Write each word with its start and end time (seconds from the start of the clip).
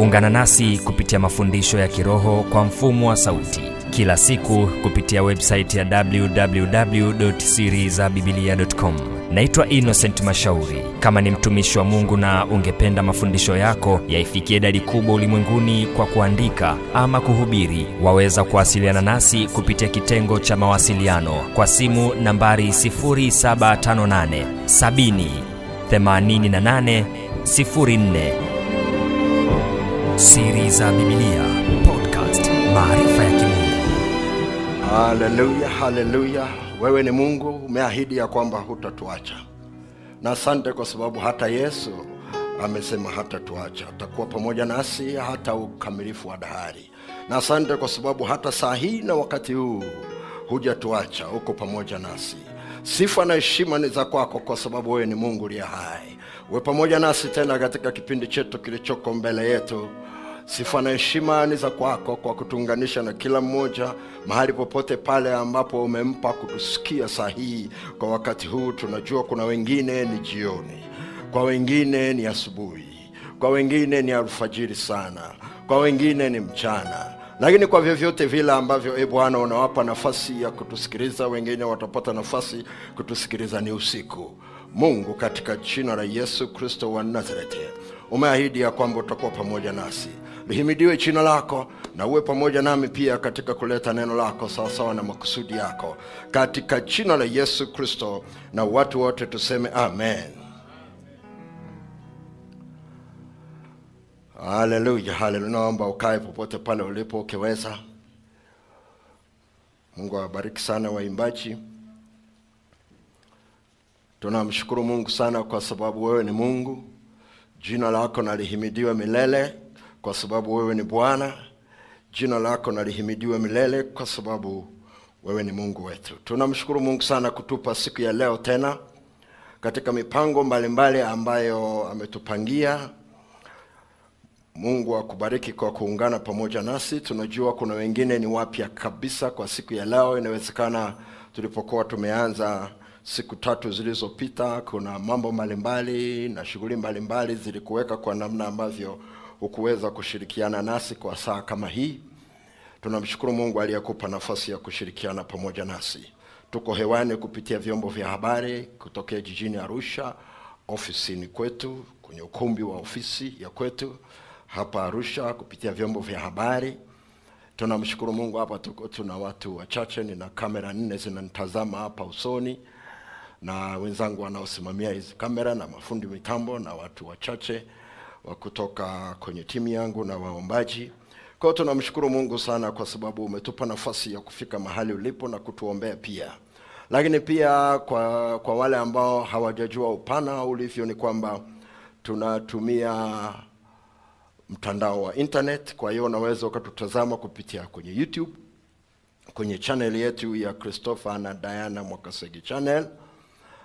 ungana 0.00 0.30
nasi 0.30 0.78
kupitia 0.84 1.18
mafundisho 1.18 1.78
ya 1.78 1.88
kiroho 1.88 2.44
kwa 2.52 2.64
mfumo 2.64 3.08
wa 3.08 3.16
sauti. 3.16 3.60
Kila 3.90 4.16
siku 4.16 4.68
kupitia 4.82 5.22
websaiti 5.22 5.78
ya 5.78 5.84
www 5.84 6.64
www.sirizabibilia.com 7.00 8.94
naitwa 9.32 9.68
innocent 9.68 10.20
mashauri. 10.22 10.82
Kama 11.00 11.20
ni 11.20 11.30
mtumishi 11.30 11.78
wa 11.78 11.84
mungu 11.84 12.16
na 12.16 12.46
ungependa 12.46 13.02
mafundisho 13.02 13.56
yako 13.56 14.00
yaifikie 14.08 14.56
idadi 14.56 14.80
kubwa 14.80 15.14
ulimwenguni 15.14 15.86
kwa 15.86 16.06
kuandika 16.06 16.76
ama 16.94 17.20
kuhubiri 17.20 17.86
waweza 18.02 18.44
kuwasiliana 18.44 19.00
nasi 19.00 19.46
kupitia 19.46 19.88
kitengo 19.88 20.38
cha 20.38 20.56
mawasiliano 20.56 21.32
kwa 21.54 21.66
simu 21.66 22.14
nambari 22.14 22.68
758 22.68 24.44
70 24.66 25.24
88 25.92 27.04
04 27.44 28.49
siri 30.20 30.70
za 30.70 30.92
bibilia 30.92 31.44
podcast 31.86 32.50
maarifa 32.74 33.24
ya 33.24 33.30
kimungu. 33.30 33.80
Haleluya 35.80 36.48
wewe 36.80 37.02
ni 37.02 37.10
mungu 37.10 37.48
umeahidi 37.48 38.16
ya 38.16 38.26
kwamba 38.26 38.58
hutatuacha. 38.58 39.34
Na 40.22 40.30
asante 40.30 40.72
kwa 40.72 40.86
sababu 40.86 41.18
hata 41.20 41.46
yesu 41.48 41.90
amesema 42.64 43.10
hatatuacha. 43.10 43.88
Atakuwa 43.88 44.26
pamoja 44.26 44.64
nasi 44.64 45.16
hata 45.16 45.54
ukamilifu 45.54 46.28
wa 46.28 46.36
dahari. 46.36 46.90
Na 47.28 47.36
asante 47.36 47.76
kwa 47.76 47.88
sababu 47.88 48.24
hata 48.24 48.52
saa 48.52 48.74
hii 48.74 49.02
na 49.02 49.14
wakati 49.14 49.52
huu 49.52 49.84
hujatuacha. 50.48 51.28
Uko 51.28 51.52
pamoja 51.52 51.98
nasi. 51.98 52.36
Sifa 52.82 53.24
na 53.24 53.34
heshima 53.34 53.78
ni 53.78 53.88
za 53.88 54.04
kwako 54.04 54.38
kwa 54.38 54.56
sababu 54.56 54.92
wewe 54.92 55.06
ni 55.06 55.14
mungu 55.14 55.44
uliye 55.44 55.62
hai. 55.62 56.16
Uwe 56.50 56.60
pamoja 56.60 56.98
nasi 56.98 57.28
tena 57.28 57.58
katika 57.58 57.92
kipindi 57.92 58.26
chetu 58.26 58.58
kilichoko 58.58 59.14
mbele 59.14 59.50
yetu 59.50 59.88
sifa 60.50 60.82
na 60.82 60.90
heshima 60.90 61.46
ni 61.46 61.56
za 61.56 61.70
kwako 61.70 62.16
kwa 62.16 62.34
kutuunganisha 62.34 63.02
na 63.02 63.12
kila 63.12 63.40
mmoja 63.40 63.94
mahali 64.26 64.52
popote 64.52 64.96
pale 64.96 65.34
ambapo 65.34 65.84
umempa 65.84 66.32
kutusikia 66.32 67.08
sahihi. 67.08 67.70
Kwa 67.98 68.10
wakati 68.10 68.46
huu 68.46 68.72
tunajua 68.72 69.24
kuna 69.24 69.44
wengine 69.44 70.04
ni 70.04 70.18
jioni 70.18 70.84
kwa 71.30 71.42
wengine 71.42 72.14
ni 72.14 72.26
asubuhi 72.26 73.10
kwa 73.38 73.50
wengine 73.50 74.02
ni 74.02 74.12
alfajiri 74.12 74.74
sana 74.74 75.22
kwa 75.66 75.78
wengine 75.78 76.28
ni 76.30 76.40
mchana. 76.40 77.14
Lakini 77.40 77.66
kwa 77.66 77.80
vyovyote 77.80 78.26
vile 78.26 78.52
ambavyo 78.52 78.98
e 78.98 79.06
bwana 79.06 79.38
unawapa 79.38 79.84
nafasi 79.84 80.42
ya 80.42 80.50
kutusikiliza 80.50 81.28
wengine 81.28 81.64
watapata 81.64 82.12
nafasi 82.12 82.64
kutusikiliza 82.96 83.60
ni 83.60 83.72
usiku. 83.72 84.30
Mungu 84.74 85.14
katika 85.14 85.56
jina 85.56 85.96
la 85.96 86.02
yesu 86.02 86.52
kristo 86.52 86.92
wa 86.92 87.02
nazareti 87.04 87.58
umeahidi 88.10 88.60
ya 88.60 88.70
kwamba 88.70 88.98
utakuwa 89.00 89.30
pamoja 89.30 89.72
nasi 89.72 90.08
lihimidiwe 90.50 90.96
jina 90.96 91.22
lako 91.22 91.72
na 91.96 92.06
uwe 92.06 92.20
pamoja 92.20 92.62
nami 92.62 92.88
pia 92.88 93.18
katika 93.18 93.54
kuleta 93.54 93.92
neno 93.92 94.14
lako 94.14 94.48
sawasawa 94.48 94.94
na 94.94 95.02
makusudi 95.02 95.54
yako. 95.54 95.96
Katika 96.30 96.80
jina 96.80 97.16
la 97.16 97.24
yesu 97.24 97.72
kristo 97.72 98.24
na 98.52 98.64
watu 98.64 99.00
wote 99.00 99.26
tuseme 99.26 99.68
amen. 99.68 100.24
Haleluya 104.44 105.14
haleluya 105.14 105.50
naomba 105.50 105.86
ukae 105.86 106.18
popote 106.18 106.58
pale 106.58 106.82
ulipo 106.82 107.20
ukiweza. 107.20 107.78
Mungu 109.96 110.18
awabariki 110.18 110.60
sana 110.60 110.90
waimbaji. 110.90 111.56
Tunamshukuru 114.20 114.84
mungu 114.84 115.10
sana 115.10 115.42
kwa 115.42 115.60
sababu 115.60 116.04
wewe 116.04 116.24
ni 116.24 116.30
mungu. 116.30 116.84
Jina 117.62 117.90
lako 117.90 118.22
nalihimidiwe 118.22 118.94
milele 118.94 119.54
kwa 120.02 120.14
sababu 120.14 120.54
wewe 120.54 120.74
ni 120.74 120.82
bwana 120.82 121.32
jina 122.12 122.38
lako 122.38 122.72
nalihimidiwe 122.72 123.38
milele 123.38 123.82
kwa 123.82 124.06
sababu 124.06 124.66
wewe 125.22 125.42
ni 125.42 125.52
mungu 125.52 125.84
wetu. 125.84 126.14
Tunamshukuru 126.24 126.80
mungu 126.80 127.02
sana 127.02 127.30
kutupa 127.30 127.74
siku 127.74 128.02
ya 128.02 128.12
leo 128.12 128.36
tena 128.36 128.76
katika 129.60 129.92
mipango 129.92 130.44
mbalimbali 130.44 130.98
mbali 130.98 131.12
ambayo 131.12 131.88
ametupangia. 131.88 132.90
Mungu 134.54 134.96
akubariki 134.96 135.52
kwa 135.52 135.72
kuungana 135.72 136.18
pamoja 136.18 136.62
nasi. 136.62 137.00
Tunajua 137.00 137.54
kuna 137.54 137.74
wengine 137.74 138.18
ni 138.18 138.26
wapya 138.26 138.68
kabisa 138.68 139.30
kwa 139.30 139.48
siku 139.48 139.74
ya 139.74 139.84
leo. 139.84 140.18
Inawezekana 140.18 140.94
tulipokuwa 141.34 141.84
tumeanza 141.84 142.70
siku 143.02 143.36
tatu 143.36 143.72
zilizopita 143.72 144.60
kuna 144.60 144.98
mambo 144.98 145.32
mbalimbali 145.32 146.28
na 146.28 146.44
shughuli 146.44 146.76
mbalimbali 146.76 147.34
zilikuweka 147.34 147.96
kwa 147.96 148.14
namna 148.14 148.46
ambavyo 148.46 148.98
hukuweza 149.40 149.90
kushirikiana 149.90 150.62
nasi 150.62 150.94
kwa 150.94 151.16
saa 151.16 151.42
kama 151.42 151.68
hii. 151.68 152.00
Tunamshukuru 152.82 153.32
mungu 153.32 153.60
aliyekupa 153.60 154.08
nafasi 154.08 154.50
ya 154.50 154.58
kushirikiana 154.58 155.24
pamoja 155.24 155.64
nasi. 155.64 156.12
Tuko 156.50 156.74
hewani 156.74 157.16
kupitia 157.16 157.58
vyombo 157.58 157.88
vya 157.88 158.08
habari 158.08 158.62
kutokea 158.62 159.20
jijini 159.20 159.56
arusha 159.56 160.14
ofisini 160.68 161.26
kwetu 161.28 161.84
kwenye 162.02 162.22
ukumbi 162.22 162.62
wa 162.62 162.76
ofisi 162.76 163.34
ya 163.40 163.50
kwetu 163.50 163.96
hapa 164.46 164.84
arusha 164.84 165.34
kupitia 165.34 165.72
vyombo 165.72 166.00
vya 166.00 166.20
habari. 166.20 166.76
Tunamshukuru 167.56 168.12
mungu 168.12 168.36
hapa 168.36 168.58
tuko 168.58 168.88
tuna 168.88 169.16
watu 169.16 169.56
wachache 169.56 170.04
nina 170.04 170.28
kamera 170.28 170.72
nne 170.72 170.96
zinanitazama 170.96 171.78
hapa 171.78 172.04
usoni 172.04 172.60
na 173.42 173.78
wenzangu 173.78 174.22
wanaosimamia 174.22 174.90
hizi 174.90 175.14
kamera 175.14 175.54
na 175.54 175.66
mafundi 175.66 176.06
mitambo 176.06 176.58
na 176.58 176.74
watu 176.74 177.06
wachache 177.06 177.64
wa 178.24 178.34
kutoka 178.34 179.16
kwenye 179.20 179.44
timu 179.44 179.68
yangu 179.68 180.04
na 180.04 180.16
waombaji. 180.16 180.92
Kwa 181.38 181.46
hiyo 181.48 181.52
tunamshukuru 181.52 182.10
mungu 182.10 182.38
sana 182.38 182.72
kwa 182.72 182.86
sababu 182.86 183.24
umetupa 183.24 183.66
nafasi 183.66 184.12
ya 184.14 184.20
kufika 184.20 184.58
mahali 184.58 184.92
ulipo 184.92 185.28
na 185.28 185.38
kutuombea 185.38 185.96
pia. 185.96 186.32
Lakini 186.90 187.20
pia 187.20 187.78
kwa 187.78 188.38
kwa 188.38 188.54
wale 188.54 188.76
ambao 188.76 189.22
hawajajua 189.22 189.90
upana 189.92 190.44
ulivyo 190.44 190.86
ni 190.86 190.94
kwamba 190.94 191.40
tunatumia 192.02 193.32
mtandao 194.50 195.02
wa 195.02 195.14
internet. 195.16 195.76
Kwa 195.76 195.90
hiyo 195.90 196.04
unaweza 196.04 196.46
ukatutazama 196.46 197.16
kupitia 197.16 197.66
kwenye 197.66 197.94
youtube 197.94 198.32
kwenye 199.34 199.58
channel 199.58 199.96
yetu 199.96 200.36
ya 200.36 200.52
christopher 200.54 201.18
na 201.18 201.34
diana 201.34 201.82
mwakasegi 201.84 202.40
channel. 202.40 202.88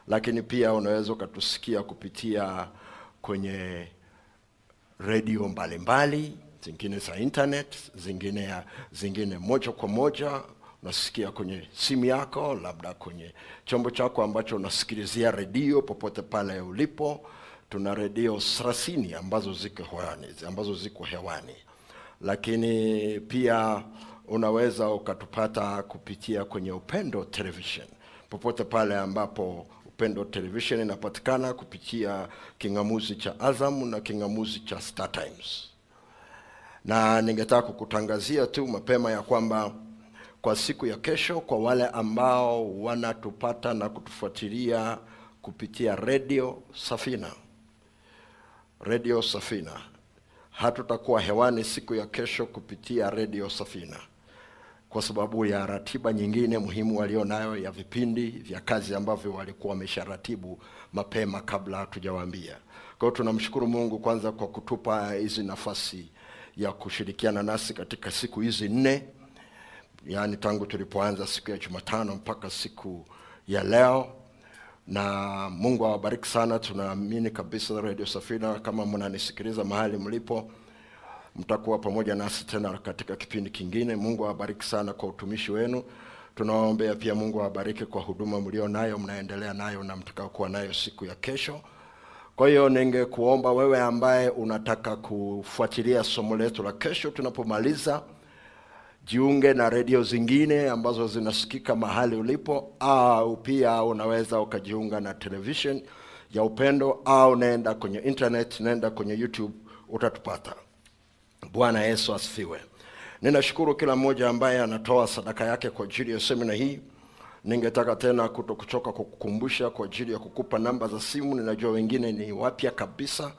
Lakini 0.08 0.42
pia 0.42 0.74
unaweza 0.74 1.14
ukatusikia 1.14 1.84
kupitia 1.84 2.68
kwenye 3.22 3.88
redio 5.00 5.48
mbalimbali 5.48 6.38
zingine 6.62 7.00
za 7.00 7.16
internet 7.18 7.76
zingine 7.96 8.44
ya, 8.44 8.64
zingine 8.92 9.38
moja 9.38 9.72
kwa 9.72 9.88
moja. 9.90 10.42
Unasikia 10.84 11.32
kwenye 11.32 11.68
simu 11.76 12.06
yako 12.06 12.54
labda 12.56 12.94
kwenye 12.94 13.34
chombo 13.66 13.90
chako 13.92 14.24
ambacho 14.24 14.56
unasikilizia 14.56 15.32
redio 15.32 15.82
popote 15.82 16.22
pale 16.22 16.62
ulipo. 16.62 17.22
Tuna 17.70 17.96
redio 17.96 18.40
thelathini 18.40 19.14
ambazo 19.14 19.54
ziko 19.54 19.84
hewani 19.84 20.28
ambazo 20.48 20.76
ziko 20.76 21.04
hewani. 21.04 21.56
Lakini 22.22 23.20
pia 23.20 23.84
unaweza 24.28 24.90
ukatupata 24.90 25.84
kupitia 25.84 26.46
kwenye 26.46 26.72
upendo 26.72 27.26
television 27.26 27.88
popote 28.30 28.64
pale 28.64 28.96
ambapo 28.98 29.68
upendo 29.96 30.26
television 30.26 30.82
inapatikana 30.82 31.54
kupitia 31.54 32.28
kingamuzi 32.58 33.16
cha 33.16 33.40
azam 33.40 33.90
na 33.90 34.00
kingamuzi 34.02 34.60
cha 34.60 34.82
star 34.82 35.12
times. 35.12 35.70
Na 36.86 37.22
ningetaka 37.22 37.62
kukutangazia 37.68 38.48
tu 38.48 38.68
mapema 38.68 39.12
ya 39.12 39.22
kwamba 39.22 39.72
kwa 40.42 40.56
siku 40.56 40.86
ya 40.86 40.98
kesho 40.98 41.40
kwa 41.40 41.58
wale 41.58 41.88
ambao 41.88 42.80
wanatupata 42.82 43.74
na 43.74 43.90
kutufuatilia 43.90 44.98
kupitia 45.42 45.96
redio 45.96 46.64
safina. 46.74 47.32
Redio 48.82 49.22
safina. 49.22 49.82
Hatutakuwa 50.52 51.22
hewani 51.22 51.64
siku 51.64 51.96
ya 51.96 52.06
kesho 52.06 52.46
kupitia 52.46 53.10
redio 53.10 53.50
safina 53.50 53.98
kwa 54.90 55.02
sababu 55.02 55.46
ya 55.46 55.66
ratiba 55.66 56.14
nyingine 56.14 56.58
muhimu 56.58 56.98
walio 56.98 57.26
nayo 57.26 57.58
ya 57.58 57.72
vipindi 57.72 58.28
vya 58.30 58.60
kazi 58.62 58.96
ambavyo 58.96 59.34
walikuwa 59.34 59.74
wamesharatibu 59.74 60.60
mapema 60.94 61.42
kabla 61.42 61.78
hatujawaambia. 61.78 62.58
Kwa 63.00 63.08
hiyo 63.08 63.12
tunamshukuru 63.12 63.68
mungu 63.68 64.00
kwanza 64.00 64.32
kwa 64.32 64.48
kutupa 64.48 65.14
hizi 65.14 65.44
nafasi 65.44 66.12
ya 66.58 66.72
kushirikiana 66.72 67.44
nasi 67.44 67.74
katika 67.74 68.12
siku 68.12 68.42
hizi 68.42 68.70
nne 68.70 69.04
yaani 70.08 70.38
tangu 70.38 70.66
tulipoanza 70.66 71.28
siku 71.28 71.52
ya 71.52 71.58
jumatano 71.58 72.16
mpaka 72.16 72.50
siku 72.50 73.06
ya 73.48 73.64
leo. 73.64 74.08
Na 74.88 75.04
mungu 75.50 75.86
awabariki 75.86 76.28
sana 76.28 76.60
tunaamini 76.60 77.30
kabisa 77.32 77.82
radio 77.82 78.06
safina 78.06 78.60
kama 78.60 78.86
mnanisikiliza 78.86 79.64
mahali 79.64 79.98
mlipo 79.98 80.52
mtakuwa 81.36 81.80
pamoja 81.80 82.16
nasi 82.16 82.46
tena 82.46 82.78
katika 82.78 83.16
kipindi 83.16 83.50
kingine. 83.50 83.96
Mungu 83.96 84.26
awabariki 84.26 84.66
sana 84.66 84.94
kwa 84.94 85.10
utumishi 85.10 85.52
wenu. 85.52 85.84
Tunawaombea 86.36 86.96
pia 86.96 87.16
mungu 87.16 87.40
awabariki 87.42 87.86
kwa 87.86 88.02
huduma 88.02 88.42
mlio 88.42 88.68
nayo 88.68 88.98
mnaendelea 88.98 89.54
nayo 89.54 89.84
na 89.84 89.96
mtakaokuwa 89.96 90.50
nayo 90.50 90.74
siku 90.74 91.06
ya 91.06 91.16
kesho. 91.16 91.62
Kwa 92.36 92.48
hiyo 92.50 92.70
ningekuomba 92.70 93.52
wewe 93.54 93.80
ambaye 93.82 94.30
unataka 94.30 94.96
kufuatilia 94.96 96.04
somo 96.04 96.38
letu 96.38 96.64
la 96.64 96.72
kesho 96.72 97.12
tunapomaliza, 97.12 98.02
jiunge 99.06 99.54
na 99.54 99.70
redio 99.70 100.04
zingine 100.04 100.70
ambazo 100.70 101.08
zinasikika 101.08 101.76
mahali 101.76 102.16
ulipo, 102.16 102.74
au 102.80 103.38
pia 103.38 103.84
unaweza 103.84 104.40
ukajiunga 104.42 105.00
na 105.00 105.14
television 105.14 105.82
ya 106.32 106.44
Upendo, 106.44 107.02
au 107.06 107.36
naenda 107.36 107.74
kwenye 107.74 108.00
internet, 108.00 108.60
naenda 108.60 108.90
kwenye 108.90 109.14
YouTube 109.14 109.54
utatupata. 109.90 110.56
Bwana 111.52 111.84
Yesu 111.84 112.14
asifiwe. 112.16 112.60
Ninashukuru 113.22 113.76
kila 113.76 113.96
mmoja 113.96 114.30
ambaye 114.30 114.60
anatoa 114.62 115.08
sadaka 115.08 115.46
yake 115.46 115.70
kwa 115.70 115.86
ajili 115.86 116.12
ya 116.12 116.20
semina 116.20 116.54
hii. 116.54 116.80
Ningetaka 117.44 117.96
tena 117.96 118.30
kuto 118.30 118.56
kuchoka 118.56 118.92
kukukumbusha 118.92 119.70
kwa 119.70 119.86
ajili 119.86 120.14
ya 120.14 120.20
kukupa 120.20 120.60
namba 120.60 120.88
za 120.88 121.00
simu. 121.00 121.36
Ninajua 121.36 121.72
wengine 121.72 122.12
ni 122.12 122.32
wapya 122.32 122.72
kabisa, 122.72 123.32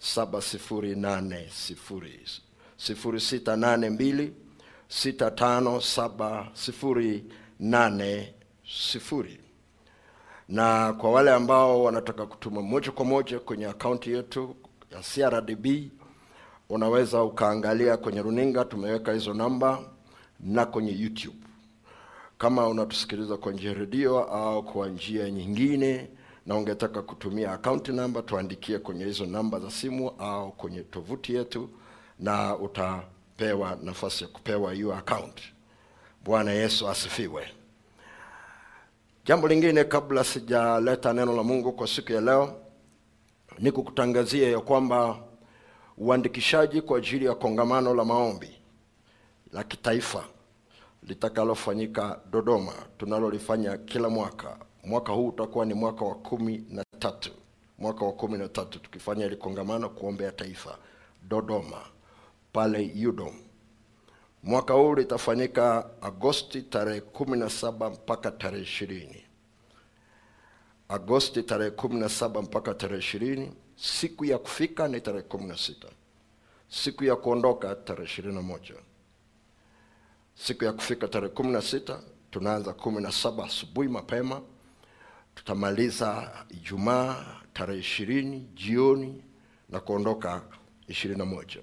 7080 0.00 2.40
0682 2.78 4.30
657080 7.60 9.36
na 10.48 10.92
kwa 10.92 11.10
wale 11.12 11.30
ambao 11.32 11.82
wanataka 11.84 12.26
kutuma 12.26 12.62
moja 12.62 12.90
kwa 12.92 13.04
moja 13.04 13.38
kwenye 13.40 13.66
akaunti 13.66 14.10
yetu 14.12 14.56
ya 14.90 15.00
CRDB 15.30 15.66
unaweza 16.68 17.22
ukaangalia 17.22 17.96
kwenye 17.96 18.22
runinga, 18.22 18.64
tumeweka 18.64 19.12
hizo 19.12 19.34
namba 19.34 19.78
na 20.40 20.66
kwenye 20.66 20.92
YouTube. 20.92 21.36
Kama 22.38 22.68
unatusikiliza 22.68 23.36
kwa 23.36 23.52
njia 23.52 23.74
redio 23.74 24.18
au 24.24 24.62
kwa 24.62 24.88
njia 24.88 25.30
nyingine 25.30 26.08
na 26.46 26.56
ungetaka 26.56 27.02
kutumia 27.02 27.52
akaunti 27.52 27.92
namba, 27.92 28.22
tuandikie 28.22 28.78
kwenye 28.78 29.04
hizo 29.04 29.26
namba 29.26 29.60
za 29.60 29.70
simu 29.70 30.10
au 30.18 30.52
kwenye 30.52 30.80
tovuti 30.82 31.34
yetu, 31.34 31.68
na 32.18 32.56
utapewa 32.56 33.78
nafasi 33.82 34.24
ya 34.24 34.30
kupewa 34.30 34.72
hiyo 34.72 34.94
account. 34.94 35.40
Bwana 36.24 36.52
Yesu 36.52 36.88
asifiwe. 36.88 37.48
Jambo 39.24 39.48
lingine 39.48 39.84
kabla 39.84 40.24
sijaleta 40.24 41.12
neno 41.12 41.36
la 41.36 41.42
Mungu 41.42 41.72
kwa 41.72 41.86
siku 41.86 42.12
ya 42.12 42.20
leo, 42.20 42.60
ni 43.58 43.72
kukutangazia 43.72 44.50
ya 44.50 44.60
kwamba 44.60 45.18
uandikishaji 45.98 46.82
kwa 46.82 46.98
ajili 46.98 47.24
ya 47.24 47.34
kongamano 47.34 47.94
la 47.94 48.04
maombi 48.04 48.58
la 49.52 49.64
kitaifa 49.64 50.24
litakalofanyika 51.02 52.20
Dodoma, 52.30 52.72
tunalolifanya 52.98 53.76
kila 53.76 54.08
mwaka. 54.08 54.58
Mwaka 54.84 55.12
huu 55.12 55.28
utakuwa 55.28 55.66
ni 55.66 55.74
mwaka 55.74 56.04
wa 56.04 56.14
kumi 56.14 56.64
na 56.70 56.84
tatu, 56.98 57.30
mwaka 57.78 58.04
wa 58.04 58.12
kumi 58.12 58.38
na 58.38 58.48
tatu 58.48 58.78
tukifanya 58.78 59.26
ile 59.26 59.36
kongamano 59.36 59.88
kuombea 59.88 60.32
taifa 60.32 60.78
Dodoma 61.22 61.80
pale 62.56 62.92
UDOM. 63.08 63.34
Mwaka 64.42 64.74
huu 64.74 64.94
litafanyika 64.94 65.90
Agosti 66.02 66.62
tarehe 66.62 67.00
kumi 67.00 67.38
na 67.38 67.50
saba 67.50 67.90
mpaka 67.90 68.30
tarehe 68.30 68.62
ishirini. 68.62 69.24
Agosti 70.88 71.42
tarehe 71.42 71.70
kumi 71.70 72.00
na 72.00 72.08
saba 72.08 72.42
mpaka 72.42 72.74
tarehe 72.74 72.98
ishirini 72.98 73.52
Siku 73.76 74.24
ya 74.24 74.38
kufika 74.38 74.88
ni 74.88 75.00
tarehe 75.00 75.22
kumi 75.22 75.44
na 75.46 75.56
sita. 75.56 75.88
Siku 76.68 77.04
ya 77.04 77.16
kuondoka 77.16 77.74
tarehe 77.74 78.04
ishirini 78.04 78.34
na 78.34 78.42
moja. 78.42 78.74
Siku 80.34 80.64
ya 80.64 80.72
kufika 80.72 81.08
tarehe 81.08 81.32
kumi 81.34 81.50
na 81.52 81.62
sita 81.62 82.00
tunaanza 82.30 82.72
kumi 82.72 83.02
na 83.02 83.12
saba 83.12 83.44
asubuhi 83.44 83.88
mapema, 83.88 84.40
tutamaliza 85.34 86.32
Ijumaa 86.50 87.26
tarehe 87.52 87.80
ishirini 87.80 88.40
jioni 88.54 89.24
na 89.68 89.80
kuondoka 89.80 90.42
ishirini 90.88 91.18
na 91.18 91.24
moja 91.24 91.60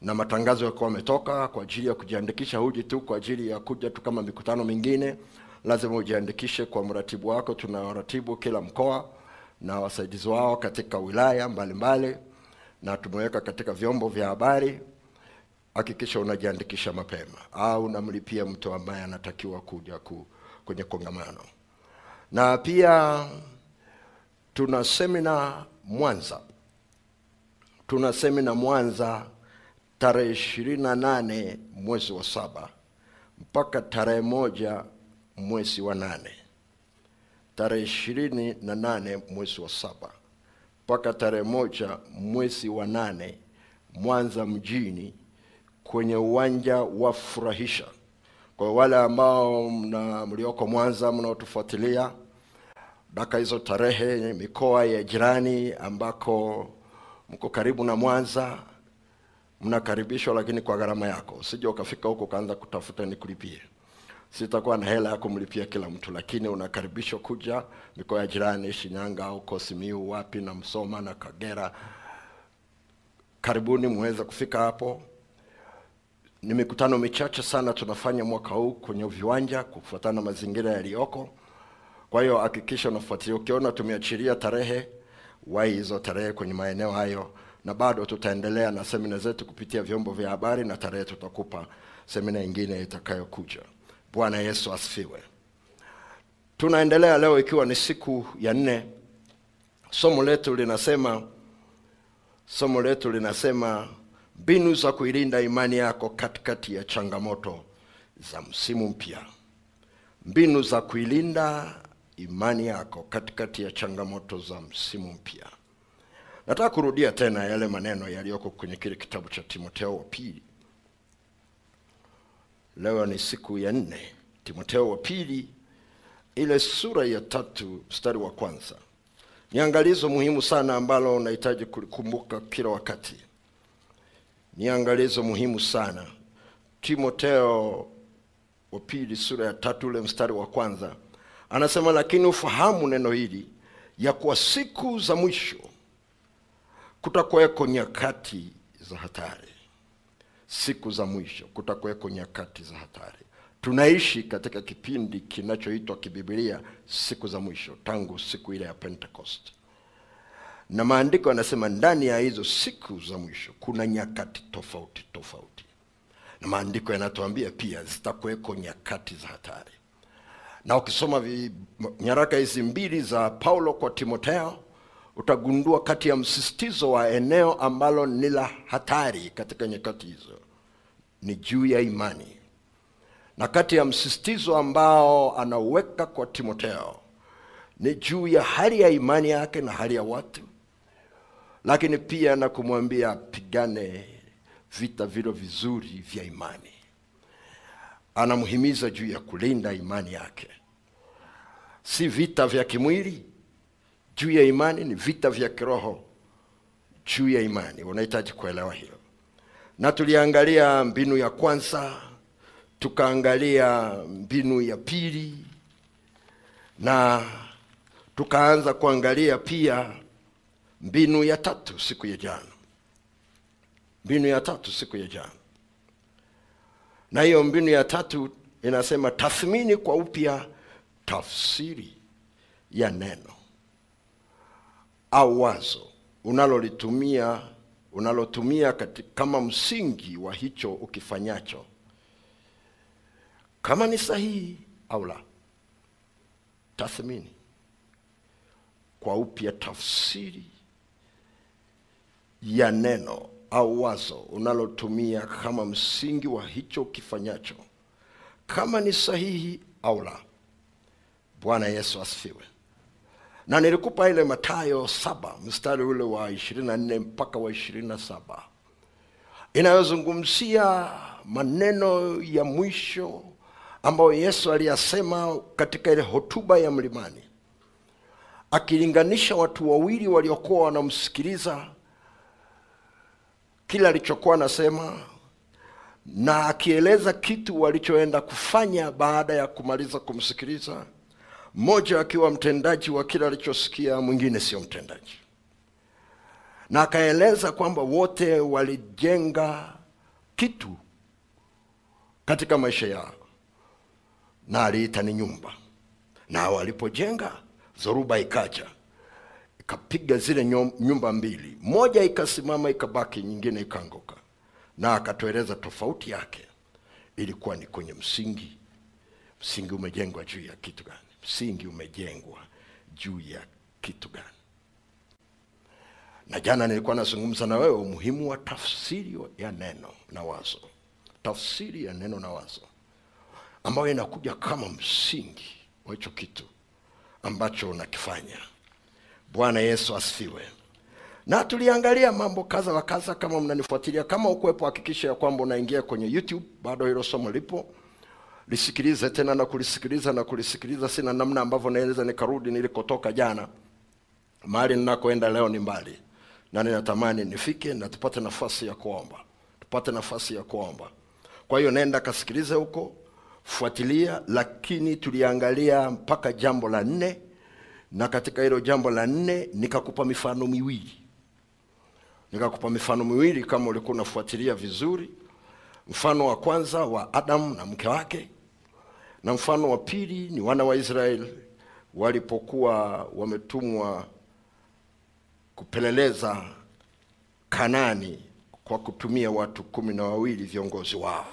na 0.00 0.14
matangazo 0.14 0.64
yakuwa 0.64 0.90
ametoka 0.90 1.48
kwa 1.48 1.62
ajili 1.62 1.86
ya 1.88 1.94
kujiandikisha. 1.94 2.58
Huji 2.58 2.84
tu 2.84 3.00
kwa 3.00 3.16
ajili 3.16 3.48
ya 3.48 3.60
kuja 3.60 3.90
tu 3.90 4.02
kama 4.02 4.22
mikutano 4.22 4.64
mingine, 4.64 5.16
lazima 5.64 5.96
ujiandikishe 5.96 6.64
kwa 6.66 6.84
mratibu 6.84 7.28
wako. 7.28 7.54
Tuna 7.54 7.80
waratibu 7.80 8.36
kila 8.36 8.60
mkoa 8.60 9.08
na 9.60 9.80
wasaidizi 9.80 10.28
wao 10.28 10.56
katika 10.56 10.98
wilaya 10.98 11.48
mbalimbali 11.48 12.06
mbali, 12.08 12.24
na 12.82 12.96
tumeweka 12.96 13.40
katika 13.40 13.72
vyombo 13.72 14.08
vya 14.08 14.28
habari. 14.28 14.80
Hakikisha 15.74 16.20
unajiandikisha 16.20 16.92
mapema 16.92 17.38
au 17.52 17.84
unamlipia 17.84 18.44
mtu 18.46 18.74
ambaye 18.74 19.02
anatakiwa 19.04 19.60
kuja 19.60 19.98
ku, 19.98 20.26
kwenye 20.64 20.84
kongamano. 20.84 21.40
Na 22.32 22.58
pia 22.58 23.24
tuna 24.54 24.84
semina 24.84 25.64
Mwanza, 25.84 26.40
tuna 27.86 28.12
semina 28.12 28.54
Mwanza 28.54 29.26
tarehe 30.00 30.30
ishirini 30.32 30.82
na 30.82 30.94
nane 30.96 31.58
mwezi 31.74 32.12
wa 32.12 32.24
saba 32.24 32.68
mpaka 33.38 33.82
tarehe 33.82 34.20
moja 34.20 34.84
mwezi 35.36 35.80
wa 35.82 35.94
nane 35.94 36.30
tarehe 37.56 37.82
ishirini 37.82 38.56
na 38.62 38.74
nane 38.74 39.22
mwezi 39.30 39.60
wa 39.60 39.68
saba 39.68 40.10
mpaka 40.84 41.12
tarehe 41.12 41.42
moja 41.42 41.98
mwezi 42.12 42.68
wa 42.68 42.86
nane 42.86 43.38
Mwanza 43.94 44.46
mjini 44.46 45.14
kwenye 45.84 46.16
uwanja 46.16 46.76
wa 46.82 47.12
Furahisha. 47.12 47.86
Kwa 48.56 48.72
wale 48.72 48.96
ambao 48.96 49.70
mna 49.70 50.26
mlioko 50.26 50.66
Mwanza 50.66 51.12
mnaotufuatilia 51.12 52.10
daka 53.14 53.38
hizo 53.38 53.58
tarehe, 53.58 54.32
mikoa 54.32 54.84
ya 54.84 55.02
jirani 55.02 55.72
ambako 55.72 56.66
mko 57.28 57.48
karibu 57.48 57.84
na 57.84 57.96
Mwanza 57.96 58.58
mnakaribishwa, 59.60 60.34
lakini 60.34 60.60
kwa 60.60 60.76
gharama 60.76 61.06
yako. 61.08 61.34
Usije 61.34 61.66
ukafika 61.66 62.08
huko 62.08 62.24
ukaanza 62.24 62.54
kutafuta 62.54 63.06
nikulipie, 63.06 63.62
sitakuwa 64.30 64.76
na 64.78 64.86
hela 64.86 65.08
ya 65.10 65.16
kumlipia 65.16 65.66
kila 65.66 65.90
mtu, 65.90 66.12
lakini 66.12 66.48
unakaribishwa 66.48 67.18
kuja 67.18 67.62
mikoa 67.96 68.20
ya 68.20 68.26
jirani, 68.26 68.72
Shinyanga 68.72 69.24
huko 69.24 69.58
Simiu, 69.58 70.10
wapi 70.10 70.38
na 70.40 70.54
Msoma 70.54 71.00
na 71.00 71.14
Kagera. 71.14 71.72
Karibuni 73.40 73.86
muweze 73.86 74.24
kufika 74.24 74.58
hapo. 74.58 75.02
Ni 76.42 76.54
mikutano 76.54 76.98
michache 76.98 77.42
sana 77.42 77.72
tunafanya 77.72 78.24
mwaka 78.24 78.48
huu 78.48 78.72
kwenye 78.72 79.04
viwanja 79.04 79.64
kufuatana 79.64 80.12
na 80.14 80.22
mazingira 80.22 80.70
yaliyoko. 80.72 81.28
Kwa 82.10 82.22
hiyo 82.22 82.38
hakikisha 82.38 82.88
unafuatilia. 82.88 83.34
Ukiona 83.36 83.72
tumeachilia 83.72 84.34
tarehe, 84.36 84.88
wai 85.46 85.70
hizo 85.72 85.98
tarehe 85.98 86.32
kwenye 86.32 86.54
maeneo 86.54 86.92
hayo, 86.92 87.30
na 87.64 87.74
bado 87.74 88.06
tutaendelea 88.06 88.70
na 88.70 88.84
semina 88.84 89.18
zetu 89.18 89.46
kupitia 89.46 89.82
vyombo 89.82 90.12
vya 90.12 90.30
habari, 90.30 90.64
na 90.64 90.76
tarehe 90.76 91.04
tutakupa 91.04 91.66
semina 92.06 92.42
ingine 92.42 92.82
itakayokuja. 92.82 93.60
Bwana 94.12 94.38
Yesu 94.38 94.72
asifiwe. 94.72 95.22
Tunaendelea 96.56 97.18
leo 97.18 97.38
ikiwa 97.38 97.66
ni 97.66 97.74
siku 97.74 98.26
ya 98.40 98.54
nne. 98.54 98.86
Somo 99.90 100.22
letu 100.22 100.56
linasema 100.56 101.22
somo 102.46 102.82
letu 102.82 103.12
linasema 103.12 103.88
mbinu 104.36 104.74
za 104.74 104.92
kuilinda 104.92 105.40
imani 105.40 105.76
yako 105.76 106.10
katikati 106.10 106.74
ya 106.74 106.84
changamoto 106.84 107.64
za 108.32 108.42
msimu 108.42 108.88
mpya. 108.88 109.26
Mbinu 110.24 110.62
za 110.62 110.80
kuilinda 110.80 111.74
imani 112.16 112.66
yako 112.66 113.02
katikati 113.02 113.62
ya 113.62 113.70
changamoto 113.72 114.38
za 114.38 114.60
msimu 114.60 115.12
mpya. 115.12 115.46
Nataka 116.46 116.70
kurudia 116.70 117.12
tena 117.12 117.44
yale 117.44 117.68
maneno 117.68 118.08
yaliyoko 118.08 118.50
kwenye 118.50 118.76
kile 118.76 118.96
kitabu 118.96 119.28
cha 119.28 119.42
Timotheo 119.42 119.96
wa 119.96 120.04
pili. 120.04 120.42
Leo 122.76 123.06
ni 123.06 123.18
siku 123.18 123.58
ya 123.58 123.72
nne. 123.72 124.00
Timotheo 124.44 124.88
wa 124.90 124.96
pili, 124.96 125.48
ile 126.34 126.58
sura 126.58 127.04
ya 127.06 127.20
tatu 127.20 127.84
mstari 127.90 128.18
wa 128.18 128.30
kwanza. 128.30 128.74
ni 129.52 129.60
angalizo 129.60 130.08
muhimu 130.08 130.42
sana 130.42 130.76
ambalo 130.76 131.16
unahitaji 131.16 131.66
kulikumbuka 131.66 132.40
kila 132.40 132.68
wakati 132.68 133.14
ni 134.56 134.68
angalizo 134.68 135.22
muhimu 135.22 135.60
sana 135.60 136.06
timoteo 136.80 137.86
wa 138.72 138.80
pili 138.80 139.16
sura 139.16 139.46
ya 139.46 139.54
tatu 139.54 139.86
ule 139.86 140.00
mstari 140.00 140.32
wa 140.32 140.46
kwanza 140.46 140.96
anasema 141.50 141.92
lakini 141.92 142.26
ufahamu 142.26 142.88
neno 142.88 143.10
hili 143.10 143.46
ya 143.98 144.12
kuwa 144.12 144.36
siku 144.36 144.98
za 144.98 145.16
mwisho 145.16 145.56
kutakuweko 147.00 147.66
nyakati 147.66 148.52
za 148.90 148.96
hatari. 148.96 149.48
Siku 150.46 150.90
za 150.90 151.06
mwisho 151.06 151.46
kutakuweko 151.46 152.10
nyakati 152.10 152.62
za 152.62 152.74
hatari. 152.74 153.18
Tunaishi 153.60 154.22
katika 154.22 154.62
kipindi 154.62 155.20
kinachoitwa 155.20 155.96
kibibilia 155.96 156.60
siku 156.86 157.28
za 157.28 157.40
mwisho 157.40 157.76
tangu 157.84 158.18
siku 158.18 158.54
ile 158.54 158.64
ya 158.64 158.74
pentecost. 158.74 159.52
Na 160.70 160.84
maandiko 160.84 161.28
yanasema 161.28 161.68
ndani 161.68 162.06
ya 162.06 162.18
hizo 162.18 162.44
siku 162.44 163.00
za 163.00 163.18
mwisho 163.18 163.52
kuna 163.60 163.86
nyakati 163.86 164.44
tofauti 164.50 165.04
tofauti. 165.12 165.64
Na 166.40 166.48
maandiko 166.48 166.92
yanatuambia 166.92 167.50
pia 167.50 167.84
zitakuweko 167.84 168.54
nyakati 168.54 169.14
za 169.14 169.26
hatari. 169.28 169.70
Na 170.64 170.76
ukisoma 170.76 171.22
nyaraka 172.00 172.36
hizi 172.36 172.62
mbili 172.62 173.00
za 173.02 173.30
paulo 173.30 173.72
kwa 173.72 173.90
timoteo 173.90 174.64
utagundua 175.20 175.82
kati 175.82 176.08
ya 176.08 176.16
msisitizo 176.16 176.90
wa 176.90 177.10
eneo 177.10 177.52
ambalo 177.54 178.06
ni 178.06 178.28
la 178.28 178.50
hatari 178.66 179.30
katika 179.30 179.66
nyakati 179.66 180.06
hizo 180.06 180.40
ni 181.22 181.34
juu 181.36 181.66
ya 181.66 181.80
imani. 181.80 182.36
Na 183.36 183.48
kati 183.48 183.76
ya 183.76 183.84
msisitizo 183.84 184.56
ambao 184.56 185.38
anauweka 185.38 186.06
kwa 186.06 186.26
timoteo 186.26 187.00
ni 187.80 187.94
juu 187.94 188.28
ya 188.28 188.42
hali 188.42 188.80
ya 188.80 188.88
imani 188.88 189.30
yake 189.30 189.60
na 189.60 189.72
hali 189.72 189.94
ya 189.94 190.02
watu. 190.02 190.40
Lakini 191.64 191.98
pia 191.98 192.36
na 192.36 192.48
kumwambia 192.48 193.10
apigane 193.10 194.04
vita 194.78 195.06
vilo 195.06 195.32
vizuri 195.32 195.88
vya 196.12 196.24
imani. 196.24 196.70
Anamhimiza 198.14 198.90
juu 198.90 199.06
ya 199.10 199.20
kulinda 199.20 199.72
imani 199.72 200.12
yake. 200.12 200.48
Si 201.82 202.08
vita 202.08 202.46
vya 202.46 202.64
kimwili 202.64 203.24
juu 204.20 204.30
ya 204.30 204.42
imani 204.42 204.84
ni 204.84 204.94
vita 204.94 205.30
vya 205.30 205.48
kiroho 205.48 206.04
juu 207.06 207.28
ya 207.28 207.40
imani. 207.40 207.82
Unahitaji 207.82 208.32
kuelewa 208.32 208.74
hilo 208.74 208.96
na 209.78 209.92
tuliangalia 209.92 210.84
mbinu 210.84 211.16
ya 211.16 211.30
kwanza 211.30 212.00
tukaangalia 212.78 213.92
mbinu 214.08 214.60
ya 214.60 214.76
pili 214.76 215.44
na 216.78 217.24
tukaanza 218.16 218.74
kuangalia 218.74 219.38
pia 219.38 219.90
mbinu 220.80 221.24
ya 221.24 221.36
tatu 221.36 221.78
siku 221.80 222.06
ya 222.06 222.16
jana. 222.16 222.52
Mbinu 224.04 224.28
ya 224.28 224.40
tatu 224.40 224.72
siku 224.72 224.96
ya 224.96 225.06
jana. 225.06 225.30
Na 227.12 227.22
hiyo 227.22 227.44
mbinu 227.44 227.68
ya 227.68 227.84
tatu 227.84 228.30
inasema 228.62 229.10
tathmini 229.10 229.76
kwa 229.76 229.94
upya 229.94 230.46
tafsiri 231.04 231.96
ya 232.70 232.90
neno 232.90 233.39
au 235.10 235.40
wazo 235.42 235.86
unalolitumia 236.24 237.42
unalotumia 237.92 238.72
kati, 238.72 239.02
kama 239.02 239.40
msingi 239.40 240.16
wa 240.16 240.34
hicho 240.34 240.72
ukifanyacho. 240.72 241.64
Kama 243.62 243.86
ni 243.86 243.98
sahihi 243.98 244.58
au 244.88 245.04
la 245.04 245.20
tathmini 246.76 247.32
kwa 249.00 249.16
upya 249.16 249.52
tafsiri 249.52 250.44
ya 252.42 252.70
neno 252.70 253.28
au 253.50 253.82
wazo 253.82 254.18
unalotumia 254.20 255.20
kama 255.20 255.64
msingi 255.64 256.26
wa 256.28 256.46
hicho 256.48 256.82
ukifanyacho, 256.82 257.54
kama 258.46 258.80
ni 258.80 258.92
sahihi 258.92 259.60
au 259.82 260.02
la 260.02 260.20
bwana 261.40 261.66
yesu 261.68 262.02
asifiwe 262.02 262.44
na 263.50 263.60
nilikupa 263.60 264.08
ile 264.08 264.24
matayo 264.24 264.88
saba 264.88 265.34
mstari 265.44 265.82
ule 265.84 266.04
wa 266.04 266.30
ishirini 266.30 266.66
na 266.66 266.76
nne 266.76 266.98
mpaka 266.98 267.38
wa 267.38 267.50
ishirini 267.50 267.88
na 267.88 267.98
saba. 267.98 268.42
Inayozungumzia 269.54 270.90
maneno 271.24 272.18
ya 272.22 272.44
mwisho 272.44 273.22
ambayo 273.82 274.12
yesu 274.12 274.52
aliyasema 274.52 275.38
katika 275.56 275.92
ile 275.92 276.02
hotuba 276.02 276.58
ya 276.58 276.70
mlimani. 276.70 277.22
Akilinganisha 278.50 279.36
watu 279.36 279.70
wawili 279.70 280.08
waliokuwa 280.08 280.64
wanamsikiliza 280.64 281.66
kila 283.66 283.88
alichokuwa 283.88 284.34
anasema 284.34 284.92
na 286.06 286.46
akieleza 286.46 287.12
kitu 287.12 287.60
walichoenda 287.60 288.20
kufanya 288.20 288.90
baada 288.92 289.34
ya 289.34 289.46
kumaliza 289.46 290.00
kumsikiliza 290.00 290.86
mmoja 291.60 292.00
akiwa 292.00 292.30
mtendaji 292.30 292.90
wa 292.90 293.04
kile 293.04 293.26
alichosikia 293.26 294.00
mwingine 294.00 294.40
sio 294.40 294.60
mtendaji. 294.60 295.18
Na 296.70 296.82
akaeleza 296.82 297.52
kwamba 297.52 297.82
wote 297.82 298.40
walijenga 298.40 299.76
kitu 300.36 300.76
katika 302.24 302.58
maisha 302.58 302.86
yao 302.86 303.14
na 304.48 304.64
aliita 304.64 305.02
ni 305.02 305.14
nyumba. 305.14 305.52
Na 306.28 306.50
walipojenga 306.50 307.32
zoruba 307.82 308.18
ikaja 308.18 308.66
ikapiga 309.60 310.16
zile 310.18 310.44
nyumba 310.80 311.12
mbili. 311.12 311.58
Moja 311.62 312.02
ikasimama 312.02 312.70
ikabaki 312.70 313.22
nyingine 313.22 313.60
ikaanguka 313.60 314.16
na 314.78 314.94
akatueleza 314.94 315.54
tofauti 315.54 316.10
yake. 316.10 316.46
Ilikuwa 317.16 317.56
ni 317.56 317.66
kwenye 317.66 317.92
msingi. 317.92 318.58
Msingi 319.40 319.74
umejengwa 319.74 320.24
juu 320.24 320.40
ya 320.40 320.56
kitu 320.56 320.84
gani 320.84 321.09
msingi 321.22 321.66
umejengwa 321.66 322.38
juu 322.94 323.20
ya 323.20 323.40
kitu 323.80 324.08
gani? 324.08 324.24
Na 326.26 326.40
jana 326.40 326.66
nilikuwa 326.66 326.96
nazungumza 326.96 327.46
na 327.46 327.56
wewe 327.58 327.74
umuhimu 327.74 328.28
wa 328.30 328.36
tafsiri 328.36 329.18
ya 329.38 329.52
neno 329.52 329.88
na 330.12 330.22
wazo. 330.22 330.60
Tafsiri 331.22 331.84
ya 331.84 331.92
neno 331.94 332.20
na 332.20 332.28
wazo 332.28 332.60
ambayo 333.64 333.88
inakuja 333.90 334.34
kama 334.34 334.68
msingi 334.68 335.56
wa 335.86 335.94
hicho 335.94 336.10
kitu 336.10 336.44
ambacho 337.22 337.70
unakifanya. 337.70 338.38
Bwana 339.32 339.60
yesu 339.60 339.96
asifiwe. 339.96 340.42
Na 341.26 341.44
tuliangalia 341.44 342.12
mambo 342.12 342.44
kadha 342.44 342.72
wa 342.72 342.82
kadha 342.82 343.14
kama 343.14 343.40
mnanifuatilia 343.40 344.04
kama 344.04 344.30
ukuwepo 344.30 344.64
hakikisha 344.64 345.08
ya 345.08 345.14
kwamba 345.14 345.42
unaingia 345.42 345.82
kwenye 345.82 346.06
youtube. 346.06 346.46
Bado 346.62 346.86
hilo 346.86 347.02
somo 347.02 347.30
lipo 347.30 347.66
lisikilize 348.50 349.10
tena 349.10 349.34
na 349.34 349.44
kulisikiliza 349.46 350.12
na 350.12 350.24
kulisikiliza. 350.24 350.88
Sina 350.88 351.12
namna 351.12 351.40
ambavyo 351.40 351.70
naweza 351.70 352.04
nikarudi 352.04 352.50
nilikotoka 352.50 353.12
jana. 353.12 353.48
Mahali 354.44 354.76
ninakoenda 354.76 355.28
leo 355.28 355.48
ni 355.48 355.58
mbali. 355.58 355.98
Na 356.52 356.62
ninatamani 356.62 357.24
nifike 357.24 357.74
na 357.74 357.88
tupate 357.88 358.20
nafasi 358.20 358.66
ya 358.66 358.74
kuomba. 358.74 359.16
Tupate 359.60 359.92
nafasi 359.92 360.34
ya 360.34 360.42
kuomba. 360.42 360.90
Kwa 361.48 361.58
hiyo 361.58 361.70
nenda 361.70 362.00
kasikilize 362.00 362.54
huko 362.54 362.92
fuatilia 363.44 364.22
lakini 364.28 364.96
tuliangalia 364.96 365.90
mpaka 365.90 366.32
jambo 366.32 366.68
la 366.68 366.84
nne. 366.84 367.20
Na 367.92 368.08
katika 368.08 368.42
hilo 368.42 368.60
jambo 368.60 368.90
la 368.90 369.06
nne 369.06 369.48
nikakupa 369.54 370.04
mifano 370.04 370.46
miwili. 370.46 370.92
Nikakupa 372.32 372.70
mifano 372.70 373.04
miwili 373.04 373.44
kama 373.44 373.66
ulikuwa 373.70 373.94
unafuatilia 373.94 374.54
vizuri. 374.54 375.10
Mfano 375.88 376.26
wa 376.26 376.36
kwanza 376.36 376.84
wa 376.84 377.12
adamu 377.14 377.54
na 377.54 377.66
mke 377.66 377.88
wake 377.88 378.28
na 379.24 379.32
mfano 379.34 379.70
wa 379.70 379.78
pili 379.78 380.28
ni 380.28 380.40
wana 380.40 380.64
wa 380.64 380.76
israeli 380.76 381.38
walipokuwa 381.94 383.04
wametumwa 383.14 384.06
kupeleleza 385.56 386.44
kanani 387.48 388.24
kwa 388.64 388.78
kutumia 388.78 389.30
watu 389.30 389.62
kumi 389.64 389.94
na 389.94 390.02
wawili 390.02 390.44
viongozi 390.44 390.96
wao. 390.96 391.26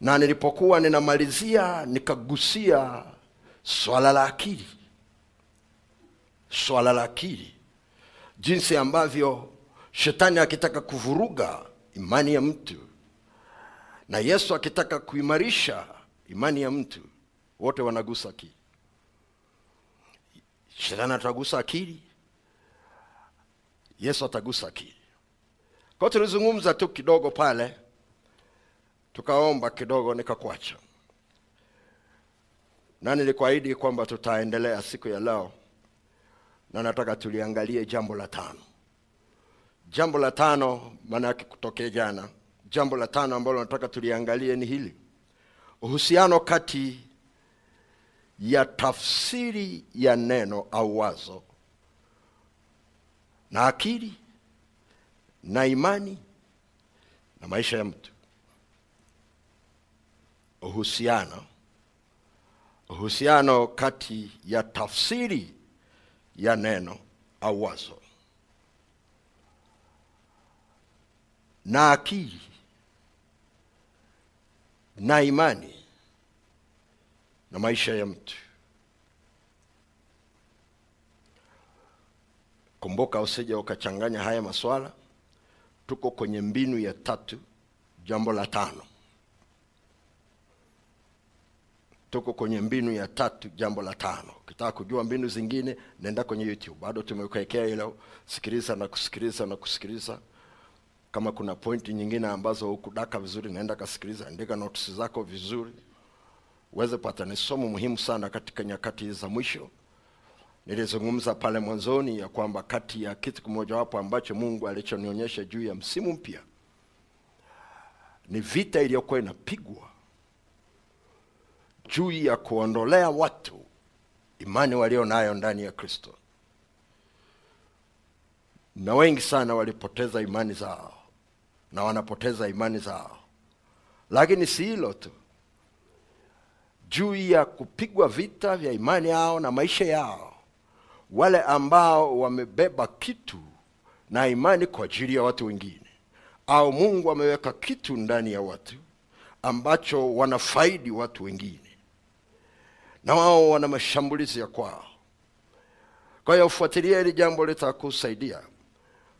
Na 0.00 0.18
nilipokuwa 0.18 0.80
ninamalizia 0.80 1.86
nikagusia 1.86 3.04
swala 3.62 4.12
la 4.12 4.24
akili 4.24 4.66
swala 6.50 6.92
la 6.92 7.02
akili 7.02 7.54
jinsi 8.38 8.76
ambavyo 8.76 9.48
shetani 9.92 10.38
akitaka 10.38 10.80
kuvuruga 10.80 11.58
imani 11.94 12.34
ya 12.34 12.40
mtu 12.40 12.74
na 14.08 14.18
yesu 14.18 14.54
akitaka 14.54 14.98
kuimarisha 14.98 15.86
imani 16.28 16.62
ya 16.62 16.70
mtu 16.70 17.00
wote 17.60 17.82
wanagusa 17.82 18.28
akili. 18.28 18.52
Shetani 20.68 21.12
atagusa 21.12 21.58
akili 21.58 22.02
yesu 23.98 24.24
atagusa 24.24 24.68
akili. 24.68 24.94
Kwao 25.98 26.10
tulizungumza 26.10 26.74
tu 26.74 26.88
kidogo 26.88 27.30
pale 27.30 27.76
tukaomba 29.12 29.70
kidogo 29.70 30.14
nikakwacha 30.14 30.76
na 33.02 33.14
nilikuahidi 33.14 33.74
kwamba 33.74 34.06
tutaendelea 34.06 34.82
siku 34.82 35.08
ya 35.08 35.20
leo 35.20 35.52
na 36.72 36.82
nataka 36.82 37.16
tuliangalie 37.16 37.86
jambo 37.86 38.14
la 38.14 38.28
tano. 38.28 38.60
Jambo 39.88 40.18
la 40.18 40.30
tano 40.30 40.96
maana 41.08 41.26
yake 41.28 41.44
kutokea 41.44 41.90
jana. 41.90 42.28
Jambo 42.70 42.96
la 42.96 43.06
tano 43.06 43.36
ambalo 43.36 43.60
nataka 43.60 43.88
tuliangalie 43.88 44.56
ni 44.56 44.66
hili 44.66 44.96
uhusiano 45.82 46.40
kati 46.40 47.00
ya 48.38 48.64
tafsiri 48.64 49.84
ya 49.94 50.16
neno 50.16 50.66
au 50.70 50.98
wazo 50.98 51.42
na 53.50 53.66
akili 53.66 54.14
na 55.42 55.66
imani 55.66 56.18
na 57.40 57.48
maisha 57.48 57.78
ya 57.78 57.84
mtu. 57.84 58.12
Uhusiano 60.62 61.44
uhusiano 62.88 63.66
kati 63.66 64.32
ya 64.44 64.62
tafsiri 64.62 65.54
ya 66.36 66.56
neno 66.56 66.98
au 67.40 67.62
wazo 67.62 67.98
na 71.64 71.90
akili 71.92 72.40
na 74.96 75.22
imani 75.22 75.74
na 77.50 77.58
maisha 77.58 77.94
ya 77.94 78.06
mtu. 78.06 78.34
Kumbuka 82.80 83.20
usije 83.20 83.54
ukachanganya 83.54 84.22
haya 84.22 84.42
maswala 84.42 84.92
tuko 85.86 86.10
kwenye 86.10 86.40
mbinu 86.40 86.78
ya 86.78 86.94
tatu 86.94 87.38
jambo 88.04 88.32
la 88.32 88.46
tano. 88.46 88.82
Tuko 92.10 92.32
kwenye 92.32 92.60
mbinu 92.60 92.92
ya 92.92 93.08
tatu 93.08 93.48
jambo 93.48 93.82
la 93.82 93.94
tano. 93.94 94.32
Ukitaka 94.40 94.72
kujua 94.72 95.04
mbinu 95.04 95.28
zingine 95.28 95.76
naenda 96.00 96.24
kwenye 96.24 96.44
youtube. 96.44 96.76
Bado 96.80 97.02
tumekuekea 97.02 97.66
ilo 97.66 97.96
sikiliza 98.26 98.76
na 98.76 98.88
kusikiliza 98.88 99.46
na 99.46 99.56
kusikiliza 99.56 100.18
kama 101.16 101.32
kuna 101.32 101.54
pointi 101.54 101.94
nyingine 101.94 102.26
ambazo 102.28 102.66
hukudaka 102.68 103.18
vizuri 103.18 103.52
naenda 103.52 103.76
kasikiliza 103.76 104.26
andika 104.26 104.56
notes 104.56 104.90
zako 104.90 105.22
vizuri. 105.22 105.72
Uweze 106.72 106.96
pata 106.98 107.24
ni 107.24 107.36
somo 107.36 107.68
muhimu 107.68 107.98
sana 107.98 108.30
katika 108.30 108.64
nyakati 108.64 109.12
za 109.12 109.28
mwisho. 109.28 109.70
Nilizungumza 110.66 111.34
pale 111.34 111.58
mwanzoni 111.58 112.18
ya 112.18 112.28
kwamba 112.28 112.62
kati 112.62 113.02
ya 113.02 113.14
kitu 113.14 113.42
kimojawapo 113.42 113.98
ambacho 113.98 114.34
mungu 114.34 114.68
alichonionyesha 114.68 115.44
juu 115.44 115.62
ya 115.64 115.74
msimu 115.74 116.12
mpya 116.12 116.40
ni 118.28 118.40
vita 118.40 118.82
iliyokuwa 118.82 119.20
inapigwa 119.20 119.88
juu 121.96 122.10
ya 122.10 122.36
kuondolea 122.36 123.10
watu 123.10 123.64
imani 124.38 124.74
walio 124.74 125.04
nayo 125.04 125.34
ndani 125.34 125.62
ya 125.62 125.72
kristo. 125.72 126.14
Na 128.76 128.94
wengi 128.94 129.20
sana 129.20 129.54
walipoteza 129.54 130.20
imani 130.22 130.52
zao 130.52 130.95
na 131.72 131.84
wanapoteza 131.84 132.48
imani 132.48 132.78
zao. 132.78 133.18
Lakini 134.10 134.46
si 134.46 134.64
hilo 134.64 134.92
tu. 134.92 135.10
Juu 136.88 137.14
ya 137.14 137.44
kupigwa 137.44 138.08
vita 138.08 138.56
vya 138.56 138.72
imani 138.72 139.08
yao 139.08 139.40
na 139.40 139.50
maisha 139.50 139.84
yao 139.84 140.34
wale 141.10 141.40
ambao 141.42 142.18
wamebeba 142.18 142.86
kitu 142.86 143.38
na 144.10 144.28
imani 144.28 144.66
kwa 144.66 144.84
ajili 144.84 145.14
ya 145.14 145.22
watu 145.22 145.46
wengine 145.46 145.80
au 146.46 146.72
mungu 146.72 147.10
ameweka 147.10 147.52
kitu 147.52 147.96
ndani 147.96 148.32
ya 148.32 148.40
watu 148.40 148.74
ambacho 149.42 150.14
wanafaidi 150.16 150.90
watu 150.90 151.24
wengine 151.24 151.60
na 153.04 153.14
wao 153.14 153.50
wana 153.50 153.68
mashambulizi 153.68 154.40
ya 154.40 154.46
kwao. 154.46 154.84
Kwa 156.24 156.34
hiyo 156.34 156.46
ufuatilia 156.46 156.98
hili 156.98 157.12
jambo 157.12 157.46
litakusaidia 157.46 158.40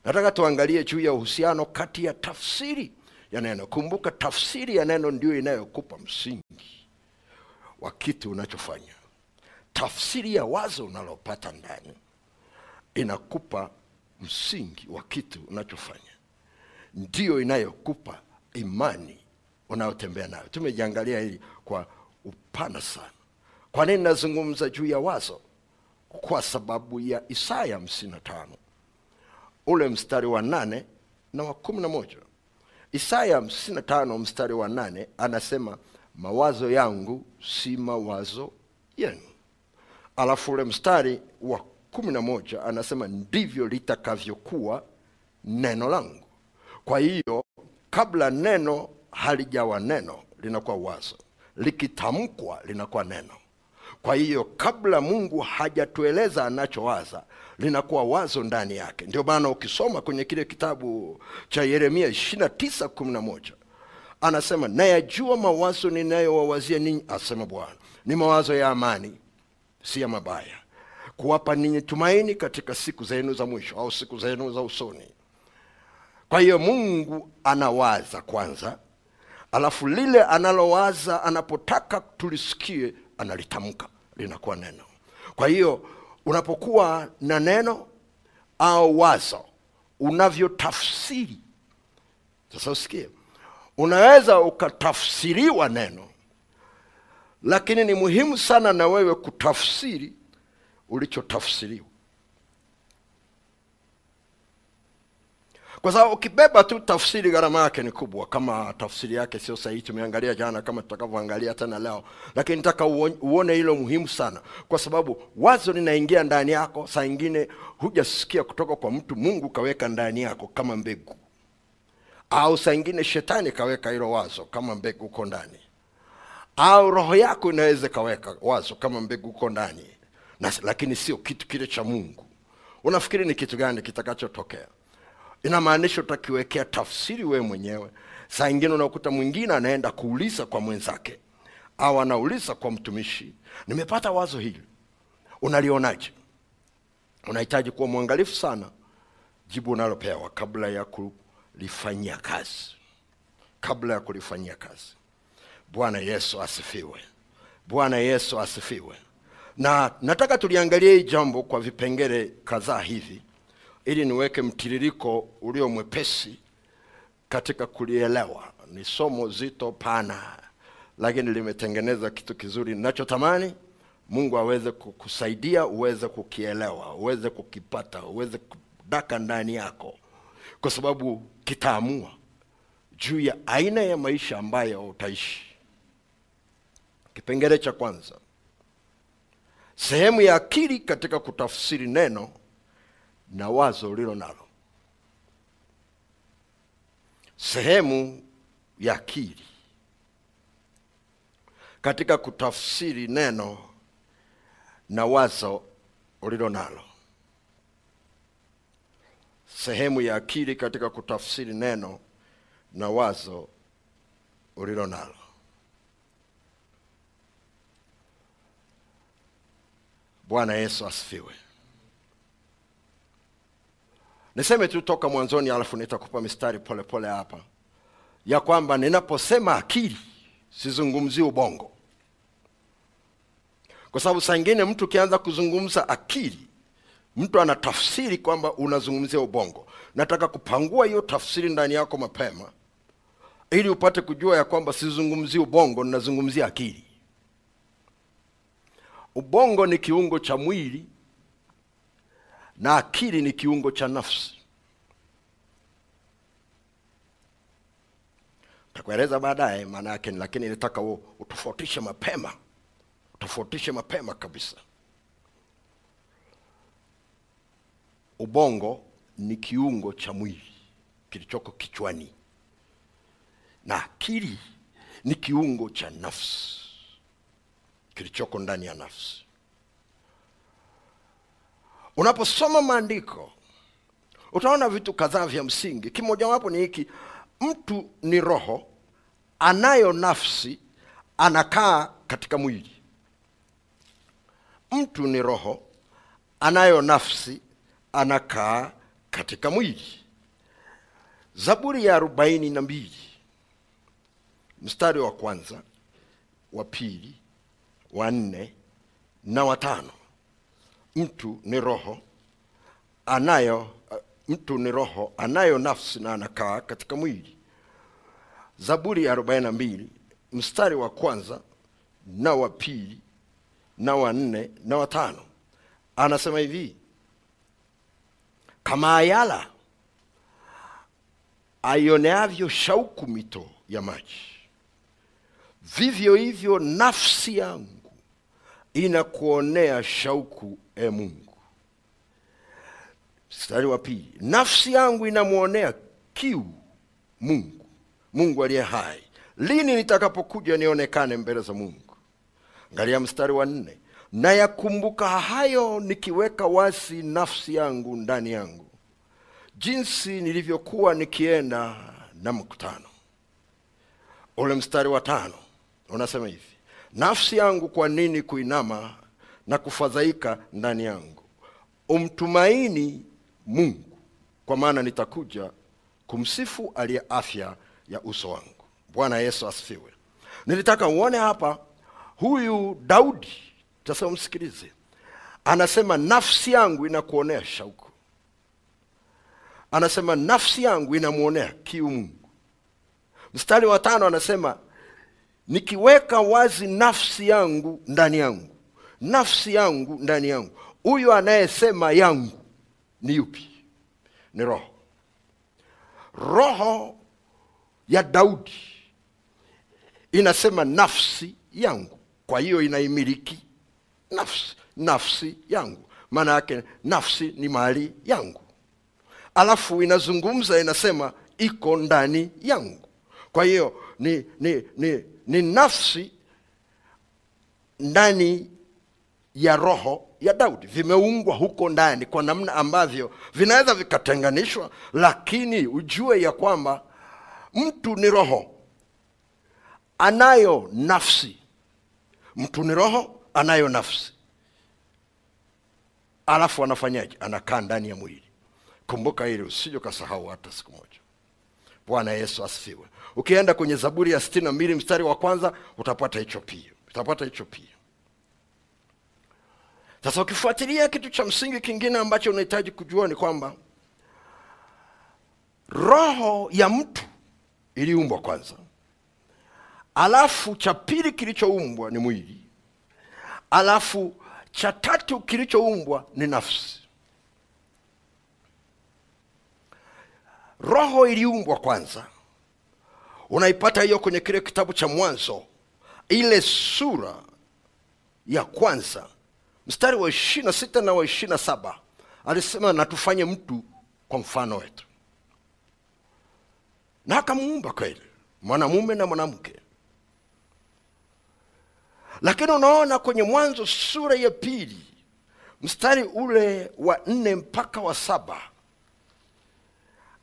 nataka 0.06 0.30
tuangalie 0.30 0.84
juu 0.84 1.00
ya 1.00 1.12
uhusiano 1.12 1.64
kati 1.64 2.04
ya 2.04 2.14
tafsiri 2.14 2.92
ya 3.32 3.40
neno. 3.40 3.66
Kumbuka 3.66 4.10
tafsiri 4.10 4.76
ya 4.76 4.84
neno 4.84 5.10
ndio 5.10 5.38
inayokupa 5.38 5.98
msingi 5.98 6.88
wa 7.80 7.90
kitu 7.90 8.30
unachofanya. 8.30 8.94
Tafsiri 9.72 10.34
ya 10.34 10.44
wazo 10.44 10.86
unalopata 10.86 11.52
ndani 11.52 11.92
inakupa 12.94 13.70
msingi 14.20 14.86
wa 14.90 15.02
kitu 15.02 15.40
unachofanya. 15.48 16.00
Ndiyo 16.94 17.40
inayokupa 17.40 18.20
imani 18.54 19.18
unayotembea 19.68 20.28
nayo. 20.28 20.48
Tumejiangalia 20.50 21.20
hili 21.20 21.40
kwa 21.64 21.86
upana 22.24 22.80
sana. 22.80 23.10
Kwa 23.72 23.86
nini 23.86 24.02
nazungumza 24.02 24.70
juu 24.70 24.86
ya 24.86 24.98
wazo? 24.98 25.40
Kwa 26.08 26.42
sababu 26.42 27.00
ya 27.00 27.22
isaya 27.28 27.74
hamsini 27.74 28.12
na 28.12 28.20
ule 29.66 29.88
mstari 29.88 30.26
wa 30.26 30.42
nane 30.42 30.84
na 31.32 31.42
wa 31.44 31.54
kumi 31.54 31.80
na 31.82 31.88
moja. 31.88 32.16
Isaya 32.92 33.34
hamsini 33.34 33.74
na 33.74 33.82
tano 33.82 34.18
mstari 34.18 34.54
wa 34.54 34.68
nane 34.68 35.08
anasema 35.18 35.78
mawazo 36.14 36.70
yangu 36.70 37.24
si 37.58 37.76
mawazo 37.76 38.52
yenu. 38.96 39.20
Alafu 40.16 40.52
ule 40.52 40.64
mstari 40.64 41.20
wa 41.40 41.60
kumi 41.90 42.12
na 42.12 42.20
moja 42.20 42.64
anasema 42.64 43.08
ndivyo 43.08 43.68
litakavyokuwa 43.68 44.82
neno 45.44 45.88
langu. 45.88 46.24
Kwa 46.84 46.98
hiyo 46.98 47.44
kabla 47.90 48.30
neno 48.30 48.88
halijawa 49.10 49.80
neno 49.80 50.22
linakuwa 50.42 50.76
wazo. 50.76 51.16
Likitamkwa 51.56 52.60
linakuwa 52.64 53.04
neno. 53.04 53.34
Kwa 54.02 54.14
hiyo 54.14 54.44
kabla 54.44 55.00
mungu 55.00 55.38
hajatueleza 55.40 56.44
anachowaza 56.46 57.22
linakuwa 57.58 58.04
wazo 58.04 58.42
ndani 58.42 58.76
yake. 58.76 59.04
Ndio 59.06 59.22
maana 59.22 59.48
ukisoma 59.48 60.00
kwenye 60.00 60.24
kile 60.24 60.44
kitabu 60.44 61.20
cha 61.48 61.62
yeremia 61.62 62.08
29 62.08 63.52
anasema 64.20 64.68
nayajua 64.68 65.36
mawazo 65.36 65.90
ninayowawazia 65.90 66.78
ninyi 66.78 67.04
asema 67.08 67.46
bwana. 67.46 67.74
Ni 68.06 68.16
mawazo 68.16 68.54
ya 68.54 68.68
amani 68.68 69.18
si 69.82 70.00
ya 70.00 70.08
mabaya. 70.08 70.56
Kuwapa 71.16 71.54
ninyi 71.54 71.82
tumaini 71.82 72.34
katika 72.34 72.74
siku 72.74 73.04
zenu 73.04 73.34
za 73.34 73.46
mwisho 73.46 73.76
au 73.76 73.92
siku 73.92 74.18
zenu 74.18 74.52
za 74.52 74.60
usoni. 74.60 75.08
Kwa 76.28 76.40
hiyo 76.40 76.58
mungu 76.58 77.30
anawaza 77.44 78.22
kwanza 78.22 78.78
alafu 79.52 79.88
lile 79.88 80.22
analowaza 80.22 81.22
anapotaka 81.22 82.00
tulisikie 82.00 82.94
analitamka 83.18 83.88
linakuwa 84.16 84.56
neno. 84.56 84.84
Kwa 85.36 85.48
hiyo 85.48 85.80
unapokuwa 86.26 87.08
na 87.20 87.40
neno 87.40 87.86
au 88.58 88.98
wazo 88.98 89.44
unavyotafsiri. 90.00 91.38
Sasa 92.52 92.70
usikie. 92.70 93.10
Unaweza 93.78 94.40
ukatafsiriwa 94.40 95.68
neno 95.68 96.08
lakini 97.42 97.84
ni 97.84 97.94
muhimu 97.94 98.38
sana 98.38 98.72
na 98.72 98.86
wewe 98.86 99.14
kutafsiri 99.14 100.12
ulichotafsiriwa 100.88 101.86
kwa 105.82 105.92
sababu 105.92 106.12
ukibeba 106.14 106.64
tu 106.64 106.80
tafsiri 106.80 107.30
gharama 107.30 107.60
yake 107.62 107.82
ni 107.82 107.92
kubwa 107.92 108.26
kama 108.26 108.74
tafsiri 108.78 109.14
yake 109.14 109.38
sio 109.38 109.56
sahihi. 109.56 109.82
Tumeangalia 109.82 110.34
jana 110.34 110.62
kama 110.62 110.82
tutakavyoangalia 110.82 111.54
tena 111.54 111.78
leo 111.78 112.04
lakini 112.34 112.56
nataka 112.56 112.86
uone 112.86 113.54
hilo 113.54 113.74
muhimu 113.74 114.08
sana 114.08 114.40
kwa 114.68 114.78
sababu 114.78 115.22
wazo 115.36 115.72
linaingia 115.72 116.22
ndani 116.24 116.52
yako. 116.52 116.86
Saa 116.86 117.04
ingine 117.04 117.48
hujasikia 117.78 118.44
kutoka 118.44 118.76
kwa 118.76 118.90
mtu 118.90 119.16
mungu 119.16 119.50
kaweka 119.50 119.88
ndani 119.88 120.22
yako 120.22 120.46
kama 120.54 120.76
mbegu 120.76 121.16
au 122.30 122.58
saa 122.58 122.72
ingine 122.72 123.04
shetani 123.04 123.52
kaweka 123.52 123.90
hilo 123.90 124.10
wazo 124.10 124.44
kama 124.44 124.74
mbegu 124.74 125.04
huko 125.04 125.24
ndani 125.26 125.58
au 126.56 126.90
roho 126.90 127.16
yako 127.16 127.52
inaweza 127.52 127.88
kaweka 127.88 128.36
wazo 128.40 128.74
kama 128.74 129.00
mbegu 129.00 129.26
huko 129.26 129.50
ndani 129.50 129.86
lakini 130.62 130.96
sio 130.96 131.16
kitu 131.16 131.48
kile 131.48 131.66
cha 131.66 131.84
mungu. 131.84 132.26
Unafikiri 132.84 133.24
ni 133.24 133.34
kitu 133.34 133.56
gani 133.56 133.82
kitakachotokea 133.82 134.66
inamaanisha 135.42 136.00
utakiwekea 136.00 136.64
tafsiri 136.64 137.24
wewe 137.24 137.42
mwenyewe. 137.46 137.90
Saa 138.28 138.48
ingine 138.50 138.74
unakuta 138.74 139.10
mwingine 139.10 139.54
anaenda 139.54 139.90
kuuliza 139.92 140.46
kwa 140.46 140.60
mwenzake. 140.60 141.18
Au 141.78 142.00
anauliza 142.00 142.54
kwa 142.54 142.70
mtumishi. 142.70 143.34
Nimepata 143.66 144.10
wazo 144.10 144.38
hili. 144.38 144.62
Unalionaje? 145.42 146.12
Unahitaji 147.26 147.70
kuwa 147.70 147.88
mwangalifu 147.88 148.34
sana. 148.34 148.70
Jibu 149.48 149.70
unalopewa 149.70 150.30
kabla 150.30 150.68
ya 150.68 150.84
kulifanyia 150.84 152.16
kazi. 152.16 152.76
Kabla 153.60 153.94
ya 153.94 154.00
kulifanyia 154.00 154.54
kazi. 154.56 154.96
Bwana 155.72 155.98
yesu 155.98 156.42
asifiwe. 156.42 157.00
Bwana 157.68 157.96
yesu 157.98 158.40
asifiwe. 158.40 158.96
Na 159.56 159.94
nataka 160.02 160.38
tuliangalia 160.38 160.92
hii 160.92 161.02
jambo 161.02 161.42
kwa 161.42 161.60
vipengele 161.60 162.32
kadhaa 162.44 162.80
hivi 162.80 163.22
ili 163.86 164.04
niweke 164.04 164.42
mtiririko 164.42 165.28
ulio 165.40 165.68
mwepesi 165.68 166.38
katika 167.28 167.66
kulielewa. 167.66 168.52
Ni 168.72 168.84
somo 168.84 169.28
zito 169.28 169.72
pana 169.72 170.38
lakini 170.98 171.30
limetengeneza 171.30 172.10
kitu 172.10 172.34
kizuri 172.34 172.74
ninachotamani. 172.74 173.54
Mungu 174.08 174.38
aweze 174.38 174.72
kukusaidia 174.72 175.66
uweze 175.66 176.08
kukielewa 176.08 176.94
uweze 176.94 177.30
kukipata 177.30 178.02
uweze 178.04 178.38
kudaka 178.38 179.18
ndani 179.18 179.54
yako. 179.54 179.98
Kwa 180.60 180.70
sababu 180.70 181.22
kitaamua 181.44 182.10
juu 182.98 183.20
ya 183.20 183.36
aina 183.46 183.82
ya 183.82 183.96
maisha 183.96 184.38
ambayo 184.38 184.88
utaishi. 184.88 185.42
Kipengele 187.14 187.58
cha 187.58 187.72
kwanza. 187.72 188.14
Sehemu 189.76 190.20
ya 190.20 190.34
akili 190.34 190.78
katika 190.78 191.18
kutafsiri 191.20 191.86
neno 191.86 192.30
na 193.30 193.48
wazo 193.50 193.90
ulilo 193.90 194.14
nalo. 194.14 194.48
Sehemu 197.36 198.22
ya 198.78 198.94
akili. 198.94 199.44
Katika 201.82 202.18
kutafsiri 202.18 203.08
neno 203.08 203.58
na 204.88 205.06
wazo 205.06 205.62
ulilo 206.22 206.48
nalo. 206.48 206.82
Sehemu 209.56 210.00
ya 210.00 210.14
akili 210.16 210.56
katika 210.56 210.90
kutafsiri 210.90 211.54
neno 211.54 212.00
na 212.72 212.88
wazo 212.90 213.48
ulilo 214.56 214.86
nalo. 214.86 215.14
Bwana 220.28 220.54
yesu 220.54 220.86
asifiwe 220.86 221.34
niseme 224.36 224.68
tu 224.68 224.82
toka 224.82 225.08
mwanzoni 225.08 225.50
alafu 225.50 225.76
nitakupa 225.76 226.20
mistari 226.20 226.58
polepole 226.58 227.08
hapa. 227.08 227.40
Ya 228.26 228.40
kwamba 228.40 228.78
ninaposema 228.78 229.56
akili 229.56 229.96
sizungumzii 230.50 231.22
ubongo. 231.22 231.70
Kwa 233.90 234.00
sababu 234.00 234.20
saa 234.20 234.36
ingine 234.36 234.64
mtu 234.64 234.84
ukianza 234.84 235.18
kuzungumza 235.18 235.88
akili 235.88 236.38
mtu 237.16 237.40
anatafsiri 237.40 238.18
kwamba 238.18 238.52
unazungumzia 238.52 239.20
ubongo. 239.20 239.66
Nataka 239.94 240.28
kupangua 240.28 240.86
hiyo 240.86 241.00
tafsiri 241.00 241.48
ndani 241.50 241.74
yako 241.74 241.96
mapema 241.96 242.50
ili 243.50 243.68
upate 243.68 244.00
kujua 244.00 244.36
ya 244.36 244.44
kwamba 244.44 244.72
sizungumzii 244.72 245.38
ubongo 245.38 245.84
ninazungumzia 245.84 246.46
akili. 246.46 246.84
Ubongo 249.14 249.66
ni 249.66 249.78
kiungo 249.78 250.18
cha 250.18 250.36
mwili 250.36 250.86
na 252.58 252.76
akili 252.76 253.22
ni 253.22 253.32
kiungo 253.32 253.70
cha 253.70 253.88
nafsi. 253.88 254.32
Takueleza 258.74 259.20
baadaye 259.20 259.64
maana 259.64 259.90
yake 259.90 260.10
lakini 260.10 260.48
nitaka 260.48 260.80
utofautishe 261.18 261.80
mapema. 261.80 262.32
Utofautishe 263.14 263.72
mapema 263.72 264.14
kabisa. 264.14 264.56
Ubongo 268.18 268.82
ni 269.18 269.36
kiungo 269.36 269.92
cha 269.92 270.12
mwili 270.12 270.52
kilichoko 271.10 271.52
kichwani. 271.52 272.14
Na 273.64 273.84
akili 273.84 274.38
ni 275.04 275.14
kiungo 275.14 275.70
cha 275.70 275.90
nafsi 275.90 276.60
kilichoko 277.94 278.38
ndani 278.38 278.66
ya 278.66 278.74
nafsi 278.74 279.25
unaposoma 281.96 282.62
maandiko 282.62 283.32
utaona 284.32 284.68
vitu 284.68 284.92
kadhaa 284.94 285.26
vya 285.26 285.44
msingi. 285.44 285.90
Kimojawapo 285.90 286.50
ni 286.50 286.58
hiki 286.58 286.86
mtu 287.40 287.90
ni 288.02 288.20
roho 288.20 288.66
anayo 289.38 289.92
nafsi 289.92 290.58
anakaa 291.18 291.92
katika 292.06 292.38
mwili. 292.38 292.70
Mtu 294.72 295.06
ni 295.06 295.22
roho 295.22 295.62
anayo 296.40 296.82
nafsi 296.82 297.40
anakaa 297.92 298.72
katika 299.10 299.50
mwili. 299.50 300.04
Zaburi 301.34 301.84
ya 301.84 301.96
arobaini 301.96 302.50
na 302.50 302.62
mbili 302.62 302.92
mstari 304.62 305.00
wa 305.00 305.12
kwanza 305.12 305.62
wa 306.52 306.64
pili 306.64 307.14
wa 307.92 308.10
nne 308.10 308.52
na 309.24 309.44
watano 309.44 309.90
mtu 310.96 311.40
ni 311.44 311.60
roho 311.60 311.98
anayo 313.06 313.70
mtu 314.28 314.58
ni 314.58 314.70
roho 314.70 315.12
anayo 315.16 315.58
nafsi 315.58 316.00
na 316.00 316.12
anakaa 316.14 316.60
katika 316.60 316.96
mwili. 316.96 317.36
Zaburi 318.58 319.04
ya 319.04 319.12
arobaini 319.12 319.44
na 319.44 319.52
mbili 319.52 319.88
mstari 320.32 320.74
wa 320.74 320.90
kwanza 320.90 321.40
na 322.06 322.34
wa 322.34 322.48
pili 322.48 323.00
na 323.78 323.96
wa 323.96 324.12
nne 324.12 324.50
na 324.64 324.76
wa 324.76 324.86
tano. 324.86 325.22
Anasema 325.96 326.38
hivi 326.38 326.76
kama 328.62 328.96
ayala 328.96 329.46
aioneavyo 331.62 332.48
shauku 332.48 333.06
mito 333.06 333.50
ya 333.68 333.82
maji 333.82 334.20
vivyo 335.76 336.14
hivyo 336.14 336.58
nafsi 336.58 337.38
yangu 337.38 337.92
inakuonea 338.74 339.82
shauku 339.82 340.58
e 340.76 340.90
mungu. 340.90 341.32
Mstari 343.30 343.66
wa 343.66 343.78
pili. 343.78 344.12
Nafsi 344.20 344.72
yangu 344.72 345.06
inamwonea 345.06 345.74
kiu 346.14 346.46
mungu 347.20 347.66
mungu 348.12 348.44
aliye 348.44 348.62
hai. 348.62 349.02
Lini 349.36 349.76
nitakapokuja 349.76 350.56
nionekane 350.56 351.16
mbele 351.16 351.40
za 351.40 351.52
mungu? 351.54 351.96
Angalia 352.72 353.00
mstari 353.00 353.32
wa 353.32 353.46
nne. 353.46 353.78
Nayakumbuka 354.12 355.08
hayo 355.08 355.80
nikiweka 355.80 356.46
wasi 356.46 357.02
nafsi 357.02 357.54
yangu 357.54 357.96
ndani 357.96 358.32
yangu. 358.32 358.66
Jinsi 359.56 360.20
nilivyokuwa 360.20 360.94
nikienda 360.94 361.76
na 362.22 362.32
mkutano. 362.32 362.86
Ule 364.36 364.54
mstari 364.54 364.88
wa 364.88 365.00
tano 365.00 365.34
unasema 365.88 366.26
hivi. 366.26 366.56
Nafsi 366.92 367.36
yangu 367.36 367.68
kwa 367.68 367.88
nini 367.88 368.22
kuinama 368.22 368.94
na 369.46 369.58
kufadhaika 369.58 370.38
ndani 370.52 370.84
yangu. 370.84 371.22
Umtumaini 371.88 373.06
mungu 373.46 373.98
kwa 374.46 374.56
maana 374.56 374.82
nitakuja 374.82 375.50
kumsifu 376.06 376.72
aliye 376.74 377.02
afya 377.08 377.56
ya 377.88 378.00
uso 378.00 378.30
wangu. 378.30 378.64
Bwana 378.92 379.18
yesu 379.18 379.48
asifiwe. 379.48 379.92
Nilitaka 380.46 380.88
uone 380.88 381.18
hapa 381.18 381.58
huyu 382.16 382.76
daudi 382.86 383.28
tasema 383.84 384.10
msikilize, 384.10 384.72
anasema 385.44 385.96
nafsi 385.96 386.52
yangu 386.52 386.86
inakuonea 386.86 387.44
shauku. 387.44 387.90
Anasema 389.70 390.16
nafsi 390.16 390.62
yangu 390.62 390.96
inamwonea 390.96 391.52
kiu 391.64 391.90
mungu. 391.90 392.30
Mstari 393.34 393.66
wa 393.66 393.78
tano 393.78 394.06
anasema 394.06 394.58
nikiweka 395.48 396.20
wazi 396.20 396.66
nafsi 396.66 397.28
yangu 397.28 397.82
ndani 397.86 398.18
yangu 398.18 398.55
nafsi 399.00 399.54
yangu 399.54 399.98
ndani 400.02 400.28
yangu. 400.28 400.50
Huyu 400.82 401.12
anayesema 401.12 401.92
yangu 401.92 402.38
ni 403.02 403.14
yupi? 403.16 403.50
Ni 404.34 404.44
roho. 404.44 404.70
Roho 406.14 406.96
ya 407.88 408.02
daudi 408.02 408.52
inasema 410.12 410.64
nafsi 410.64 411.34
yangu. 411.52 411.98
Kwa 412.26 412.40
hiyo 412.40 412.62
inaimiliki 412.62 413.38
nafsi 414.10 414.56
nafsi 414.76 415.36
yangu. 415.48 415.88
Maana 416.10 416.32
yake 416.32 416.62
nafsi 416.84 417.34
ni 417.36 417.48
mali 417.48 417.92
yangu. 418.04 418.40
Alafu 419.34 419.82
inazungumza 419.82 420.60
inasema 420.60 421.12
iko 421.38 421.76
ndani 421.76 422.30
yangu. 422.42 422.88
Kwa 423.32 423.44
hiyo 423.44 423.82
ni, 423.98 424.24
ni, 424.40 424.62
ni, 424.76 425.04
ni 425.26 425.42
nafsi 425.42 426.10
ndani 427.80 428.50
ya 429.36 429.56
roho 429.56 430.08
ya 430.20 430.32
daudi 430.32 430.66
vimeungwa 430.66 431.36
huko 431.36 431.68
ndani 431.68 432.06
kwa 432.06 432.22
namna 432.22 432.54
ambavyo 432.54 433.10
vinaweza 433.34 433.74
vikatenganishwa 433.74 434.70
lakini 434.92 435.66
ujue 435.66 436.20
ya 436.22 436.32
kwamba 436.32 436.82
mtu 437.54 437.96
ni 437.96 438.10
roho 438.10 438.54
anayo 439.98 440.70
nafsi. 440.72 441.36
Mtu 442.36 442.64
ni 442.64 442.74
roho 442.74 443.20
anayo 443.34 443.68
nafsi. 443.68 444.12
Alafu 446.26 446.64
anafanyaje? 446.64 447.16
Anakaa 447.20 447.60
ndani 447.60 447.88
ya 447.88 447.96
mwili. 447.96 448.22
Kumbuka 448.86 449.26
hili 449.26 449.42
usije 449.42 449.76
ukasahau 449.76 450.26
hata 450.26 450.52
siku 450.52 450.72
moja. 450.72 451.00
Bwana 451.86 452.12
yesu 452.12 452.44
asifiwe. 452.44 452.86
Ukienda 453.16 453.54
kwenye 453.54 453.76
zaburi 453.76 454.10
ya 454.10 454.20
sitini 454.20 454.44
na 454.44 454.52
mbili 454.52 454.74
mstari 454.74 455.04
wa 455.04 455.14
kwanza 455.14 455.52
utapata 455.78 456.18
hicho 456.18 456.40
pia. 456.40 456.70
Utapata 456.88 457.24
hicho 457.24 457.44
pia 457.44 457.75
sasa 460.06 460.22
ukifuatilia 460.22 460.88
kitu 460.88 461.10
cha 461.10 461.24
msingi 461.24 461.60
kingine 461.60 461.98
ambacho 461.98 462.30
unahitaji 462.30 462.70
kujua 462.70 463.08
ni 463.08 463.14
kwamba 463.14 463.54
roho 465.68 466.48
ya 466.52 466.68
mtu 466.68 467.02
iliumbwa 467.74 468.18
kwanza. 468.18 468.54
Alafu 469.94 470.56
cha 470.56 470.74
pili 470.74 471.12
kilichoumbwa 471.12 471.90
ni 471.90 471.98
mwili. 471.98 472.40
Alafu 473.50 474.14
cha 474.50 474.72
tatu 474.72 475.20
kilichoumbwa 475.20 476.04
ni 476.14 476.26
nafsi. 476.26 476.80
Roho 480.60 481.06
iliumbwa 481.06 481.56
kwanza. 481.56 482.06
Unaipata 483.30 483.82
hiyo 483.82 483.98
kwenye 483.98 484.20
kile 484.20 484.40
kitabu 484.40 484.72
cha 484.72 484.88
mwanzo. 484.88 485.44
Ile 486.08 486.40
sura 486.40 487.14
ya 488.26 488.44
kwanza 488.44 489.06
mstari 489.66 489.96
wa 489.96 490.08
ishiri 490.08 490.46
na 490.46 490.52
sita 490.52 490.80
na 490.80 490.92
wa 490.92 491.04
ishiri 491.04 491.30
na 491.30 491.38
saba 491.38 491.78
alisema 492.24 492.72
natufanye 492.72 493.24
mtu 493.24 493.64
kwa 494.08 494.18
mfano 494.18 494.56
wetu. 494.56 494.86
Na 497.06 497.18
akamuumba 497.18 497.72
kweli 497.72 498.02
mwanamume 498.42 498.94
na 498.94 499.06
mwanamke. 499.06 499.60
Lakini 502.22 502.52
unaona 502.52 502.98
kwenye 502.98 503.22
mwanzo 503.22 503.66
sura 503.66 504.14
ya 504.14 504.30
pili 504.30 504.86
mstari 505.62 506.02
ule 506.02 506.72
wa 506.78 507.00
nne 507.06 507.34
mpaka 507.34 507.80
wa 507.80 507.94
saba 507.94 508.40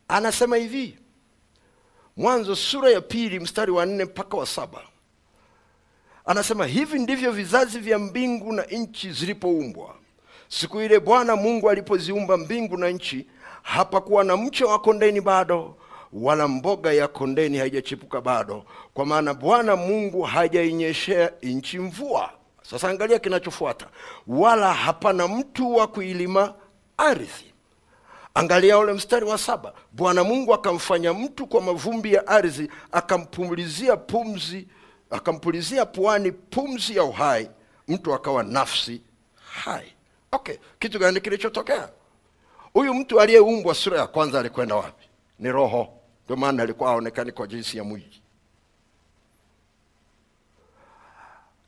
anasema 0.07 0.57
hivi. 0.57 0.97
Mwanzo 2.17 2.55
sura 2.55 2.89
ya 2.91 3.01
pili 3.01 3.39
mstari 3.39 3.71
wa 3.71 3.85
nne 3.85 4.05
mpaka 4.05 4.37
wa 4.37 4.45
saba 4.47 4.81
anasema 6.25 6.65
hivi 6.65 6.99
ndivyo 6.99 7.31
vizazi 7.31 7.79
vya 7.79 7.99
mbingu 7.99 8.53
na 8.53 8.63
nchi 8.63 9.11
zilipoumbwa. 9.11 9.95
Siku 10.47 10.81
ile 10.81 10.99
bwana 10.99 11.35
mungu 11.35 11.69
alipoziumba 11.69 12.37
mbingu 12.37 12.77
na 12.77 12.89
nchi 12.89 13.27
hapakuwa 13.61 14.23
na 14.23 14.37
mche 14.37 14.63
wa 14.65 14.79
kondeni 14.79 15.21
bado 15.21 15.75
wala 16.13 16.47
mboga 16.47 16.93
ya 16.93 17.07
kondeni 17.07 17.57
haijachipuka 17.57 18.21
bado. 18.21 18.63
Kwa 18.93 19.05
maana 19.05 19.33
bwana 19.33 19.75
mungu 19.75 20.21
hajainyeshea 20.21 21.31
nchi 21.41 21.79
mvua. 21.79 22.29
Sasa 22.61 22.89
angalia 22.89 23.19
kinachofuata. 23.19 23.87
Wala 24.27 24.73
hapana 24.73 25.27
mtu 25.27 25.75
wa 25.75 25.87
kuilima 25.87 26.53
ardhi. 26.97 27.53
Angalia 28.33 28.77
ule 28.79 28.93
mstari 28.93 29.25
wa 29.25 29.37
saba. 29.37 29.73
Bwana 29.91 30.23
mungu 30.23 30.53
akamfanya 30.53 31.13
mtu 31.13 31.47
kwa 31.47 31.61
mavumbi 31.61 32.13
ya 32.13 32.27
ardhi 32.27 32.69
akampulizia 32.91 33.97
pumzi 33.97 34.67
akampulizia 35.13 35.85
puani 35.85 36.31
pumzi 36.31 36.95
ya 36.95 37.03
uhai 37.03 37.49
mtu 37.87 38.13
akawa 38.13 38.43
nafsi 38.43 39.01
hai. 39.35 39.93
Okay 40.31 40.55
kitu 40.79 40.99
gani 40.99 41.21
kilichotokea? 41.21 41.89
Huyu 42.73 42.93
mtu 42.93 43.21
aliyeumbwa 43.21 43.75
sura 43.75 43.99
ya 43.99 44.07
kwanza 44.07 44.39
alikwenda 44.39 44.75
wapi? 44.75 45.07
Ni 45.39 45.51
roho. 45.51 45.93
Ndio 46.25 46.35
maana 46.35 46.63
alikuwa 46.63 46.91
aonekani 46.91 47.31
kwa 47.31 47.47
jinsi 47.47 47.77
ya 47.77 47.83
mwili. 47.83 48.21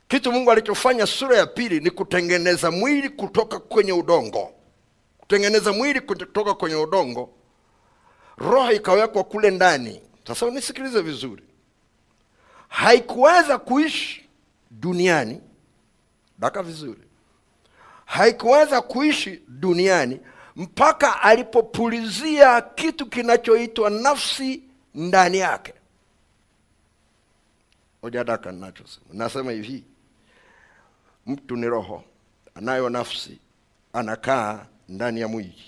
Kitu 0.08 0.32
mungu 0.32 0.50
alichofanya 0.50 1.06
sura 1.06 1.36
ya 1.36 1.46
pili 1.46 1.80
ni 1.80 1.90
kutengeneza 1.90 2.70
mwili 2.70 3.08
kutoka 3.08 3.58
kwenye 3.58 3.92
udongo. 3.92 4.52
Kutengeneza 5.18 5.72
mwili 5.72 6.00
kutoka 6.00 6.54
kwenye 6.54 6.76
udongo 6.76 7.30
roho 8.38 8.72
ikawekwa 8.72 9.24
kule 9.24 9.50
ndani. 9.50 10.02
Sasa 10.26 10.46
unisikilize 10.46 11.00
vizuri 11.00 11.42
haikuweza 12.68 13.58
kuishi 13.58 14.28
duniani 14.70 15.40
daka 16.38 16.62
vizuri. 16.62 17.00
Haikuweza 18.04 18.80
kuishi 18.80 19.42
duniani 19.48 20.20
mpaka 20.56 21.22
alipopulizia 21.22 22.60
kitu 22.60 23.06
kinachoitwa 23.06 23.90
nafsi 23.90 24.62
ndani 24.94 25.38
yake. 25.38 25.74
Hojadaka 28.00 28.52
ninachosema. 28.52 29.06
Nasema 29.12 29.52
hivi 29.52 29.84
mtu 31.26 31.56
ni 31.56 31.66
roho 31.66 32.04
anayo 32.54 32.88
nafsi 32.90 33.38
anakaa 33.92 34.66
ndani 34.88 35.20
ya 35.20 35.28
mwili. 35.28 35.64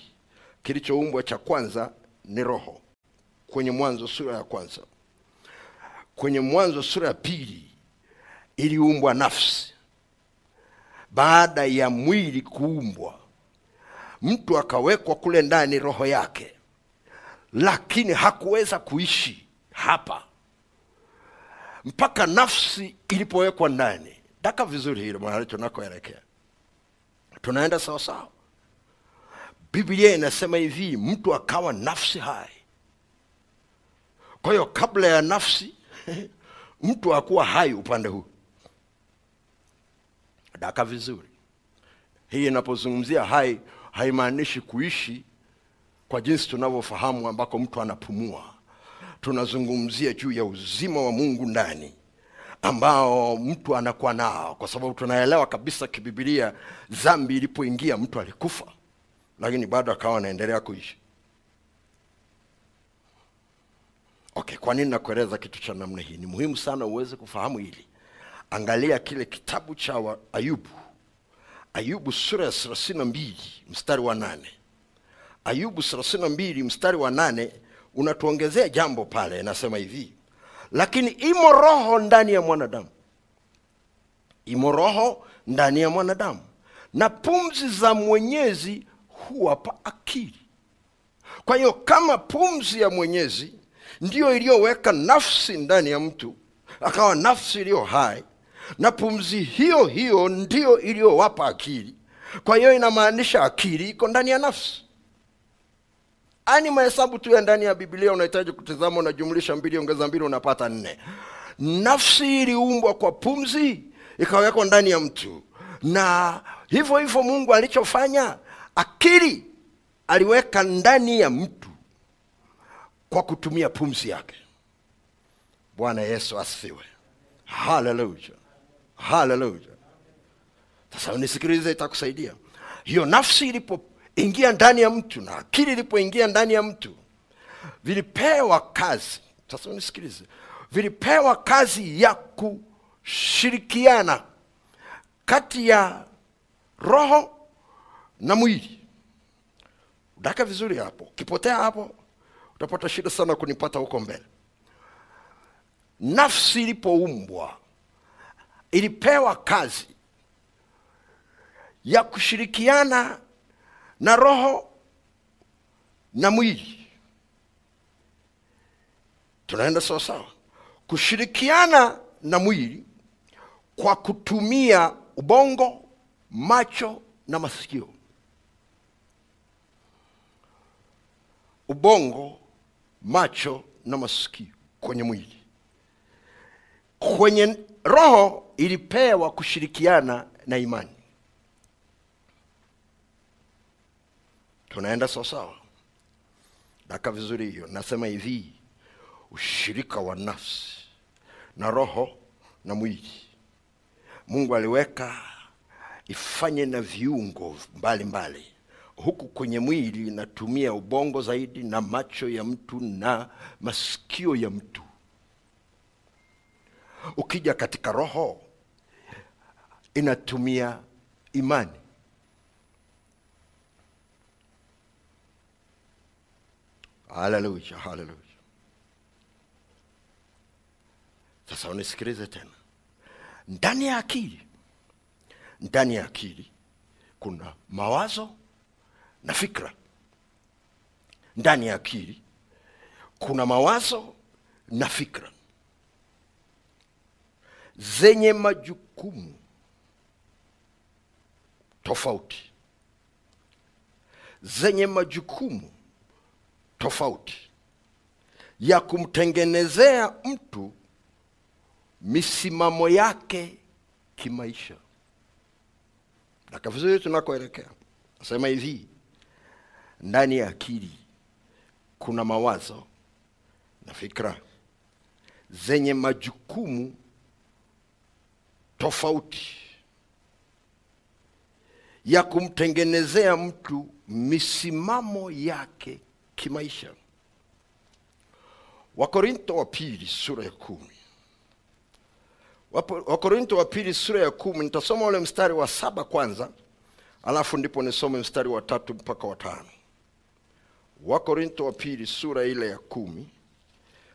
Kilichoumbwa 0.63 1.23
cha 1.23 1.37
kwanza 1.37 1.91
ni 2.25 2.43
roho 2.43 2.81
kwenye 3.47 3.71
mwanzo 3.71 4.07
sura 4.07 4.35
ya 4.37 4.43
kwanza 4.43 4.81
kwenye 6.19 6.39
mwanzo 6.39 6.83
sura 6.83 7.07
ya 7.07 7.13
pili 7.13 7.71
iliumbwa 8.57 9.13
nafsi. 9.13 9.73
Baada 11.11 11.65
ya 11.65 11.89
mwili 11.89 12.41
kuumbwa 12.41 13.19
mtu 14.21 14.57
akawekwa 14.57 15.15
kule 15.15 15.41
ndani 15.41 15.79
roho 15.79 16.05
yake 16.05 16.55
lakini 17.53 18.13
hakuweza 18.13 18.79
kuishi 18.79 19.47
hapa. 19.73 20.23
Mpaka 21.85 22.27
nafsi 22.27 22.95
ilipowekwa 23.09 23.69
ndani. 23.69 24.15
Daka 24.41 24.65
vizuri 24.65 25.01
hilo 25.01 25.19
mahali 25.19 25.45
tunakoelekea. 25.45 26.21
Tunaenda 27.41 27.79
sawasawa 27.79 28.27
biblia 29.73 30.15
inasema 30.15 30.57
hivi 30.57 30.97
mtu 30.97 31.35
akawa 31.35 31.73
nafsi 31.73 32.19
hai. 32.19 32.49
Kwa 34.41 34.51
hiyo 34.51 34.65
kabla 34.65 35.07
ya 35.07 35.21
nafsi 35.21 35.73
mtu 36.83 37.15
akuwa 37.15 37.45
hai 37.45 37.73
upande 37.73 38.09
huu. 38.09 38.25
Daka 40.59 40.85
vizuri. 40.85 41.29
Hii 42.27 42.47
inapozungumzia 42.47 43.23
hai 43.23 43.59
haimaanishi 43.91 44.61
kuishi 44.61 45.23
kwa 46.09 46.21
jinsi 46.21 46.49
tunavyofahamu 46.49 47.27
ambako 47.27 47.59
mtu 47.59 47.81
anapumua. 47.81 48.43
Tunazungumzia 49.21 50.13
juu 50.13 50.31
ya 50.31 50.45
uzima 50.45 51.01
wa 51.01 51.11
mungu 51.11 51.45
ndani 51.45 51.93
ambao 52.61 53.37
mtu 53.37 53.75
anakuwa 53.75 54.13
nao 54.13 54.55
kwa 54.55 54.67
sababu 54.67 54.93
tunaelewa 54.93 55.45
kabisa 55.45 55.87
kibibilia 55.87 56.53
dhambi 56.89 57.37
ilipoingia 57.37 57.97
mtu 57.97 58.19
alikufa 58.19 58.65
lakini 59.39 59.65
bado 59.65 59.91
akawa 59.91 60.17
anaendelea 60.17 60.59
kuishi 60.59 60.97
okay 64.35 64.57
kwa 64.57 64.73
nini 64.73 64.89
nakueleza 64.89 65.37
kitu 65.37 65.61
cha 65.61 65.73
namna 65.73 66.01
hii? 66.01 66.17
Ni 66.17 66.25
muhimu 66.25 66.57
sana 66.57 66.85
uweze 66.85 67.15
kufahamu 67.15 67.57
hili. 67.57 67.87
Angalia 68.49 68.99
kile 68.99 69.25
kitabu 69.25 69.75
cha 69.75 70.15
ayubu. 70.33 70.69
Ayubu 71.73 72.11
sura 72.11 72.45
ya 72.45 72.51
thelathini 72.51 72.99
na 72.99 73.05
mbili 73.05 73.37
mstari 73.69 74.01
wa 74.01 74.15
nane. 74.15 74.49
Ayubu 75.45 75.83
thelathini 75.83 76.23
na 76.23 76.29
mbili 76.29 76.63
mstari 76.63 76.97
wa 76.97 77.11
nane 77.11 77.51
unatuongezea 77.95 78.69
jambo 78.69 79.05
pale 79.05 79.43
nasema 79.43 79.77
hivi. 79.77 80.13
Lakini 80.71 81.07
imo 81.11 81.51
roho 81.51 81.99
ndani 81.99 82.33
ya 82.33 82.41
mwanadamu. 82.41 82.87
Imo 84.45 84.71
roho 84.71 85.25
ndani 85.47 85.81
ya 85.81 85.89
mwanadamu. 85.89 86.39
Na 86.93 87.09
pumzi 87.09 87.69
za 87.69 87.93
mwenyezi 87.93 88.87
huwapa 89.07 89.75
akili. 89.83 90.39
Kwa 91.45 91.57
hiyo 91.57 91.73
kama 91.73 92.17
pumzi 92.17 92.81
ya 92.81 92.89
mwenyezi 92.89 93.53
ndiyo 94.01 94.35
iliyoweka 94.35 94.91
nafsi 94.91 95.57
ndani 95.57 95.89
ya 95.91 95.99
mtu 95.99 96.35
akawa 96.81 97.15
nafsi 97.15 97.61
iliyo 97.61 97.83
hai 97.83 98.23
na 98.77 98.91
pumzi 98.91 99.39
hiyo 99.43 99.85
hiyo 99.85 100.29
ndiyo 100.29 100.79
iliyowapa 100.81 101.47
akili. 101.47 101.95
Kwa 102.43 102.57
hiyo 102.57 102.73
inamaanisha 102.73 103.43
akili 103.43 103.89
iko 103.89 104.07
ndani 104.07 104.29
ya 104.29 104.37
nafsi. 104.39 104.83
Ani 106.45 106.69
mahesabu 106.69 107.19
tu 107.19 107.31
ya 107.31 107.41
ndani 107.41 107.65
ya 107.65 107.75
biblia 107.75 108.13
unahitaji 108.13 108.51
kutizama 108.51 108.99
unajumlisha 108.99 109.55
mbili 109.55 109.77
ongeza 109.77 110.07
mbili 110.07 110.23
unapata 110.23 110.69
nne. 110.69 110.99
Nafsi 111.59 112.41
iliumbwa 112.41 112.93
kwa 112.93 113.11
pumzi 113.11 113.83
ikawekwa 114.19 114.65
ndani 114.65 114.89
ya 114.89 114.99
mtu. 114.99 115.43
Na 115.83 116.41
hivyo 116.67 116.97
hivyo 116.97 117.23
mungu 117.23 117.53
alichofanya 117.53 118.37
akili 118.75 119.45
aliweka 120.07 120.63
ndani 120.63 121.19
ya 121.19 121.29
mtu 121.29 121.69
kwa 123.09 123.23
kutumia 123.23 123.69
pumzi 123.69 124.09
yake. 124.09 124.35
Bwana 125.77 126.01
yesu 126.01 126.39
asifiwe. 126.39 126.83
Haleluya 127.45 128.29
haleluya 128.95 129.61
sasa 130.93 131.13
unisikilize 131.13 131.71
itakusaidia. 131.71 132.33
Hiyo 132.83 133.05
nafsi 133.05 133.47
ilipoingia 133.49 134.51
ndani 134.51 134.81
ya 134.81 134.89
mtu 134.89 135.21
na 135.21 135.37
akili 135.37 135.71
ilipoingia 135.71 136.27
ndani 136.27 136.53
ya 136.53 136.63
mtu 136.63 136.95
vilipewa 137.83 138.59
kazi. 138.71 139.19
Sasa 139.51 139.69
unisikilize. 139.69 140.23
Vilipewa 140.71 141.35
kazi 141.35 142.01
ya 142.01 142.13
kushirikiana 142.15 144.23
kati 145.25 145.67
ya 145.67 146.05
roho 146.79 147.47
na 148.19 148.35
mwili. 148.35 148.79
Daka 150.17 150.45
vizuri 150.45 150.77
hapo. 150.77 151.03
Ukipotea 151.03 151.55
hapo 151.55 151.95
utapata 152.59 152.89
shida 152.89 153.09
sana 153.09 153.35
kunipata 153.35 153.79
huko 153.79 153.99
mbele. 153.99 154.23
Nafsi 155.99 156.61
ilipoumbwa 156.63 157.57
ilipewa 158.71 159.35
kazi 159.35 159.87
ya 161.85 162.03
kushirikiana 162.03 163.19
na 163.99 164.15
roho 164.15 164.69
na 166.13 166.31
mwili. 166.31 166.87
Tunaenda 169.47 169.81
sawasawa 169.81 170.25
kushirikiana 170.87 171.99
na 172.21 172.39
mwili 172.39 172.83
kwa 173.75 173.95
kutumia 173.95 174.93
ubongo 175.17 175.85
macho 176.31 177.01
na 177.27 177.39
masikio. 177.39 177.89
Ubongo 181.67 182.39
macho 183.01 183.63
na 183.85 183.97
masikio 183.97 184.47
kwenye 184.79 185.03
mwili. 185.03 185.43
Kwenye 186.99 187.57
roho 187.83 188.53
ilipewa 188.57 189.31
kushirikiana 189.31 190.25
na 190.47 190.57
imani. 190.57 190.89
Tunaenda 194.69 195.07
sawasawa 195.07 195.55
daka 196.87 197.11
vizuri 197.11 197.51
hiyo. 197.51 197.67
Nasema 197.67 198.07
hivi 198.07 198.53
ushirika 199.31 199.99
wa 199.99 200.15
nafsi 200.15 200.75
na 201.57 201.71
roho 201.71 202.09
na 202.65 202.75
mwili. 202.75 203.11
Mungu 204.27 204.55
aliweka 204.55 205.21
ifanye 206.07 206.65
na 206.65 206.81
viungo 206.81 207.55
mbalimbali 207.75 208.03
mbali. 208.39 208.45
Huku 209.03 209.27
kwenye 209.27 209.59
mwili 209.59 210.07
inatumia 210.07 210.73
ubongo 210.73 211.21
zaidi 211.21 211.63
na 211.63 211.81
macho 211.81 212.29
ya 212.29 212.43
mtu 212.43 212.79
na 212.79 213.29
masikio 213.61 214.35
ya 214.35 214.49
mtu. 214.49 214.83
Ukija 217.17 217.53
katika 217.53 217.91
roho 217.91 218.41
inatumia 219.93 220.79
imani. 221.33 221.71
Haleluya 227.09 227.77
haleluya. 227.77 228.15
Sasa 231.49 231.69
unisikilize 231.69 232.27
tena. 232.27 232.51
Ndani 233.47 233.85
ya 233.85 233.97
akili 233.97 234.41
ndani 235.61 235.95
ya 235.95 236.05
akili 236.05 236.51
kuna 237.19 237.53
mawazo 237.69 238.29
na 239.23 239.33
fikra. 239.33 239.73
Ndani 241.37 241.67
ya 241.67 241.75
akili 241.75 242.21
kuna 243.19 243.45
mawazo 243.45 244.13
na 244.67 244.89
fikra. 244.89 245.31
Zenye 247.77 248.33
majukumu 248.33 249.35
tofauti. 251.83 252.51
Zenye 254.41 254.87
majukumu 254.87 255.71
tofauti. 256.77 257.49
Ya 258.59 258.79
kumtengenezea 258.81 260.13
mtu 260.23 260.73
misimamo 262.01 262.89
yake 262.89 263.57
kimaisha. 264.15 264.75
Naka 266.51 266.69
vizuri 266.69 266.99
tunakoelekea. 266.99 267.69
Nasema 268.19 268.47
hivi 268.47 268.87
ndani 270.01 270.37
ya 270.37 270.47
akili 270.49 270.91
kuna 271.99 272.25
mawazo 272.25 272.83
na 273.85 273.93
fikra 273.93 274.41
zenye 275.49 275.93
majukumu 275.93 276.95
tofauti 278.77 279.55
ya 282.05 282.23
kumtengenezea 282.23 283.37
mtu 283.37 283.87
misimamo 284.07 285.31
yake 285.31 285.99
kimaisha. 286.35 286.93
Wakorinto 288.95 289.55
wa 289.55 289.65
pili 289.65 290.05
sura 290.07 290.43
ya 290.43 290.51
kumi. 290.51 290.89
Wakorinto 293.05 293.57
wa 293.57 293.65
pili 293.65 293.93
sura 293.93 294.21
ya 294.21 294.31
kumi 294.31 294.59
nitasoma 294.59 295.05
ule 295.05 295.19
mstari 295.19 295.53
wa 295.53 295.67
saba 295.67 296.03
kwanza 296.03 296.49
alafu 297.23 297.57
ndipo 297.57 297.81
nisome 297.83 298.19
mstari 298.19 298.49
wa 298.49 298.61
tatu 298.61 298.93
mpaka 298.93 299.27
wa 299.27 299.35
tano 299.35 299.69
wakorinto 301.05 301.65
wa 301.65 301.71
pili 301.71 302.07
sura 302.07 302.43
ile 302.45 302.67
ya 302.69 302.77
kumi. 302.77 303.29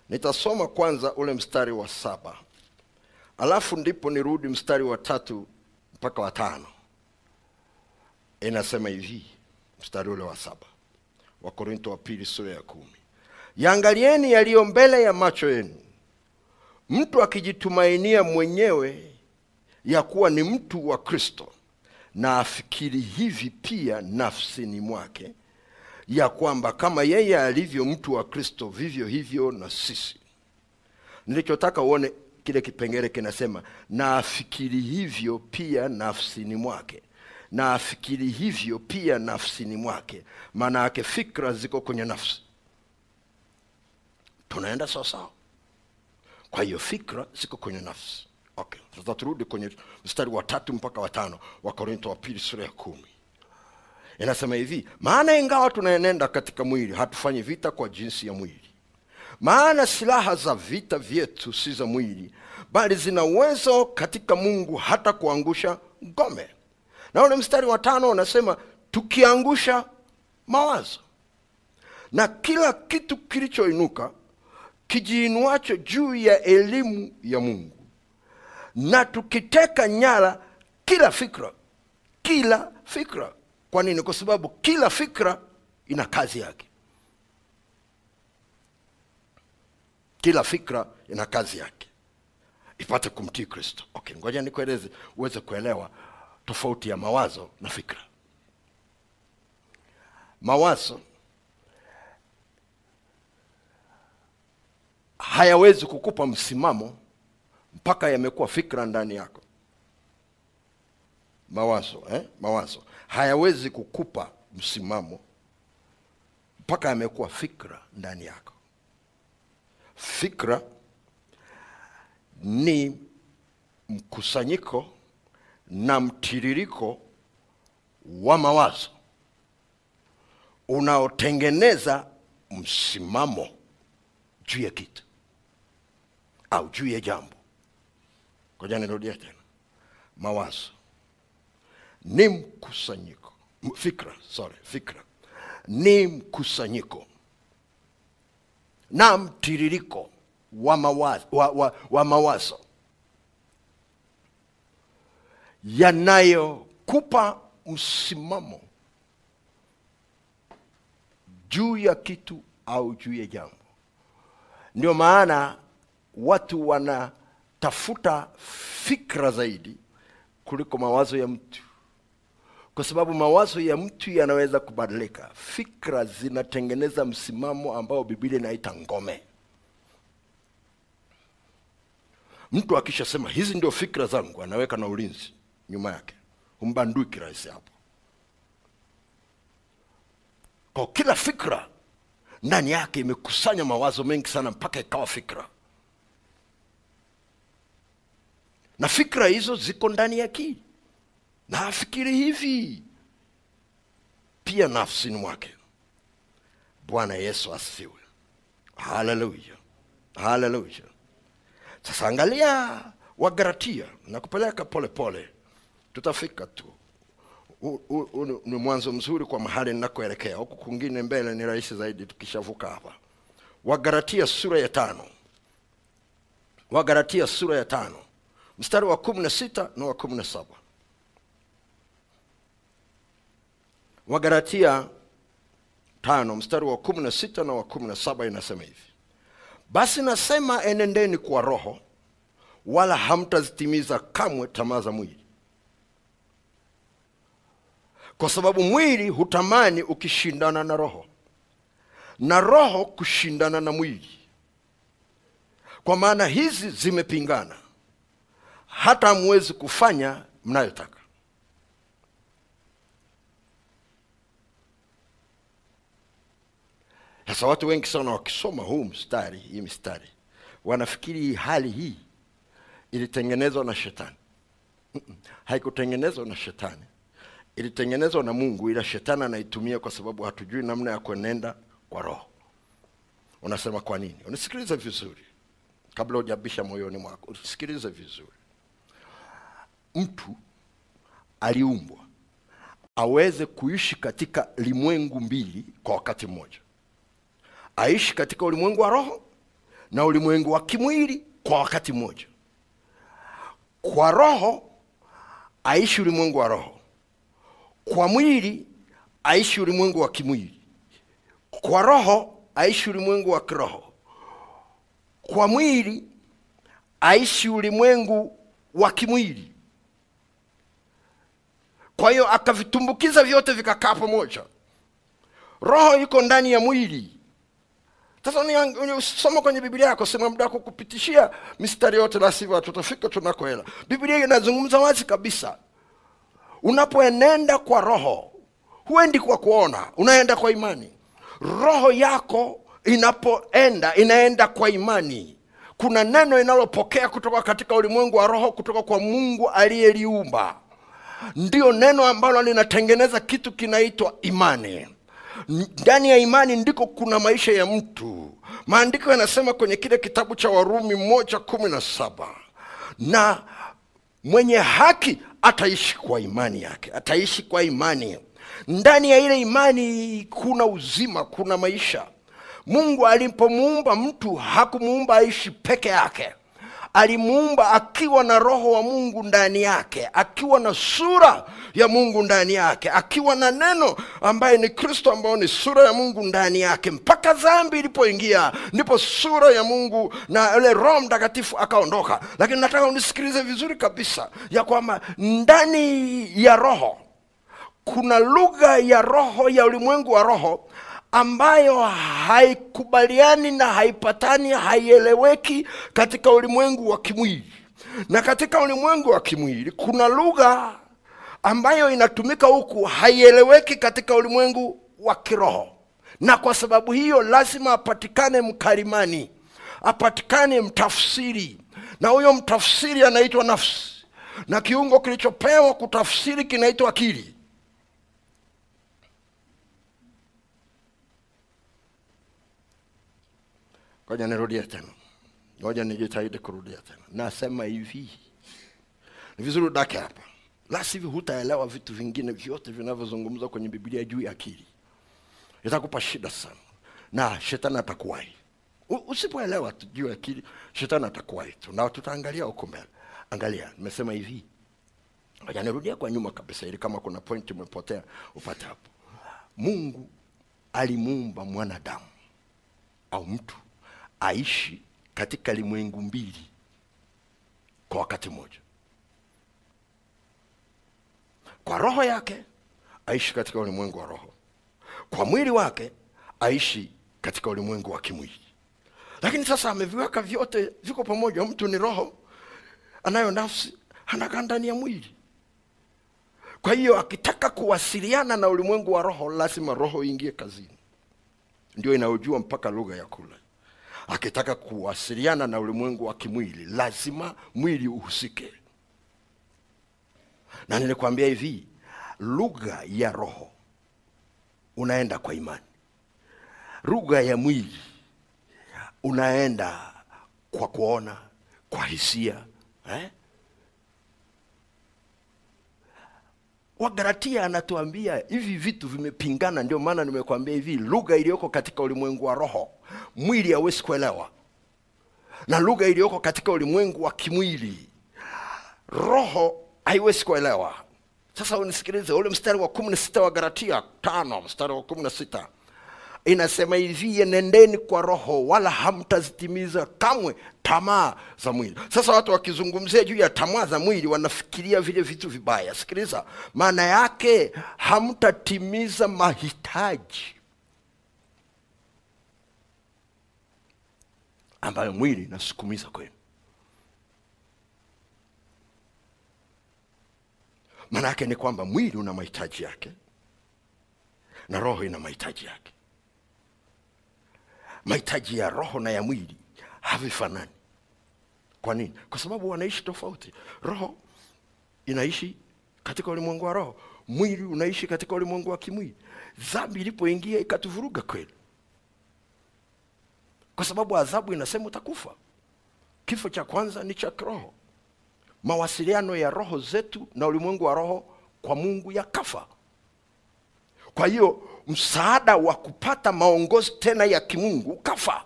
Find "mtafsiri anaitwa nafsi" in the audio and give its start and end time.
422.32-423.90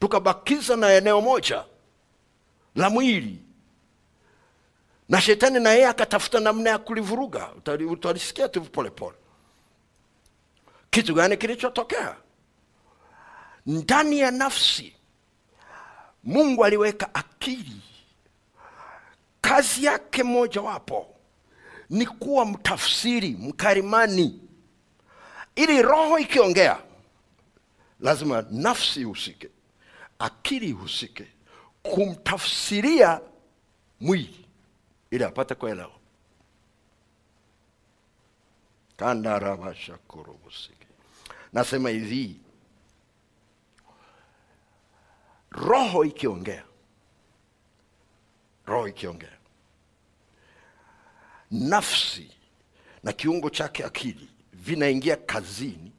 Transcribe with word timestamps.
Tukabakiza 0.00 0.76
na 0.76 0.92
eneo 0.92 1.20
moja 1.20 1.64
la 2.76 2.90
mwili. 2.90 3.38
Na 5.08 5.20
shetani 5.20 5.60
na 5.60 5.70
yeye 5.70 5.86
akatafuta 5.86 6.40
namna 6.40 6.70
ya 6.70 6.78
kulivuruga. 6.78 7.48
Utalisikia 7.90 8.48
tu 8.48 8.62
polepole. 8.62 9.16
Kitu 10.90 11.14
gani 11.14 11.36
kilichotokea 11.36 12.16
ndani 13.66 14.18
ya 14.18 14.30
nafsi 14.30 14.96
mungu 16.24 16.64
aliweka 16.64 17.14
akili. 17.14 17.80
Kazi 19.40 19.84
yake 19.84 20.22
mojawapo 20.22 21.14
ni 21.90 22.06
kuwa 22.06 22.46
mtafsiri 22.46 23.30
mkarimani. 23.30 24.40
Ili 25.56 25.82
roho 25.82 26.18
ikiongea 26.18 26.78
lazima 28.00 28.44
nafsi 28.50 29.00
ihusike 29.00 29.48
akili 30.18 30.68
ihusike 30.68 31.26
kumtafsiria 31.82 33.20
mwili 34.00 34.46
ili 35.10 35.24
apate 35.24 35.54
kuelewa. 35.54 35.92
Kandarabashakurubusike 38.96 40.86
nasema 41.52 41.88
hivi 41.90 42.40
roho 45.52 46.04
ikiongea. 46.04 46.64
Roho 48.66 48.88
ikiongea. 48.88 49.38
Nafsi 51.50 52.30
na 53.02 53.12
kiungo 53.12 53.50
chake 53.50 53.84
akili 53.84 54.28
vinaingia 54.52 55.16
kazini 55.16 55.92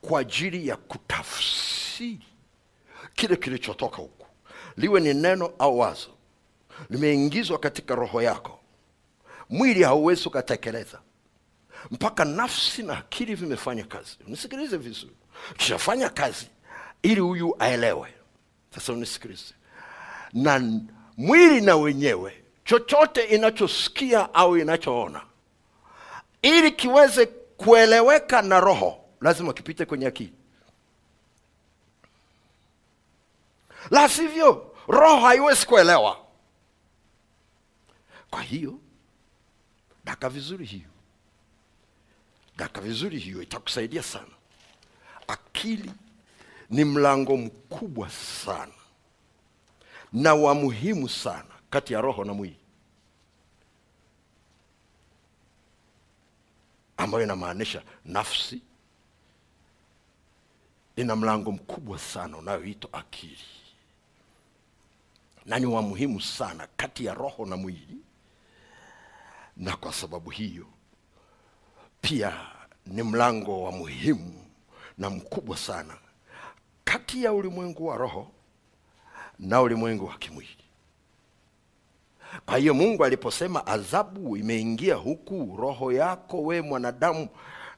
kwa 0.00 0.20
ajili 0.20 0.68
ya 0.68 0.76
kutafsiri 0.76 2.26
kile 3.14 3.36
kilichotoka 3.36 3.96
huku. 3.96 4.26
Liwe 4.76 5.00
ni 5.00 5.14
neno 5.14 5.52
au 5.58 5.78
wazo 5.78 6.10
limeingizwa 6.90 7.58
katika 7.58 7.94
roho 7.94 8.22
yako. 8.22 8.60
Mwili 9.50 9.82
hauwezi 9.82 10.28
ukatekeleza. 10.28 11.00
Mpaka 11.90 12.24
nafsi 12.24 12.82
na 12.82 12.98
akili 12.98 13.34
vimefanya 13.34 13.84
kazi. 13.84 14.16
Unisikilize 14.26 14.76
vizuri. 14.76 15.16
Kishafanya 15.56 16.08
kazi 16.08 16.46
ili 17.02 17.20
huyu 17.20 17.56
aelewe 17.58 18.14
unisikilize 18.92 19.54
na 20.32 20.80
mwili 21.16 21.60
na 21.60 21.76
wenyewe 21.76 22.44
chochote 22.64 23.22
inachosikia 23.24 24.34
au 24.34 24.56
inachoona 24.58 25.22
ili 26.42 26.70
kiweze 26.72 27.26
kueleweka 27.26 28.42
na 28.42 28.60
roho 28.60 29.04
lazima 29.20 29.52
kipite 29.52 29.84
kwenye 29.84 30.06
akili. 30.06 30.32
La 33.90 34.08
sivyo 34.08 34.76
roho 34.88 35.20
haiwezi 35.26 35.66
kuelewa. 35.66 36.26
Kwa 38.30 38.42
hiyo 38.42 38.78
daka 40.04 40.28
vizuri 40.28 40.66
hiyo. 40.66 40.88
Daka 42.56 42.80
vizuri 42.80 43.18
hiyo 43.18 43.42
itakusaidia 43.42 44.02
sana. 44.02 44.26
Akili 45.28 45.92
ni 46.70 46.84
mlango 46.84 47.36
mkubwa 47.36 48.10
sana. 48.10 48.72
Na 50.12 50.34
wa 50.34 50.54
muhimu 50.54 51.08
sana 51.08 51.44
kati 51.70 51.92
ya 51.92 52.00
roho 52.00 52.24
na 52.24 52.34
mwili. 52.34 52.56
Ambayo 56.96 57.24
inamaanisha 57.24 57.82
nafsi. 58.04 58.60
Ina 60.96 61.16
mlango 61.16 61.52
mkubwa 61.52 61.98
sana 61.98 62.36
unayoitwa 62.36 62.92
akili. 62.92 63.38
Na 65.46 65.58
ni 65.58 65.66
wa 65.66 65.82
muhimu 65.82 66.20
sana 66.20 66.68
kati 66.76 67.04
ya 67.04 67.14
roho 67.14 67.46
na 67.46 67.56
mwili. 67.56 67.96
Na 69.56 69.76
kwa 69.76 69.92
sababu 69.92 70.30
hiyo 70.30 70.66
pia 72.00 72.46
ni 72.86 73.02
mlango 73.02 73.62
wa 73.62 73.72
muhimu 73.72 74.46
na 74.98 75.10
mkubwa 75.10 75.56
sana 75.56 75.94
kati 76.92 77.24
ya 77.24 77.32
ulimwengu 77.32 77.86
wa 77.86 77.96
roho 77.96 78.30
na 79.38 79.62
ulimwengu 79.62 80.06
wa 80.06 80.18
kimwili. 80.18 80.56
Kwa 82.46 82.58
hiyo 82.58 82.74
mungu 82.74 83.04
aliposema 83.04 83.66
adhabu 83.66 84.36
imeingia 84.36 84.94
huku 84.94 85.56
roho 85.60 85.92
yako 85.92 86.42
we 86.42 86.60
mwanadamu 86.60 87.28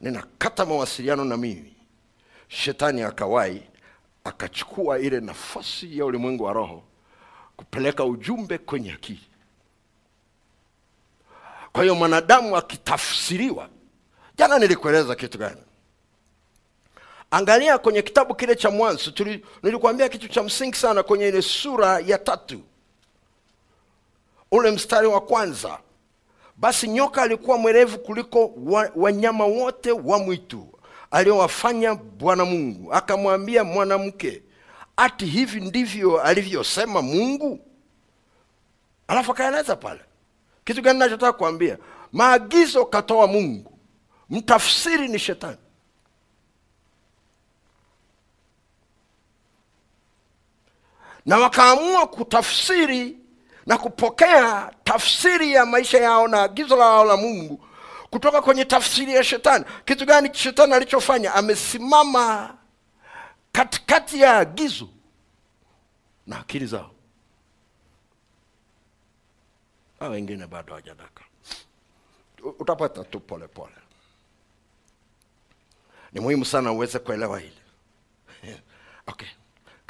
ninakata 0.01 0.67
mawasiliano 0.67 1.25
na 1.25 1.37
mimi. 1.37 1.75
Shetani 2.49 3.03
akawai 3.03 3.63
akachukua 4.25 4.99
ile 4.99 5.21
nafasi 5.21 5.99
ya 5.99 6.05
ulimwengu 6.05 6.45
wa 6.45 6.53
roho 6.53 6.83
kupeleka 7.57 8.05
ujumbe 8.05 8.59
kwenye 8.59 8.93
akili. 8.93 9.27
Kwa 11.73 11.83
hiyo 11.83 11.95
mwanadamu 11.95 12.57
akitafsiriwa 12.57 13.69
jana 14.37 14.59
nilikueleza 14.59 15.15
kitu 15.15 15.39
gani 15.39 15.61
angalia 17.33 17.79
kwenye 17.79 18.03
kitabu 18.03 18.35
kile 18.35 18.55
cha 18.57 18.71
mwanzo. 18.71 19.13
Nilikuambia 19.63 20.09
kitu 20.09 20.29
cha 20.29 20.43
msingi 20.43 20.77
sana 20.77 21.03
kwenye 21.03 21.29
ile 21.29 21.43
sura 21.43 21.99
ya 22.01 22.19
tatu. 22.19 22.61
Ule 24.51 24.71
mstari 24.71 25.07
wa 25.07 25.21
kwanza. 25.21 25.79
Basi 26.57 26.89
nyoka 26.89 27.23
alikuwa 27.23 27.59
mwerevu 27.59 27.99
kuliko 27.99 28.53
wa- 28.57 28.91
wanyama 28.97 29.45
wote 29.45 29.93
wa 29.93 30.19
mwitu 30.19 30.69
aliowafanya 31.11 31.95
bwana 31.95 32.45
mungu. 32.45 32.93
Akamwambia 32.93 33.65
mwanamke 33.65 34.43
ati 34.97 35.27
hivi 35.27 35.61
ndivyo 35.61 36.21
alivyosema 36.23 37.03
mungu? 37.03 37.61
Alafu 39.09 39.33
akaeleza 39.33 39.77
pale. 39.77 40.01
Kitu 40.65 40.83
gani 40.83 40.99
nachotaka 40.99 41.33
kuambia? 41.33 41.79
Maagizo 42.13 42.85
katoa 42.87 43.27
mungu. 43.27 43.73
Mtafsiri 44.31 45.09
ni 45.09 45.19
shetani 45.19 45.57
na 51.27 51.39
wakaamua 51.39 52.07
kutafsiri 52.07 53.19
na 53.67 53.79
kupokea 53.79 54.73
tafsiri 54.85 55.53
ya 55.53 55.67
maisha 55.67 55.99
yao 55.99 56.29
na 56.29 56.43
agizo 56.43 56.77
lao 56.77 57.05
la 57.05 57.17
mungu 57.17 57.65
kutoka 58.11 58.43
kwenye 58.43 58.65
tafsiri 58.65 59.15
ya 59.15 59.25
shetani. 59.25 59.65
Kitu 59.85 60.07
gani 60.07 60.35
shetani 60.35 60.73
alichofanya? 60.75 61.35
Amesimama 61.35 62.57
katikati 63.53 64.21
ya 64.21 64.37
agizo 64.37 64.89
na 66.27 66.41
akili 66.41 66.67
zao. 66.67 66.91
A 70.01 70.09
wengine 70.09 70.47
bado 70.47 70.69
hawajadaka 70.69 71.25
utapata 72.59 73.05
tu 73.05 73.21
pole 73.21 73.49
pole. 73.49 73.73
Ni 76.13 76.21
muhimu 76.21 76.45
sana 76.45 76.73
uweze 76.73 76.99
kuelewa 76.99 77.39
hili. 77.41 77.59
Okay 79.07 79.29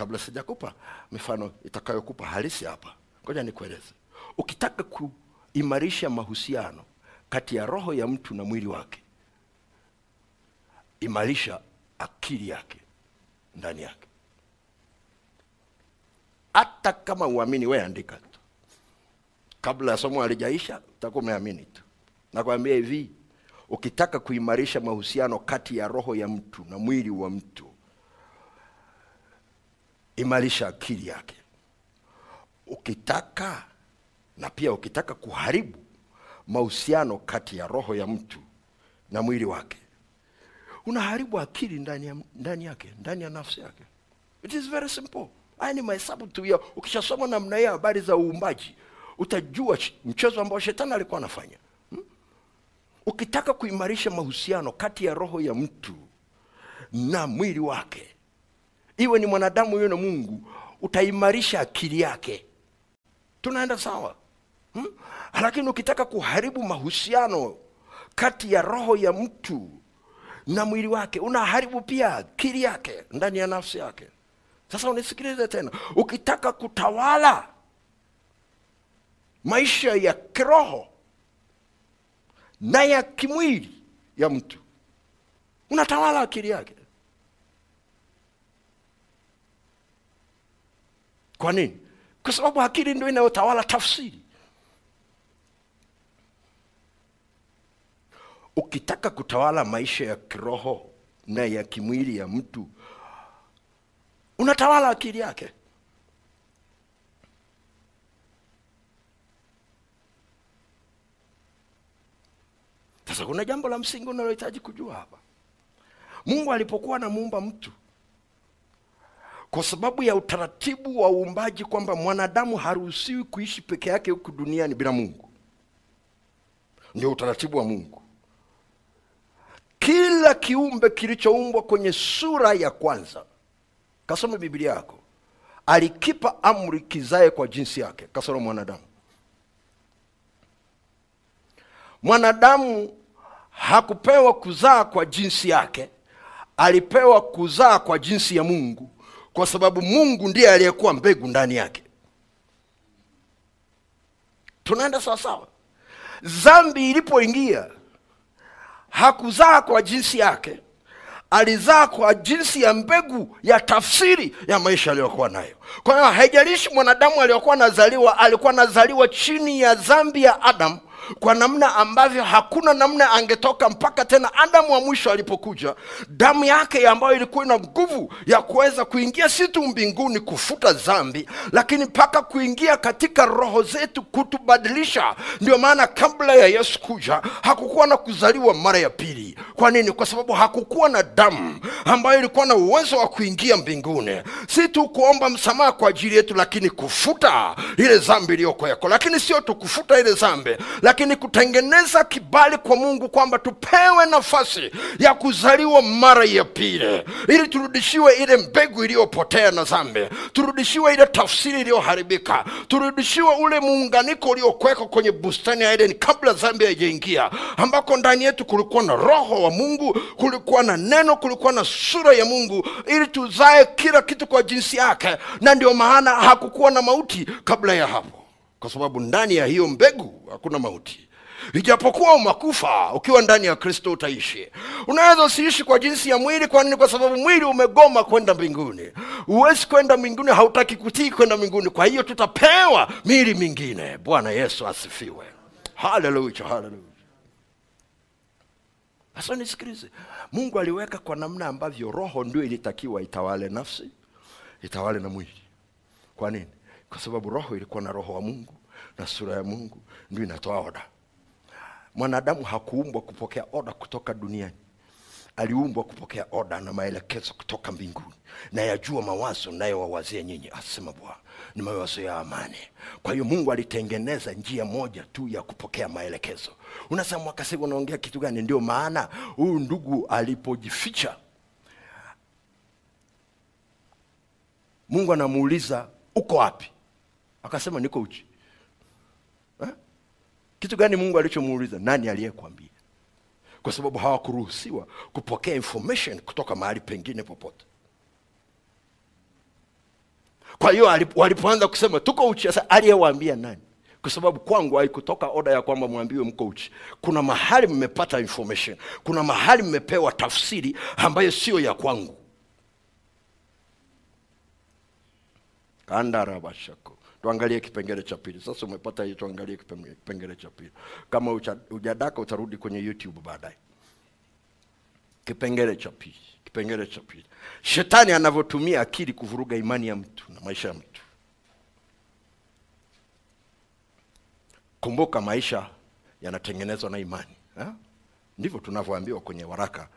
kabla 0.02 0.18
sijakupa 0.18 0.74
mifano 1.12 1.52
itakayokupa 1.64 2.26
halisi 2.26 2.64
hapa. 2.64 2.94
Ngoja 3.24 3.42
nikueleze. 3.42 3.94
Ukitaka 4.38 4.82
kuimarisha 4.84 6.10
mahusiano 6.10 6.84
kati 7.30 7.56
ya 7.56 7.66
roho 7.66 7.94
ya 7.94 8.06
mtu 8.06 8.34
na 8.34 8.44
mwili 8.44 8.66
wake 8.66 9.02
imarisha 11.00 11.60
akili 11.98 12.48
yake 12.48 12.80
ndani 13.56 13.82
yake. 13.82 14.08
Hata 16.54 16.92
kama 16.92 17.26
uamini 17.26 17.66
we 17.66 17.82
andika 17.82 18.16
tu. 18.16 18.38
Kabla 19.60 19.92
ya 19.92 19.98
somo 19.98 20.22
halijaisha 20.22 20.78
utakuwa 20.96 21.22
umeamini 21.24 21.64
tu. 21.64 21.82
Nakwambia 22.32 22.74
hivi 22.74 23.10
ukitaka 23.68 24.18
kuimarisha 24.18 24.80
mahusiano 24.80 25.38
kati 25.38 25.76
ya 25.76 25.88
roho 25.88 26.14
ya 26.16 26.28
mtu 26.28 26.64
na 26.70 26.78
mwili 26.78 27.10
wa 27.10 27.30
mtu 27.30 27.71
imarisha 30.16 30.68
akili 30.68 31.06
yake. 31.08 31.34
Ukitaka 32.66 33.64
na 34.36 34.50
pia 34.50 34.72
ukitaka 34.72 35.14
kuharibu 35.14 35.78
mahusiano 36.46 37.18
kati 37.18 37.56
ya 37.56 37.66
roho 37.66 37.94
ya 37.94 38.06
mtu 38.06 38.38
na 39.10 39.22
mwili 39.22 39.44
wake 39.44 39.78
unaharibu 40.86 41.40
akili 41.40 41.78
ndani, 41.80 42.06
ya, 42.06 42.16
ndani 42.34 42.64
yake 42.64 42.94
ndani 43.00 43.22
ya 43.24 43.30
nafsi 43.30 43.60
yake. 43.60 43.82
It 44.42 44.52
is 44.54 44.68
very 44.70 44.88
simple. 44.88 45.28
Haya 45.58 45.72
ni 45.72 45.82
mahesabu 45.82 46.26
tu 46.26 46.46
ya 46.46 46.58
ukishasoma 46.76 47.26
namna 47.26 47.56
hiyo 47.56 47.70
habari 47.70 48.00
za 48.00 48.16
uumbaji 48.16 48.74
utajua 49.18 49.78
mchezo 50.04 50.40
ambao 50.40 50.58
shetani 50.58 50.92
alikuwa 50.92 51.18
anafanya. 51.18 51.56
Hmm? 51.90 52.04
ukitaka 53.06 53.54
kuimarisha 53.54 54.10
mahusiano 54.10 54.72
kati 54.72 55.04
ya 55.04 55.14
roho 55.14 55.40
ya 55.40 55.54
mtu 55.54 55.94
na 56.92 57.26
mwili 57.26 57.60
wake 57.60 58.11
iwe 59.02 59.18
ni 59.18 59.26
mwanadamu 59.26 59.70
huyo 59.70 59.88
na 59.88 59.96
mungu 59.96 60.42
utaimarisha 60.82 61.60
akili 61.60 62.00
yake. 62.00 62.44
Tunaenda 63.42 63.78
sawa 63.78 64.14
hmm? 64.74 64.86
lakini 65.42 65.68
ukitaka 65.68 66.04
kuharibu 66.04 66.62
mahusiano 66.62 67.56
kati 68.14 68.52
ya 68.52 68.62
roho 68.62 68.96
ya 68.96 69.12
mtu 69.12 69.70
na 70.46 70.64
mwili 70.64 70.88
wake 70.88 71.20
unaharibu 71.20 71.80
pia 71.80 72.16
akili 72.16 72.62
yake 72.62 73.04
ndani 73.10 73.38
ya 73.38 73.46
nafsi 73.46 73.78
yake. 73.78 74.06
Sasa 74.72 74.90
unisikilize 74.90 75.48
tena 75.48 75.70
ukitaka 75.96 76.52
kutawala 76.52 77.48
maisha 79.44 79.94
ya 79.94 80.12
kiroho 80.14 80.86
na 82.60 82.84
ya 82.84 83.02
kimwili 83.02 83.82
ya 84.16 84.28
mtu 84.28 84.58
unatawala 85.70 86.20
akili 86.20 86.48
yake 86.48 86.74
kwa 91.42 91.52
nini? 91.52 91.80
Kwa 92.22 92.32
sababu 92.32 92.62
akili 92.62 92.94
ndio 92.94 93.08
inayotawala 93.08 93.64
tafsiri. 93.64 94.20
Ukitaka 98.56 99.10
kutawala 99.10 99.64
maisha 99.64 100.04
ya 100.04 100.16
kiroho 100.16 100.90
na 101.26 101.44
ya 101.44 101.64
kimwili 101.64 102.16
ya 102.16 102.28
mtu 102.28 102.68
unatawala 104.38 104.88
akili 104.88 105.18
yake. 105.18 105.52
Sasa 113.08 113.26
kuna 113.26 113.44
jambo 113.44 113.68
la 113.68 113.78
msingi 113.78 114.06
unalohitaji 114.08 114.60
kujua 114.60 114.94
hapa. 114.94 115.18
Mungu 116.26 116.52
alipokuwa 116.52 116.96
anamuumba 116.96 117.40
mtu 117.40 117.72
kwa 119.54 119.62
sababu 119.62 120.02
ya 120.02 120.14
utaratibu 120.14 121.00
wa 121.00 121.10
uumbaji 121.10 121.64
kwamba 121.64 121.94
mwanadamu 121.96 122.56
haruhusiwi 122.56 123.24
kuishi 123.24 123.62
peke 123.62 123.90
yake 123.90 124.10
huku 124.10 124.32
duniani 124.32 124.74
bila 124.74 124.92
mungu. 124.92 125.28
Ndio 126.94 127.12
utaratibu 127.12 127.58
wa 127.58 127.64
mungu. 127.64 128.02
Kila 129.78 130.34
kiumbe 130.34 130.90
kilichoumbwa 130.90 131.62
kwenye 131.62 131.92
sura 131.92 132.52
ya 132.52 132.70
kwanza 132.70 133.24
kasome 134.06 134.38
biblia 134.38 134.72
yako 134.72 134.98
alikipa 135.66 136.42
amri 136.42 136.80
kizae 136.80 137.30
kwa 137.30 137.48
jinsi 137.48 137.80
yake 137.80 138.06
kasoro 138.12 138.40
mwanadamu. 138.40 138.82
Mwanadamu 142.02 142.92
hakupewa 143.50 144.34
kuzaa 144.34 144.84
kwa 144.84 145.06
jinsi 145.06 145.48
yake 145.48 145.90
alipewa 146.56 147.20
kuzaa 147.20 147.78
kwa 147.78 147.98
jinsi 147.98 148.36
ya 148.36 148.44
mungu 148.44 148.90
kwa 149.32 149.46
sababu 149.46 149.82
mungu 149.82 150.28
ndiye 150.28 150.50
aliyekuwa 150.50 150.92
mbegu 150.92 151.28
ndani 151.28 151.54
yake. 151.56 151.82
Tunaenda 154.64 155.00
sawasawa 155.00 155.46
zambi 156.22 156.90
ilipoingia 156.90 157.66
hakuzaa 158.90 159.62
kwa 159.62 159.82
jinsi 159.82 160.18
yake 160.18 160.60
alizaa 161.30 161.86
kwa 161.86 162.14
jinsi 162.14 162.62
ya 162.62 162.74
mbegu 162.74 163.36
ya 163.42 163.60
tafsiri 163.60 164.36
ya 164.48 164.58
maisha 164.58 164.90
aliyokuwa 164.90 165.28
nayo. 165.28 165.56
Kwa 165.82 165.94
hiyo 165.94 166.06
haijalishi 166.12 166.70
mwanadamu 166.74 167.20
aliyokuwa 167.20 167.54
anazaliwa 167.54 168.18
alikuwa 168.18 168.52
anazaliwa 168.52 169.08
chini 169.08 169.60
ya 169.60 169.74
dhambi 169.74 170.22
ya 170.22 170.42
adamu 170.42 170.78
kwa 171.20 171.34
namna 171.34 171.76
ambavyo 171.76 172.24
hakuna 172.24 172.74
namna 172.74 173.10
angetoka 173.10 173.68
mpaka 173.68 174.04
tena 174.04 174.34
adamu 174.34 174.72
wa 174.72 174.80
mwisho 174.80 175.10
alipokuja. 175.10 175.74
Damu 176.08 176.44
yake 176.44 176.88
ambayo 176.88 177.16
ilikuwa 177.16 177.44
ina 177.44 177.58
nguvu 177.58 178.12
ya 178.26 178.42
kuweza 178.42 178.84
kuingia 178.84 179.28
si 179.28 179.48
tu 179.48 179.62
mbinguni 179.62 180.20
kufuta 180.20 180.72
dhambi 180.72 181.28
lakini 181.52 181.84
mpaka 181.84 182.22
kuingia 182.22 182.76
katika 182.76 183.26
roho 183.26 183.62
zetu 183.62 184.02
kutubadilisha. 184.02 185.14
Ndio 185.40 185.58
maana 185.58 185.86
kabla 185.86 186.34
ya 186.34 186.46
yesu 186.46 186.80
kuja 186.80 187.22
hakukuwa 187.42 187.86
na 187.86 187.96
kuzaliwa 187.96 188.54
mara 188.54 188.78
ya 188.78 188.90
pili. 188.90 189.38
Kwa 189.56 189.70
nini? 189.70 189.92
Kwa 189.92 190.06
sababu 190.06 190.32
hakukuwa 190.32 190.88
na 190.88 191.02
damu 191.02 191.60
ambayo 191.84 192.18
ilikuwa 192.18 192.46
na 192.46 192.54
uwezo 192.54 192.96
wa 192.98 193.08
kuingia 193.08 193.56
mbinguni. 193.56 194.22
Si 194.48 194.68
tu 194.68 194.88
kuomba 194.88 195.30
msamaha 195.30 195.72
kwa 195.72 195.88
ajili 195.88 196.16
yetu 196.16 196.34
lakini 196.34 196.70
kufuta 196.70 197.56
ile 197.76 197.98
dhambi 197.98 198.34
iliyokweko 198.34 198.88
lakini 198.88 199.20
sio 199.20 199.40
tu 199.40 199.54
kufuta 199.54 200.00
ile 200.00 200.12
dhambi 200.12 200.56
lakini 200.92 201.16
kutengeneza 201.16 202.04
kibali 202.04 202.56
kwa 202.58 202.76
mungu 202.76 203.08
kwamba 203.08 203.38
tupewe 203.38 204.06
nafasi 204.10 204.70
ya 204.98 205.14
kuzaliwa 205.14 205.82
mara 205.82 206.24
ya 206.24 206.44
pili. 206.44 207.02
Ili 207.28 207.48
turudishiwe 207.48 208.14
ile 208.14 208.36
mbegu 208.36 208.84
iliyopotea 208.84 209.50
na 209.50 209.64
dhambi 209.64 210.06
turudishiwe 210.32 210.94
ile 210.94 211.06
tafsiri 211.06 211.60
iliyoharibika. 211.60 212.44
Turudishiwe 212.68 213.34
ule 213.36 213.60
muunganiko 213.60 214.28
uliokwekwa 214.30 214.86
kwenye 214.88 215.12
bustani 215.12 215.62
ya 215.64 215.72
edeni 215.72 215.94
kabla 215.94 216.32
dhambi 216.32 216.64
haijaingia. 216.64 217.30
Ambako 217.56 217.96
ndani 217.96 218.24
yetu 218.24 218.44
kulikuwa 218.44 218.82
na 218.82 218.94
roho 218.96 219.42
wa 219.42 219.50
mungu 219.50 220.00
kulikuwa 220.16 220.62
na 220.62 220.76
neno 220.76 221.16
kulikuwa 221.16 221.52
na 221.52 221.64
sura 221.64 222.12
ya 222.12 222.24
mungu. 222.24 222.68
Ili 222.86 223.06
tuzae 223.06 223.64
kila 223.74 224.02
kitu 224.02 224.26
kwa 224.26 224.42
jinsi 224.42 224.76
yake. 224.76 225.16
Na 225.40 225.54
ndio 225.54 225.74
maana 225.74 226.10
hakukuwa 226.10 226.70
na 226.70 226.82
mauti 226.82 227.26
kabla 227.44 227.74
ya 227.74 227.86
hapo 227.86 228.21
kwa 228.62 228.70
sababu 228.70 229.00
ndani 229.00 229.36
ya 229.36 229.46
hiyo 229.46 229.68
mbegu 229.68 230.28
hakuna 230.30 230.58
mauti. 230.58 231.08
Ijapokuwa 231.52 232.14
umakufa 232.14 232.92
ukiwa 232.92 233.22
ndani 233.22 233.46
ya 233.46 233.56
kristo 233.56 233.92
utaishi. 233.92 234.48
Unaweza 234.86 235.24
usiishi 235.24 235.64
kwa 235.64 235.78
jinsi 235.78 236.10
ya 236.10 236.18
mwili. 236.18 236.46
Kwa 236.46 236.64
nini? 236.64 236.76
Kwa 236.76 236.88
sababu 236.88 237.16
mwili 237.16 237.44
umegoma 237.44 238.04
kwenda 238.04 238.34
mbinguni. 238.34 238.92
Huwezi 239.26 239.66
kwenda 239.66 239.96
mbinguni 239.96 240.30
hautaki 240.30 240.76
kutii 240.76 241.10
kwenda 241.10 241.36
mbinguni. 241.36 241.70
Kwa 241.70 241.86
hiyo 241.86 242.02
tutapewa 242.02 242.88
mili 243.04 243.34
mingine. 243.34 243.98
Bwana 243.98 244.30
yesu 244.30 244.66
asifiwe. 244.66 245.26
Haleluya 245.74 246.44
haleluya 246.48 246.82
sasa 249.16 249.34
nisikilize. 249.36 249.90
Mungu 250.32 250.60
aliweka 250.60 250.98
kwa 250.98 251.16
namna 251.16 251.46
ambavyo 251.46 251.90
roho 251.90 252.24
ndio 252.24 252.42
ilitakiwa 252.44 253.02
itawale 253.02 253.48
nafsi 253.48 253.90
itawale 254.62 254.98
na 255.00 255.08
mwili. 255.08 255.42
Kwa 256.16 256.30
nini 256.30 256.46
kwa 256.92 257.00
sababu 257.00 257.30
roho 257.30 257.56
ilikuwa 257.56 257.82
na 257.82 257.92
roho 257.92 258.14
wa 258.14 258.20
mungu 258.20 258.54
na 258.98 259.06
sura 259.06 259.34
ya 259.34 259.42
mungu 259.42 259.78
ndio 260.10 260.24
inatoa 260.24 260.60
oda 260.60 260.82
mwanadamu 261.94 262.42
hakuumbwa 262.44 263.02
kupokea 263.02 263.44
oda 263.52 263.72
kutoka 263.72 264.14
duniani. 264.14 264.56
Aliumbwa 265.36 265.84
kupokea 265.84 266.26
oda 266.32 266.60
na 266.60 266.72
maelekezo 266.72 267.34
kutoka 267.34 267.72
mbinguni. 267.72 268.14
Na 268.52 268.62
yajua 268.62 269.02
mawazo 269.02 269.52
nayowawazia 269.52 270.22
nyinyi 270.22 270.48
asema 270.48 270.92
bwana. 270.92 271.16
Ni 271.54 271.62
mawazo 271.62 272.00
ya 272.02 272.18
amani. 272.18 272.56
Kwa 273.02 273.12
hiyo 273.12 273.24
mungu 273.24 273.52
alitengeneza 273.52 274.32
njia 274.32 274.64
moja 274.64 275.02
tu 275.12 275.28
ya 275.28 275.42
kupokea 275.42 275.88
maelekezo. 275.88 276.50
Unasema 276.90 277.34
unaongea 277.60 277.98
kitu 277.98 278.20
gani? 278.20 278.42
Ndio 278.42 278.60
maana 278.60 279.08
huyu 279.36 279.58
ndugu 279.58 280.06
alipojificha 280.06 281.16
mungu 284.88 285.12
anamuuliza 285.12 285.88
uko 286.14 286.36
wapi 286.36 286.70
akasema 287.42 287.80
niko 287.80 288.00
uchi. 288.00 288.26
Ha? 289.60 289.72
kitu 290.58 290.76
gani 290.76 290.96
mungu 290.96 291.18
alichomuuliza? 291.18 291.78
Nani 291.78 292.08
aliyekwambia 292.08 292.68
kwa 293.62 293.72
sababu 293.72 293.98
hawakuruhusiwa 293.98 294.86
kupokea 295.12 295.54
information 295.54 296.20
kutoka 296.20 296.54
mahali 296.56 296.80
pengine 296.80 297.22
popote. 297.22 297.64
Kwa 300.58 300.72
hiyo 300.72 300.84
walipoanza 301.16 301.68
kusema 301.68 302.00
tuko 302.00 302.28
uchi 302.28 302.46
sasa 302.46 302.70
aliyewaambia 302.70 303.36
nani? 303.36 303.62
Kwa 304.02 304.10
sababu 304.10 304.40
kwangu 304.40 304.76
haikutoka 304.76 305.26
oda 305.28 305.50
ya 305.50 305.62
kwamba 305.62 305.88
mwambiwe 305.88 306.24
mko 306.24 306.46
uchi. 306.46 306.72
Kuna 307.00 307.22
mahali 307.22 307.66
mmepata 307.66 308.20
information. 308.20 308.76
Kuna 309.04 309.22
mahali 309.22 309.62
mmepewa 309.62 310.12
tafsiri 310.12 310.76
ambayo 310.96 311.30
sio 311.30 311.60
ya 311.60 311.74
kwangu. 311.74 312.16
Kandarabashako 315.86 316.91
tuangalie 317.22 317.60
kipengele 317.60 318.02
cha 318.02 318.16
pili. 318.16 318.40
Sasa 318.40 318.66
umepata 318.66 319.04
hiyo 319.04 319.14
tuangalie 319.16 319.56
kipenge- 319.56 319.94
kipengele 319.94 320.36
cha 320.36 320.50
pili. 320.50 320.70
Kama 321.10 321.32
ujadaka 321.70 322.20
utarudi 322.22 322.56
kwenye 322.56 322.78
youtube 322.78 323.20
baadaye. 323.20 323.56
Kipengele 325.24 325.76
cha 325.76 325.90
pili 325.90 326.16
kipengele 326.44 326.86
cha 326.86 327.00
pili. 327.00 327.24
Shetani 327.62 328.12
anavyotumia 328.12 328.80
akili 328.80 329.12
kuvuruga 329.12 329.56
imani 329.56 329.86
ya 329.86 329.96
mtu 329.96 330.32
na 330.32 330.40
maisha 330.40 330.68
ya 330.68 330.74
mtu. 330.74 331.02
Kumbuka 334.80 335.20
maisha 335.20 335.70
yanatengenezwa 336.22 336.90
na 336.90 336.98
imani 336.98 337.36
ha? 337.56 337.74
ndivyo 338.38 338.60
tunavyoambiwa 338.60 339.20
kwenye 339.20 339.44
waraka 339.44 339.88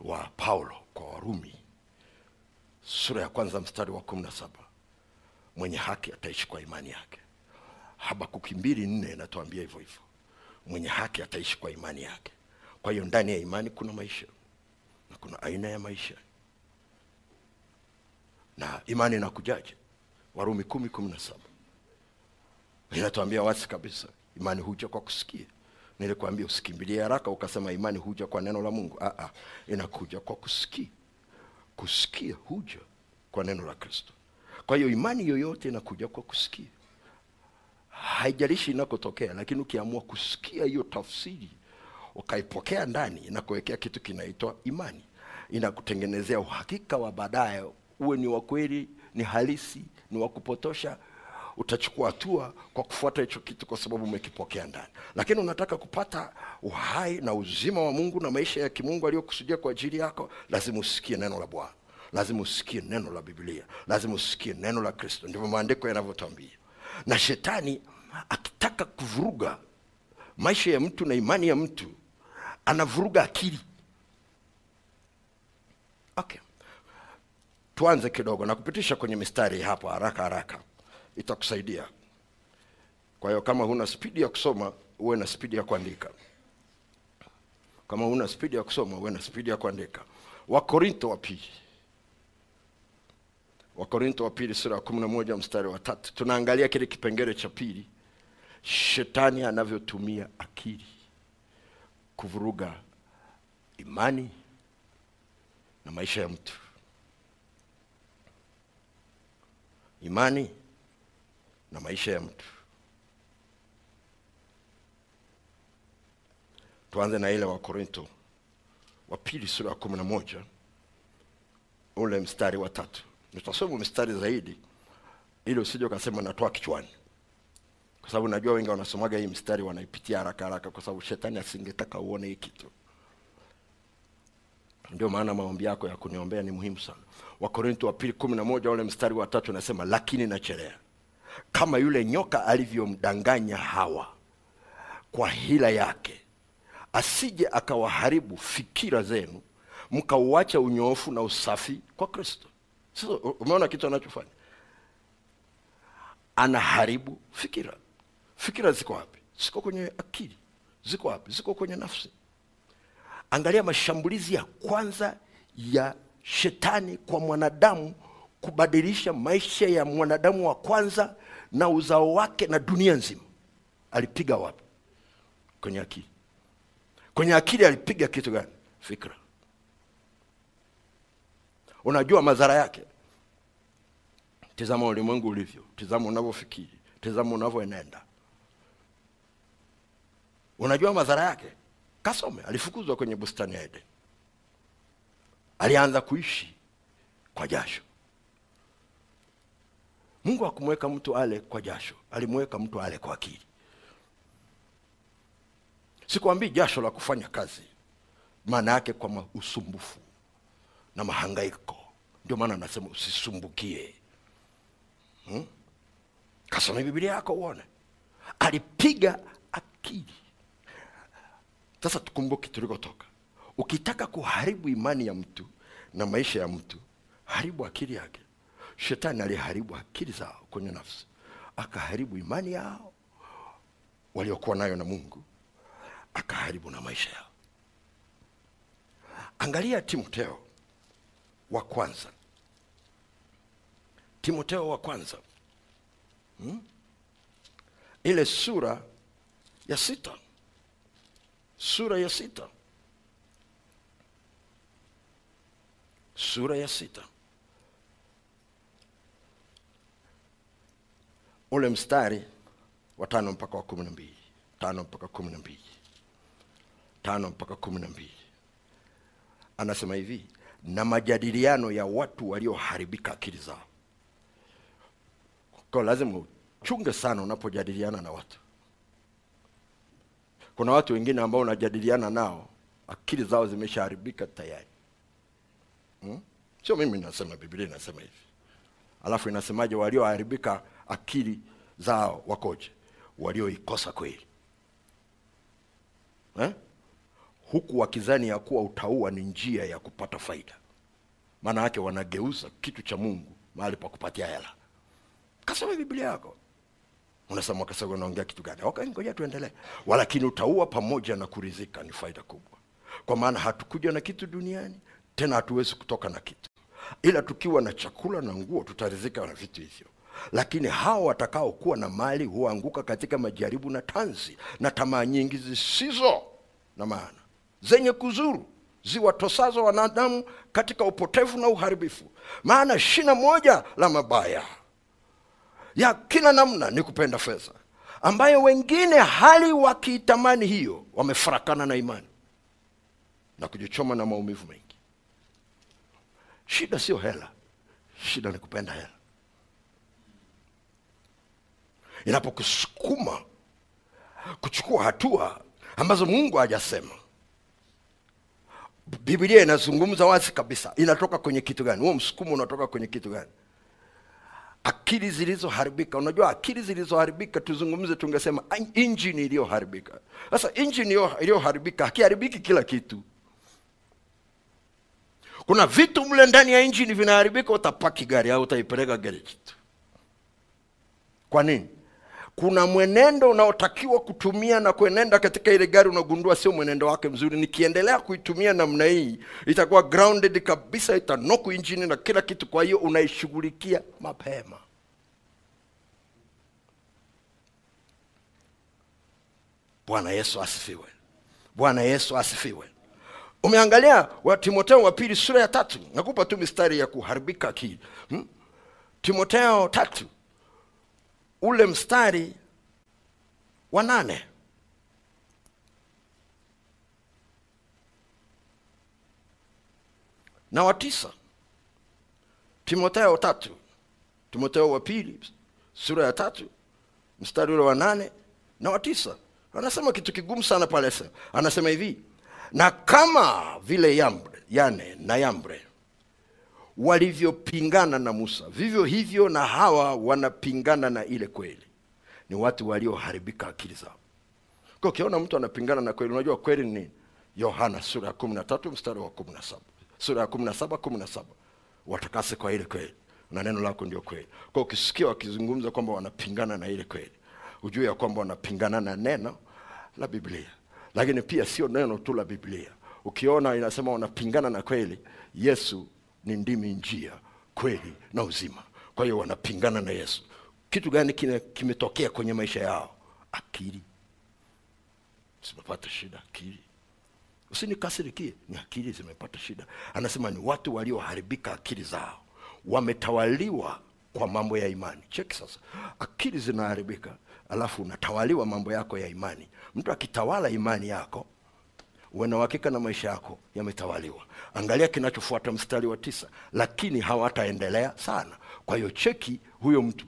wa 0.00 0.30
paulo 0.36 0.76
kwa 0.94 1.06
warumi 1.06 1.54
sura 2.84 3.22
ya 3.22 3.28
kwanza 3.28 3.60
mstari 3.60 3.90
wa 3.90 4.00
kumi 4.00 4.22
na 4.22 4.30
saba 4.30 4.58
mwenye 5.56 5.76
haki 5.76 6.12
ataishi 6.12 6.46
kwa 6.48 6.60
imani 6.60 6.90
yake. 6.90 7.18
Habakuki 7.96 8.54
mbili 8.54 8.86
nne 8.86 9.12
inatuambia 9.12 9.60
hivyo 9.60 9.78
hivyo. 9.78 10.00
Mwenye 10.66 10.88
haki 10.88 11.22
ataishi 11.22 11.58
kwa 11.58 11.70
imani 11.70 12.02
yake. 12.02 12.32
Kwa 12.82 12.92
hiyo 12.92 13.04
ndani 13.04 13.32
ya 13.32 13.38
imani 13.38 13.70
kuna 13.70 13.92
maisha 13.92 14.26
na 15.10 15.16
kuna 15.16 15.42
aina 15.42 15.68
ya 15.68 15.78
maisha. 15.78 16.14
Na 18.56 18.82
imani 18.86 19.16
inakujaje? 19.16 19.76
Warumi 20.34 20.64
kumi 20.64 20.88
kumi 20.88 21.10
na 21.12 21.18
saba. 21.18 21.40
Inatuambia 22.92 23.42
wazi 23.42 23.68
kabisa 23.68 24.08
imani 24.36 24.60
huja 24.62 24.88
kwa 24.88 25.00
kusikia. 25.00 25.46
Nilikwambia 25.98 26.46
usikimbilie 26.46 27.02
haraka 27.02 27.30
ukasema 27.30 27.72
imani 27.72 27.98
huja 27.98 28.26
kwa 28.26 28.40
neno 28.40 28.62
la 28.62 28.70
mungu. 28.70 28.98
Ah, 29.00 29.18
ah, 29.18 29.30
inakuja 29.68 30.20
kwa 30.20 30.36
kusikia. 30.36 30.86
Kusikia 31.76 32.34
huja 32.34 32.78
kwa 33.32 33.44
neno 33.44 33.66
la 33.66 33.74
kristo 33.74 34.12
kwa 34.66 34.76
hiyo 34.76 34.88
imani 34.88 35.28
yoyote 35.28 35.68
inakuja 35.68 36.08
kwa 36.08 36.22
kusikia. 36.22 36.66
Haijalishi 37.88 38.70
inakotokea 38.70 39.34
lakini 39.34 39.60
ukiamua 39.60 40.00
kusikia 40.00 40.64
hiyo 40.64 40.82
tafsiri 40.82 41.50
ukaipokea 42.14 42.86
ndani 42.86 43.20
inakuwekea 43.20 43.76
kitu 43.76 44.00
kinaitwa 44.00 44.56
imani. 44.64 45.04
Inakutengenezea 45.50 46.40
uhakika 46.40 46.96
wa 46.96 47.12
baadaye 47.12 47.64
uwe 48.00 48.16
ni 48.16 48.26
wa 48.26 48.40
kweli 48.40 48.88
ni 49.14 49.24
halisi 49.24 49.84
ni 50.10 50.18
wa 50.18 50.28
kupotosha 50.28 50.96
utachukua 51.56 52.06
hatua 52.06 52.54
kwa 52.74 52.84
kufuata 52.84 53.20
hicho 53.20 53.40
kitu 53.40 53.66
kwa 53.66 53.76
sababu 53.78 54.04
umekipokea 54.04 54.66
ndani. 54.66 54.88
Lakini 55.14 55.40
unataka 55.40 55.76
kupata 55.76 56.32
uhai 56.62 57.20
na 57.20 57.34
uzima 57.34 57.80
wa 57.82 57.92
mungu 57.92 58.20
na 58.20 58.30
maisha 58.30 58.60
ya 58.60 58.68
kimungu 58.68 59.06
aliyokusudia 59.06 59.56
kwa 59.56 59.70
ajili 59.70 59.98
yako 59.98 60.30
lazima 60.50 60.78
usikie 60.78 61.16
neno 61.16 61.40
la 61.40 61.46
bwana 61.46 61.72
lazima 62.12 62.40
usikie 62.42 62.80
neno 62.80 63.10
la 63.10 63.22
biblia. 63.22 63.64
Lazima 63.86 64.14
usikie 64.14 64.54
neno 64.54 64.82
la 64.82 64.92
kristo. 64.92 65.28
Ndivyo 65.28 65.48
maandiko 65.48 65.88
yanavyotambia. 65.88 66.50
Na 67.06 67.18
shetani 67.18 67.82
akitaka 68.28 68.84
kuvuruga 68.84 69.58
maisha 70.36 70.70
ya 70.70 70.80
mtu 70.80 71.06
na 71.06 71.14
imani 71.14 71.48
ya 71.48 71.56
mtu 71.56 71.92
anavuruga 72.64 73.22
akili. 73.22 73.60
Okay. 76.16 76.40
Tuanze 77.74 78.10
kidogo 78.10 78.46
na 78.46 78.54
kupitisha 78.54 78.96
kwenye 78.96 79.16
mistari 79.16 79.62
hapo 79.62 79.88
haraka 79.88 80.22
haraka. 80.22 80.58
Itakusaidia. 81.16 81.88
Kwa 83.20 83.30
hiyo 83.30 83.42
kama 83.42 83.64
huna 83.64 83.86
spidi 83.86 84.20
ya 84.22 84.28
kusoma 84.28 84.72
uwe 84.98 85.16
na 85.16 85.26
spidi 85.26 85.56
ya 85.56 85.62
kuandika. 85.62 86.10
Kama 87.88 88.04
huna 88.04 88.28
spidi 88.28 88.56
ya 88.56 88.62
kusoma 88.64 88.96
uwe 88.96 89.10
na 89.10 89.22
spidi 89.22 89.50
ya 89.50 89.56
kuandika. 89.56 90.00
Wakorinto 90.48 91.08
wa 91.08 91.16
pili 91.16 91.48
wakorinto 93.76 94.24
wa 94.24 94.30
pili 94.30 94.54
sura 94.54 94.74
ya 94.74 94.80
kumi 94.80 95.00
na 95.00 95.08
moja 95.08 95.36
mstari 95.36 95.68
wa 95.68 95.78
tatu. 95.78 96.14
Tunaangalia 96.14 96.68
kile 96.68 96.86
kipengele 96.86 97.34
cha 97.34 97.48
pili. 97.48 97.86
Shetani 98.62 99.42
anavyotumia 99.44 100.28
akili 100.38 100.86
kuvuruga 102.16 102.74
imani 103.78 104.30
na 105.84 105.92
maisha 105.92 106.20
ya 106.20 106.28
mtu. 106.28 106.52
Imani 110.02 110.50
na 111.72 111.80
maisha 111.80 112.12
ya 112.12 112.20
mtu. 112.20 112.44
Tuanze 116.90 117.18
na 117.18 117.30
ile 117.30 117.44
wa 117.44 117.58
korinto 117.58 118.08
wa 119.08 119.16
pili 119.16 119.46
sura 119.48 119.68
ya 119.70 119.76
kumi 119.76 119.96
na 119.96 120.04
moja 120.04 120.42
ule 121.96 122.20
mstari 122.20 122.56
wa 122.56 122.68
tatu 122.68 123.02
nitasoma 123.36 123.78
mstari 123.78 124.12
zaidi 124.14 124.58
ili 125.44 125.60
usije 125.60 125.84
ukasema 125.84 126.22
natoa 126.22 126.50
kichwani. 126.50 126.88
Kwa 128.00 128.10
sababu 128.10 128.28
najua 128.28 128.52
wengi 128.54 128.70
wanasomaga 128.70 129.18
hii 129.18 129.26
mstari 129.26 129.62
wanaipitia 129.62 130.18
haraka 130.18 130.44
haraka 130.44 130.70
kwa 130.70 130.82
sababu 130.82 131.00
shetani 131.00 131.38
asingetaka 131.38 131.98
uone 132.00 132.26
hii 132.26 132.36
kitu. 132.36 132.66
Ndio 134.90 135.08
maana 135.08 135.34
maombi 135.34 135.64
yako 135.64 135.88
ya 135.88 135.96
kuniombea 135.96 136.42
ni 136.42 136.50
muhimu 136.50 136.78
sana. 136.80 136.98
Wakorinto 137.40 137.86
wa 137.86 137.92
pili 137.92 138.12
kumi 138.12 138.36
na 138.36 138.44
moja 138.44 138.70
ule 138.70 138.82
mstari 138.82 139.14
wa 139.14 139.26
tatu 139.26 139.50
unasema 139.50 139.84
lakini 139.84 140.26
nachelea 140.26 140.78
kama 141.52 141.78
yule 141.78 142.04
nyoka 142.04 142.46
alivyomdanganya 142.46 143.56
hawa 143.56 144.08
kwa 145.12 145.28
hila 145.30 145.70
yake 145.70 146.20
asije 146.92 147.48
akawaharibu 147.52 148.36
fikira 148.36 149.02
zenu 149.02 149.42
mkauacha 149.90 150.60
unyoofu 150.60 151.12
na 151.12 151.22
usafi 151.22 151.80
kwa 151.96 152.06
kristo 152.06 152.48
sasa 152.96 153.12
umeona 153.40 153.68
kitu 153.68 153.86
anachofanya? 153.86 154.30
Anaharibu 156.36 157.18
fikira. 157.32 157.76
Fikira 158.36 158.72
ziko 158.72 158.92
wapi? 158.92 159.18
Ziko 159.44 159.60
kwenye 159.60 159.92
akili. 159.98 160.38
Ziko 160.84 161.08
wapi? 161.08 161.32
Ziko 161.32 161.54
kwenye 161.54 161.76
nafsi. 161.76 162.10
Angalia 163.30 163.62
mashambulizi 163.62 164.34
ya 164.34 164.44
kwanza 164.44 165.16
ya 165.56 165.94
shetani 166.22 166.96
kwa 166.96 167.20
mwanadamu 167.20 167.94
kubadilisha 168.40 169.12
maisha 169.12 169.66
ya 169.68 169.84
mwanadamu 169.84 170.48
wa 170.48 170.54
kwanza 170.54 171.14
na 171.52 171.68
uzao 171.68 172.14
wake 172.14 172.46
na 172.46 172.58
dunia 172.58 172.94
nzima. 172.94 173.22
Alipiga 173.90 174.36
wapi? 174.36 174.62
Kwenye 175.60 175.80
akili. 175.80 176.06
Kwenye 177.14 177.34
akili 177.34 177.66
alipiga 177.66 178.08
kitu 178.08 178.30
gani? 178.30 178.48
Fikra 178.80 179.14
unajua 181.86 182.22
madhara 182.22 182.54
yake? 182.54 182.82
Tizama 184.56 184.86
ulimwengu 184.86 185.28
ulivyo 185.28 185.64
tizama 185.76 186.08
unavyofikiri 186.08 186.78
tizama 187.00 187.34
unavyoenenda. 187.34 188.02
Unajua 190.58 190.92
madhara 190.92 191.22
yake? 191.22 191.52
Kasome 192.02 192.42
alifukuzwa 192.42 192.96
kwenye 192.96 193.16
bustani 193.16 193.54
ya 193.54 193.62
eden. 193.62 193.82
Alianza 195.58 196.00
kuishi 196.00 196.54
kwa 197.34 197.48
jasho. 197.48 197.82
Mungu 200.24 200.46
akumweka 200.46 200.88
mtu 200.88 201.16
ale 201.16 201.40
kwa 201.40 201.60
jasho 201.60 201.94
alimweka 202.10 202.58
mtu 202.58 202.80
ale 202.80 202.98
kwa 202.98 203.14
akili. 203.14 203.42
Sikwambii 206.06 206.50
jasho 206.50 206.80
la 206.80 206.90
kufanya 206.90 207.28
kazi 207.28 207.62
maana 208.46 208.72
yake 208.72 208.92
kwa 208.92 209.26
usumbufu 209.34 209.98
na 210.96 211.04
mahangaiko. 211.04 211.76
Ndio 212.24 212.36
maana 212.36 212.54
anasema 212.54 212.86
usisumbukie. 212.86 213.94
Hmm? 215.26 215.46
kasome 216.48 216.84
biblia 216.84 217.12
yako 217.12 217.32
uone. 217.32 217.62
Alipiga 218.38 219.18
akili. 219.52 220.14
Sasa 221.82 222.00
tukumbuke 222.00 222.48
tulikotoka. 222.48 223.06
Ukitaka 223.58 224.06
kuharibu 224.06 224.68
imani 224.68 225.06
ya 225.06 225.14
mtu 225.14 225.46
na 225.94 226.06
maisha 226.06 226.40
ya 226.40 226.48
mtu 226.48 226.78
haribu 227.24 227.66
akili 227.66 227.94
yake. 227.94 228.20
Shetani 228.76 229.22
aliharibu 229.22 229.76
akili 229.76 230.12
zao 230.12 230.46
kwenye 230.50 230.70
nafsi 230.70 231.06
akaharibu 231.56 232.18
imani 232.18 232.52
yao 232.52 232.92
waliokuwa 234.14 234.56
nayo 234.56 234.76
na 234.76 234.84
mungu 234.84 235.22
akaharibu 236.14 236.70
na 236.70 236.80
maisha 236.80 237.10
yao. 237.10 237.26
Angalia 239.38 239.82
timoteo 239.82 240.38
wa 241.50 241.62
kwanza. 241.62 242.08
Timoteo 244.22 244.68
wa 244.68 244.78
kwanza. 244.78 245.18
Hmm? 246.38 246.62
ile 248.04 248.24
sura 248.24 248.82
ya 249.68 249.76
sita. 249.76 250.18
Sura 251.58 251.98
ya 251.98 252.08
sita. 252.08 252.48
Sura 256.14 256.56
ya 256.56 256.68
sita. 256.68 257.02
Ule 261.50 261.68
mstari 261.68 262.24
wa 262.98 263.06
tano 263.06 263.32
mpaka 263.32 263.56
wa 263.56 263.62
kumi 263.62 263.84
na 263.84 263.90
mbili. 263.90 264.16
Tano 264.60 264.82
mpaka 264.82 265.08
kumi 265.08 265.32
na 265.32 265.38
mbili. 265.38 265.64
Tano 267.02 267.28
mpaka 267.30 267.56
kumi 267.56 267.80
na 267.80 267.88
mbili. 267.88 268.14
Anasema 269.56 269.94
hivi 269.94 270.26
na 270.66 270.84
majadiliano 270.84 271.72
ya 271.72 271.86
watu 271.86 272.30
walioharibika 272.30 273.12
akili 273.12 273.38
zao. 273.38 273.62
Kwa 275.70 275.82
lazima 275.82 276.22
uchunge 276.62 276.92
sana 276.92 277.22
unapojadiliana 277.22 278.00
na 278.02 278.10
watu. 278.10 278.40
Kuna 280.56 280.72
watu 280.72 280.92
wengine 280.92 281.22
ambao 281.22 281.40
unajadiliana 281.40 282.10
nao 282.10 282.48
akili 282.88 283.24
zao 283.24 283.46
zimeshaharibika 283.46 284.26
tayari. 284.26 284.66
Hmm? 286.00 286.20
sio 286.62 286.76
mimi 286.76 286.98
nasema 286.98 287.36
biblia 287.36 287.66
inasema 287.66 288.00
hivi. 288.00 288.12
Alafu 289.04 289.28
inasemaje 289.28 289.74
walioharibika 289.74 290.62
akili 290.88 291.40
zao 291.78 292.22
wakoje? 292.26 292.70
Walioikosa 293.18 293.92
kweli. 293.92 294.26
Eh? 296.38 296.54
Huku 297.52 297.78
wakizani 297.78 298.28
ya 298.28 298.38
kuwa 298.38 298.62
utaua 298.62 299.10
ni 299.10 299.22
njia 299.22 299.64
ya 299.64 299.78
kupata 299.78 300.18
faida. 300.18 300.56
Maana 301.42 301.62
yake 301.62 301.80
wanageuza 301.80 302.50
kitu 302.60 302.82
cha 302.82 302.96
mungu 302.96 303.32
mahali 303.54 303.76
pa 303.76 303.88
kupatia 303.88 304.26
hela. 304.26 304.48
Kasoma 305.44 305.76
biblia 305.76 306.04
yako. 306.04 306.36
Unasema 307.30 307.64
kasema 307.64 307.94
unaongea 307.94 308.24
kitu 308.24 308.42
gani? 308.42 308.60
Okay, 308.64 308.86
ngoja 308.86 309.14
tuendelee. 309.14 309.50
Walakini 309.86 310.24
utaua 310.24 310.66
pamoja 310.66 311.16
na 311.16 311.26
kuridhika 311.26 311.82
ni 311.82 311.92
faida 311.92 312.22
kubwa. 312.22 312.58
Kwa 313.06 313.16
maana 313.16 313.38
hatukuja 313.38 313.92
na 313.92 314.00
kitu 314.00 314.26
duniani 314.26 314.80
tena 315.14 315.36
hatuwezi 315.36 315.74
kutoka 315.74 316.08
na 316.08 316.20
kitu. 316.20 316.50
Ila 317.02 317.22
tukiwa 317.22 317.62
na 317.62 317.72
chakula 317.72 318.20
na 318.20 318.34
nguo 318.34 318.64
tutaridhika 318.64 319.26
na 319.26 319.34
vitu 319.34 319.60
hivyo. 319.60 319.86
Lakini 320.32 320.68
hao 320.68 321.04
watakaokuwa 321.04 321.76
na 321.76 321.88
mali 321.88 322.24
huanguka 322.24 322.82
katika 322.82 323.18
majaribu 323.18 323.70
na 323.70 323.82
tanzi 323.82 324.36
na 324.60 324.70
tamaa 324.70 325.04
nyingi 325.06 325.36
zisizo 325.36 326.22
na 326.76 326.86
maana 326.86 327.18
zenye 327.60 327.92
kuzuru 327.92 328.46
ziwatosazo 328.84 329.64
wanadamu 329.64 330.24
katika 330.52 330.84
upotevu 330.84 331.38
na 331.38 331.48
uharibifu. 331.48 332.10
Maana 332.44 332.78
shina 332.78 333.14
moja 333.14 333.64
la 333.76 333.88
mabaya 333.88 334.42
ya 335.74 335.94
kila 335.94 336.32
namna 336.32 336.70
ni 336.70 336.82
kupenda 336.82 337.18
fedha 337.18 337.52
ambayo 338.02 338.42
wengine 338.42 338.98
hali 338.98 339.52
wakiitamani 339.52 340.46
hiyo 340.46 340.86
wamefarakana 340.94 341.66
na 341.66 341.76
imani 341.76 342.06
na 343.38 343.48
kujichoma 343.48 343.94
na 343.94 344.06
maumivu 344.06 344.46
mengi. 344.46 344.62
Shida 346.46 346.78
sio 346.78 346.96
hela 346.96 347.30
shida 348.02 348.30
ni 348.32 348.38
kupenda 348.38 348.72
hela. 348.72 348.90
Inapokusukuma 352.04 353.20
kuchukua 354.40 354.84
hatua 354.84 355.40
ambazo 355.76 356.06
mungu 356.06 356.36
hajasema 356.36 356.94
biblia 358.86 359.42
inazungumza 359.42 360.06
wazi 360.06 360.32
kabisa. 360.32 360.72
Inatoka 360.76 361.18
kwenye 361.18 361.40
kitu 361.40 361.64
gani? 361.64 361.82
Huo 361.82 361.94
msukumo 361.94 362.34
unatoka 362.34 362.66
kwenye 362.66 362.86
kitu 362.86 363.10
gani? 363.10 363.30
Akili 364.64 365.10
zilizoharibika. 365.10 365.98
Unajua 365.98 366.30
akili 366.30 366.62
zilizoharibika 366.62 367.40
tuzungumze 367.40 367.96
tungesema 367.96 368.42
injini 368.74 369.24
iliyoharibika. 369.24 370.00
Sasa 370.30 370.54
injini 370.54 370.96
iliyoharibika 371.20 371.84
hakiharibiki 371.84 372.38
kila 372.40 372.62
kitu. 372.62 373.02
Kuna 375.46 375.66
vitu 375.66 376.04
mle 376.08 376.26
ndani 376.26 376.52
ya 376.52 376.60
injini 376.60 376.94
vinaharibika 376.94 377.52
utapaki 377.52 378.06
gari 378.06 378.30
au 378.30 378.42
utaipeleka 378.42 378.96
gereji 378.96 379.38
tu 379.44 379.54
kwa 381.30 381.42
nini 381.42 381.68
kuna 382.36 382.66
mwenendo 382.66 383.30
unaotakiwa 383.30 384.00
kutumia 384.00 384.60
na 384.60 384.72
kuenenda 384.72 385.18
katika 385.18 385.52
ile 385.52 385.66
gari 385.66 385.88
unagundua 385.88 386.36
sio 386.36 386.52
mwenendo 386.52 386.86
wake 386.86 387.08
mzuri. 387.08 387.40
Nikiendelea 387.40 387.98
kuitumia 388.00 388.52
namna 388.52 388.84
hii 388.84 389.18
itakuwa 389.46 389.82
grounded 389.82 390.42
kabisa 390.42 390.96
itanoku 390.96 391.52
injini 391.52 391.86
na 391.86 391.96
kila 391.96 392.22
kitu. 392.22 392.46
Kwa 392.46 392.64
hiyo 392.64 392.78
unaishughulikia 392.78 393.82
mapema. 394.00 394.56
Bwana 399.86 400.10
yesu 400.10 400.42
asifiwe. 400.42 400.84
Bwana 401.54 401.82
yesu 401.82 402.16
asifiwe. 402.18 402.66
Umeangalia 403.42 404.08
wa 404.24 404.36
timoteo 404.36 404.82
wa 404.82 404.92
pili 404.92 405.16
sura 405.16 405.40
ya 405.40 405.48
tatu? 405.48 405.78
Nakupa 405.94 406.24
tu 406.24 406.38
mistari 406.38 406.78
ya 406.78 406.86
kuharibika 406.86 407.48
akili. 407.48 407.78
Hmm? 408.08 408.26
timoteo 409.02 409.68
tatu 409.68 410.04
ule 411.46 411.66
mstari 411.66 412.34
wa 413.72 413.82
nane. 413.82 414.26
Na 420.52 420.64
wa 420.64 420.74
tisa 420.74 421.12
timotheo 422.64 423.16
tatu 423.16 423.56
timotheo 424.30 424.70
wa 424.70 424.80
pili 424.80 425.20
sura 425.74 426.04
ya 426.06 426.12
tatu 426.12 426.50
mstari 427.20 427.52
ule 427.52 427.62
wa 427.62 427.74
nane 427.74 428.10
na 428.60 428.70
wa 428.70 428.78
tisa. 428.78 429.16
Anasema 429.54 429.92
kitu 429.92 430.12
kigumu 430.12 430.42
sana 430.42 430.66
pale 430.66 430.92
anasema 431.32 431.68
hivi 431.68 431.98
na 432.52 432.70
kama 432.70 433.58
vile 433.62 433.96
yambre 433.96 434.42
yane 434.50 434.94
na 434.94 435.16
yambre 435.16 435.65
walivyopingana 436.76 437.98
na 437.98 438.12
musa. 438.12 438.48
Vivyo 438.48 438.84
hivyo 438.84 439.28
na 439.28 439.46
hawa 439.46 439.94
wanapingana 439.94 440.90
na 440.90 441.04
ile 441.04 441.26
kweli. 441.26 441.62
Ni 442.28 442.36
watu 442.36 442.68
walioharibika 442.68 443.46
akili 443.48 443.74
zao. 443.74 443.94
Kwa 444.80 444.90
ukiona 444.90 445.18
mtu 445.18 445.36
anapingana 445.36 445.80
na 445.80 445.92
kweli 445.92 446.12
unajua 446.14 446.36
kweli 446.36 446.66
ni 446.66 446.90
yohana 447.36 447.82
sura 447.82 448.06
ya 448.06 448.12
kumi 448.12 448.34
na 448.34 448.44
tatu 448.44 448.72
mstari 448.72 449.00
wa 449.00 449.10
kumi 449.10 449.32
na 449.32 449.42
saba. 449.42 449.62
Sura 449.98 450.20
ya 450.20 450.26
kumi 450.26 450.44
na 450.44 450.54
saba 450.54 450.78
kumi 450.78 450.96
na 450.98 451.06
saba. 451.06 451.28
Watakase 451.86 452.36
kwa 452.36 452.52
ile 452.52 452.64
kweli. 452.64 452.94
Na 453.30 453.42
neno 453.42 453.60
lako 453.60 453.84
ndio 453.84 454.00
kweli. 454.00 454.26
Kwa 454.52 454.62
ukisikia 454.62 455.06
wakizungumza 455.06 455.70
kwamba 455.70 455.92
wanapingana 455.92 456.56
na 456.58 456.68
ile 456.68 456.84
kweli 456.84 457.10
ujue 457.62 457.84
ya 457.86 457.94
kwamba 457.94 458.20
wanapingana 458.20 458.80
na 458.80 458.96
neno 458.96 459.36
la 459.98 460.06
biblia. 460.06 460.50
Lakini 460.94 461.22
pia 461.22 461.44
sio 461.44 461.68
neno 461.68 461.98
tu 461.98 462.14
la 462.14 462.24
biblia. 462.24 462.70
Ukiona 463.04 463.56
inasema 463.56 463.92
wanapingana 463.92 464.50
na 464.50 464.62
kweli 464.62 464.98
yesu 465.34 465.86
ni 466.26 466.36
ndimi 466.36 466.72
njia 466.74 467.12
kweli 467.54 467.92
na 468.12 468.22
uzima. 468.22 468.62
Kwa 468.94 469.04
hiyo 469.04 469.18
wanapingana 469.18 469.80
na 469.80 469.90
yesu. 469.90 470.22
Kitu 470.70 470.90
gani 470.90 471.12
kimetokea 471.54 472.10
kwenye 472.10 472.32
maisha 472.32 472.60
yao? 472.60 472.96
Akili. 473.32 473.80
Zimepata 475.50 475.88
shida 475.88 476.22
akili. 476.28 476.58
Usinikasirikie 477.50 478.34
ni 478.48 478.56
akili 478.56 478.92
zimepata 478.92 479.38
shida. 479.38 479.66
Anasema 479.94 480.30
ni 480.30 480.38
watu 480.38 480.74
walioharibika 480.74 481.52
akili 481.52 481.82
zao. 481.82 482.20
Wametawaliwa 482.64 483.80
kwa 484.12 484.28
mambo 484.28 484.58
ya 484.58 484.68
imani. 484.68 485.02
Cheki 485.10 485.36
sasa. 485.36 485.60
Akili 485.98 486.38
zinaharibika 486.38 487.16
alafu 487.48 487.82
unatawaliwa 487.82 488.46
mambo 488.46 488.72
yako 488.72 488.98
ya 488.98 489.08
imani. 489.08 489.48
Mtu 489.74 489.92
akitawala 489.92 490.50
imani 490.50 490.88
yako 490.88 491.26
uwe 492.16 492.28
na 492.28 492.36
uhakika 492.36 492.70
na 492.70 492.80
maisha 492.80 493.08
yako 493.10 493.38
yametawaliwa. 493.54 494.22
Angalia 494.54 494.88
kinachofuata 494.88 495.52
mstari 495.52 495.86
wa 495.86 495.96
tisa. 495.96 496.26
Lakini 496.52 497.00
hawataendelea 497.00 497.92
sana. 497.96 498.36
Kwa 498.66 498.76
hiyo 498.76 498.90
cheki 498.90 499.40
huyo 499.60 499.82
mtu. 499.82 500.06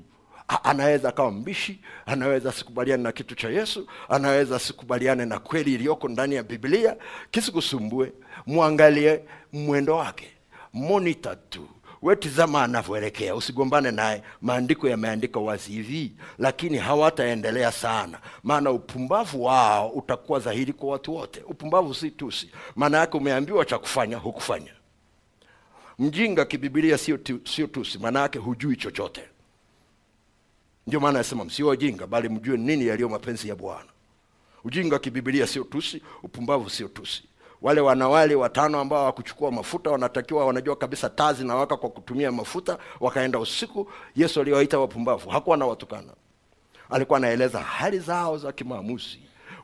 Anaweza 0.64 1.08
akawa 1.08 1.30
mbishi 1.32 1.80
anaweza 2.06 2.48
asikubaliane 2.50 3.02
na 3.02 3.12
kitu 3.12 3.34
cha 3.34 3.48
yesu 3.48 3.86
anaweza 4.08 4.56
asikubaliane 4.56 5.24
na 5.24 5.38
kweli 5.38 5.74
iliyoko 5.74 6.08
ndani 6.08 6.34
ya 6.34 6.42
biblia. 6.42 6.96
Kisikusumbue. 7.30 8.12
Mwangalie 8.46 9.20
mwendo 9.52 9.96
wake. 9.96 10.26
Monita 10.72 11.36
tu 11.36 11.68
wetizama 12.02 12.62
anavyoelekea 12.64 13.34
usigombane 13.34 13.90
naye. 13.90 14.22
Maandiko 14.42 14.88
yameandika 14.88 15.40
wazi 15.40 15.72
hivi 15.72 16.12
lakini 16.38 16.78
hawataendelea 16.78 17.72
sana. 17.72 18.20
Maana 18.42 18.70
upumbavu 18.70 19.44
wao 19.44 19.88
utakuwa 19.90 20.38
dhahiri 20.38 20.72
kwa 20.72 20.88
watu 20.90 21.14
wote. 21.14 21.40
Upumbavu 21.48 21.94
si 21.94 22.10
tusi. 22.10 22.50
Maana 22.76 22.98
yake 22.98 23.16
umeambiwa 23.16 23.64
cha 23.64 23.78
kufanya 23.78 24.16
hukufanya. 24.16 24.72
Mjinga 25.98 26.44
kibibilia 26.44 26.98
sio 26.98 27.16
tu- 27.16 27.66
tusi. 27.72 27.98
Maana 27.98 28.20
yake 28.20 28.38
hujui 28.38 28.76
chochote. 28.76 29.22
Ndio 30.86 31.00
maana 31.00 31.18
anasema 31.18 31.44
msio 31.44 31.66
wajinga 31.66 32.06
bali 32.06 32.28
mjue 32.28 32.56
nini 32.56 32.86
yaliyo 32.86 33.08
mapenzi 33.08 33.48
ya 33.48 33.56
bwana. 33.56 33.88
Ujinga 34.64 34.98
kibibilia 34.98 35.46
sio 35.46 35.64
tusi 35.64 36.02
upumbavu 36.22 36.70
sio 36.70 36.88
tusi 36.88 37.27
wale 37.62 37.80
wanawali 37.80 38.34
watano 38.34 38.80
ambao 38.80 38.98
hawakuchukua 38.98 39.50
mafuta 39.50 39.90
wanatakiwa 39.90 40.46
wanajua 40.46 40.76
kabisa 40.76 41.10
taa 41.10 41.32
zinawaka 41.32 41.76
kwa 41.76 41.90
kutumia 41.90 42.32
mafuta 42.32 42.78
wakaenda 43.00 43.38
usiku. 43.38 43.90
Yesu 44.16 44.40
aliwaita 44.40 44.78
wapumbavu. 44.78 45.30
Hakuwa 45.30 45.56
anawatukana, 45.56 46.12
alikuwa 46.90 47.16
anaeleza 47.16 47.60
hali 47.60 47.98
zao 47.98 48.38
za 48.38 48.52
kimaamuzi. 48.52 49.18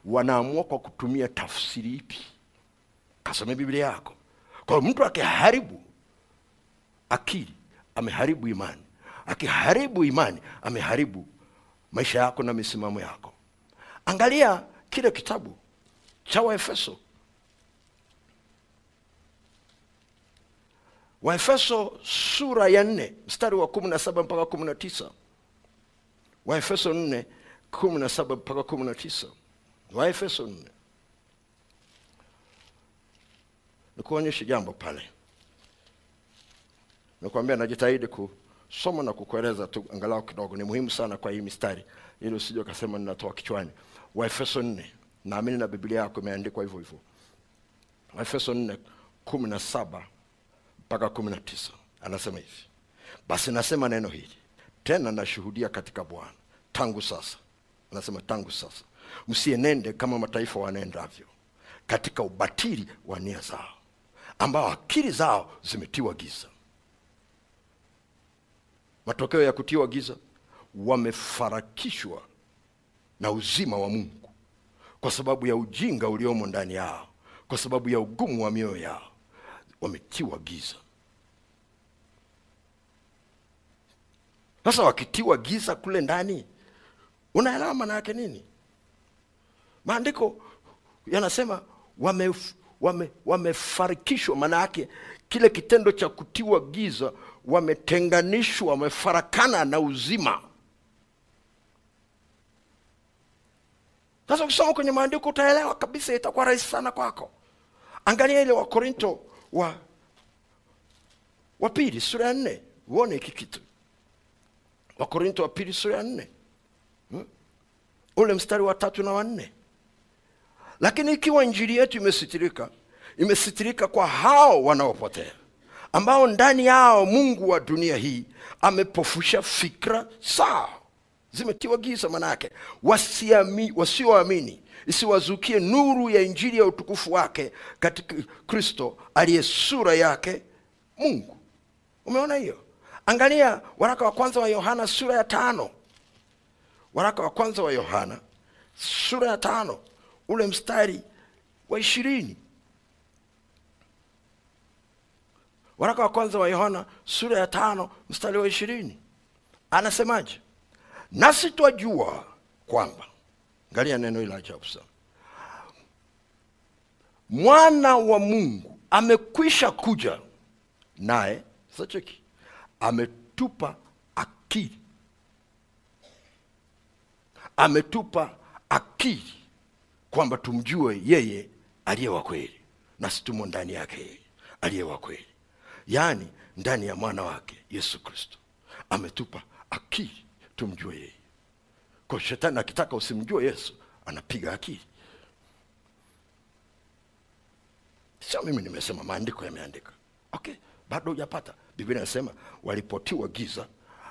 Wanaamua 0.04 0.64
kwa 0.64 0.78
kutumia 0.78 1.28
tafsiri 1.28 1.94
ipi? 1.94 2.18
Kasome 3.22 3.54
biblia 3.54 3.86
yako. 3.86 4.14
Kwa 4.66 4.82
mtu 4.82 5.04
akiharibu 5.04 5.82
akili 7.08 7.54
ameharibu 7.94 8.48
imani. 8.48 8.82
Akiharibu 9.26 10.04
imani 10.04 10.40
ameharibu 10.62 11.26
maisha 11.92 12.18
yako 12.18 12.42
na 12.42 12.52
misimamo 12.52 13.00
yako. 13.00 13.32
Angalia 14.06 14.62
kile 14.90 15.10
kitabu 15.10 15.56
cha 16.24 16.42
waefeso 16.42 16.96
waefeso 21.24 21.98
sura 22.02 22.68
ya 22.68 22.84
nne 22.84 23.14
mstari 23.26 23.56
wa 23.56 23.68
kumi 23.68 23.88
na 23.88 23.98
saba 23.98 24.22
mpaka 24.22 24.46
kumi 24.46 24.64
na 24.64 24.74
tisa. 24.74 25.10
Waefeso 26.46 26.92
nne 26.92 27.26
kumi 27.70 27.98
na 28.00 28.08
saba 28.08 28.36
mpaka 28.36 28.62
kumi 28.62 28.84
na 28.84 28.94
tisa. 28.94 29.26
Waefeso 29.92 30.46
nne. 30.46 30.70
Nikuonyeshe 33.96 34.44
jambo 34.44 34.72
pale. 34.72 35.02
Nikuambia 37.22 37.56
najitahidi 37.56 38.06
kusoma 38.06 39.02
na 39.02 39.12
kukueleza 39.12 39.66
tu 39.66 39.84
angalau 39.92 40.22
kidogo. 40.22 40.56
Ni 40.56 40.64
muhimu 40.64 40.90
sana 40.90 41.16
kwa 41.16 41.30
hii 41.32 41.40
mistari 41.40 41.84
ili 42.20 42.34
usije 42.34 42.60
ukasema 42.60 42.98
ninatoa 42.98 43.32
kichwani. 43.32 43.70
Waefeso 44.14 44.62
nne. 44.62 44.92
Naamini 45.24 45.58
na 45.58 45.68
biblia 45.68 46.00
yako 46.00 46.20
imeandikwa 46.20 46.64
hivyo 46.64 46.78
hivyo. 46.78 46.98
Waefeso 48.14 48.54
nne 48.54 48.78
kumi 49.24 49.48
na 49.48 49.58
saba 49.58 50.06
mpaka 50.86 51.08
kumi 51.08 51.30
na 51.30 51.36
tisa. 51.36 51.72
Anasema 52.00 52.38
hivi. 52.38 52.64
Basi 53.28 53.52
nasema 53.52 53.88
neno 53.88 54.08
hili. 54.08 54.36
Tena 54.84 55.12
nashuhudia 55.12 55.68
katika 55.68 56.04
bwana. 56.04 56.32
Tangu 56.72 57.02
sasa. 57.02 57.38
Anasema 57.92 58.20
tangu 58.20 58.50
sasa. 58.50 58.84
Msienende 59.28 59.92
kama 59.92 60.18
mataifa 60.18 60.60
wanaendavyo. 60.60 61.26
Katika 61.86 62.22
ubatili 62.22 62.88
wa 63.06 63.18
nia 63.20 63.40
zao. 63.40 63.68
Ambao 64.38 64.72
akili 64.72 65.10
zao 65.10 65.52
zimetiwa 65.62 66.14
giza. 66.14 66.48
Matokeo 69.06 69.42
ya 69.42 69.52
kutiwa 69.52 69.86
giza. 69.86 70.16
Wamefarakishwa 70.74 72.22
na 73.20 73.30
uzima 73.30 73.76
wa 73.78 73.88
mungu. 73.88 74.30
Kwa 75.00 75.10
sababu 75.10 75.46
ya 75.46 75.56
ujinga 75.56 76.08
uliomo 76.08 76.46
ndani 76.46 76.74
yao. 76.74 77.08
Kwa 77.48 77.58
sababu 77.58 77.88
ya 77.88 78.00
ugumu 78.00 78.44
wa 78.44 78.50
mioyo 78.50 78.76
yao 78.76 79.13
wametiwa 79.84 80.38
giza. 80.38 80.74
Sasa 84.64 84.82
wakitiwa 84.82 85.36
giza 85.36 85.74
kule 85.76 86.00
ndani 86.00 86.46
unaelewa 87.34 87.74
maana 87.74 87.94
yake 87.94 88.12
nini? 88.12 88.44
Maandiko 89.84 90.36
yanasema 91.06 91.62
wamef- 92.00 92.54
wame- 92.80 93.10
wamefarikishwa 93.26 94.36
maana 94.36 94.60
yake 94.60 94.88
kile 95.28 95.50
kitendo 95.50 95.92
cha 95.92 96.08
kutiwa 96.08 96.60
giza 96.60 97.12
wametenganishwa 97.44 98.68
wamefarakana 98.70 99.64
na 99.64 99.80
uzima. 99.80 100.42
Sasa 104.28 104.44
ukisoma 104.44 104.72
kwenye 104.74 104.92
maandiko 104.92 105.28
utaelewa 105.28 105.74
kabisa 105.74 106.14
itakuwa 106.14 106.44
rahisi 106.44 106.66
sana 106.68 106.92
kwako. 106.92 107.30
Angalia 108.04 108.40
ile 108.42 108.52
wakorinto 108.52 109.20
wa 109.54 109.74
wa 111.60 111.70
pili 111.70 112.00
sura 112.00 112.26
ya 112.26 112.34
nne. 112.34 112.60
Uone 112.88 113.14
hiki 113.14 113.30
kitu. 113.30 113.60
Wakorinto 114.98 115.42
wa 115.42 115.48
pili 115.48 115.72
sura 115.72 115.96
ya 115.96 116.02
nne. 116.02 116.28
Hmm? 117.10 117.26
ule 118.16 118.34
mstari 118.34 118.62
wa 118.62 118.74
tatu 118.74 119.02
na 119.02 119.12
wanne 119.12 119.52
lakini 120.80 121.12
ikiwa 121.12 121.44
injili 121.44 121.76
yetu 121.76 121.96
imesitirika 121.96 122.68
imesitirika 123.18 123.88
kwa 123.88 124.06
hao 124.06 124.64
wanaopotea 124.64 125.32
ambao 125.92 126.26
ndani 126.26 126.66
yao 126.66 127.06
mungu 127.06 127.48
wa 127.48 127.60
dunia 127.60 127.96
hii 127.96 128.24
amepofusha 128.60 129.42
fikra 129.42 130.06
zao. 130.36 130.68
Zimetiwa 131.32 131.76
giza 131.76 132.08
wasiami- 132.82 133.72
wasioamini 133.76 134.62
isiwazukie 134.86 135.60
nuru 135.60 136.10
ya 136.10 136.20
injili 136.22 136.56
ya 136.58 136.64
utukufu 136.64 137.12
wake 137.12 137.52
katika 137.80 138.14
kristo 138.46 138.96
aliye 139.14 139.42
sura 139.42 139.94
yake 139.94 140.42
mungu. 140.98 141.36
Umeona 142.06 142.34
hiyo? 142.34 142.64
Angalia 143.06 143.60
waraka 143.78 144.04
wa 144.04 144.12
kwanza 144.12 144.40
wa 144.40 144.48
yohana 144.48 144.86
sura 144.86 145.14
ya 145.14 145.24
tano. 145.24 145.70
Waraka 146.94 147.22
wa 147.22 147.30
kwanza 147.30 147.62
wa 147.62 147.72
yohana 147.72 148.20
sura 148.74 149.28
ya 149.30 149.38
tano 149.38 149.78
ule 150.28 150.46
mstari 150.46 151.00
wa 151.68 151.80
ishirini. 151.80 152.36
Waraka 155.78 156.02
wa 156.02 156.08
kwanza 156.08 156.38
wa 156.38 156.48
yohana 156.48 156.86
sura 157.04 157.38
ya 157.38 157.46
tano 157.46 157.90
mstari 158.10 158.38
wa 158.38 158.48
ishirini. 158.48 158.98
Anasemaje? 159.70 160.40
Nasi 161.12 161.50
twajua 161.50 162.24
kwamba 162.66 163.06
angalia 163.74 163.98
neno 163.98 164.20
hili 164.20 164.32
ajabu 164.32 164.64
sana. 164.64 164.84
Mwana 167.30 167.96
wa 167.96 168.18
mungu 168.18 168.78
amekwisha 168.90 169.70
kuja 169.70 170.20
naye 170.98 171.42
sasa 171.70 171.86
cheki 171.86 172.20
ametupa 172.80 173.76
akili. 174.16 174.78
Ametupa 177.56 178.36
akili 178.68 179.34
kwamba 180.10 180.36
tumjue 180.36 181.00
yeye 181.04 181.48
aliye 181.84 182.08
wa 182.08 182.22
kweli 182.22 182.60
na 183.00 183.10
situmo 183.10 183.46
ndani 183.46 183.72
yake 183.72 183.96
yeye 184.00 184.18
aliye 184.60 184.82
wa 184.82 184.98
kweli. 184.98 185.26
Yaani 185.86 186.28
ndani 186.56 186.86
ya 186.86 186.94
mwana 186.96 187.22
wake 187.22 187.56
yesu 187.70 188.02
kristo 188.02 188.38
ametupa 188.90 189.42
akili 189.70 190.24
tumjue 190.56 190.94
yeye 190.96 191.12
kwa 192.14 192.20
shetani 192.20 192.58
akitaka 192.58 192.96
usimjue 192.96 193.44
yesu 193.44 193.74
anapiga 194.06 194.52
akili. 194.52 194.80
Sio 198.20 198.42
mimi 198.42 198.62
nimesema 198.62 199.04
maandiko 199.04 199.44
yameandika. 199.44 199.92
Okay 200.32 200.54
bado 200.90 201.10
hujapata. 201.10 201.54
Biblia 201.76 201.98
inasema 201.98 202.30
walipotiwa 202.62 203.28
giza 203.28 203.66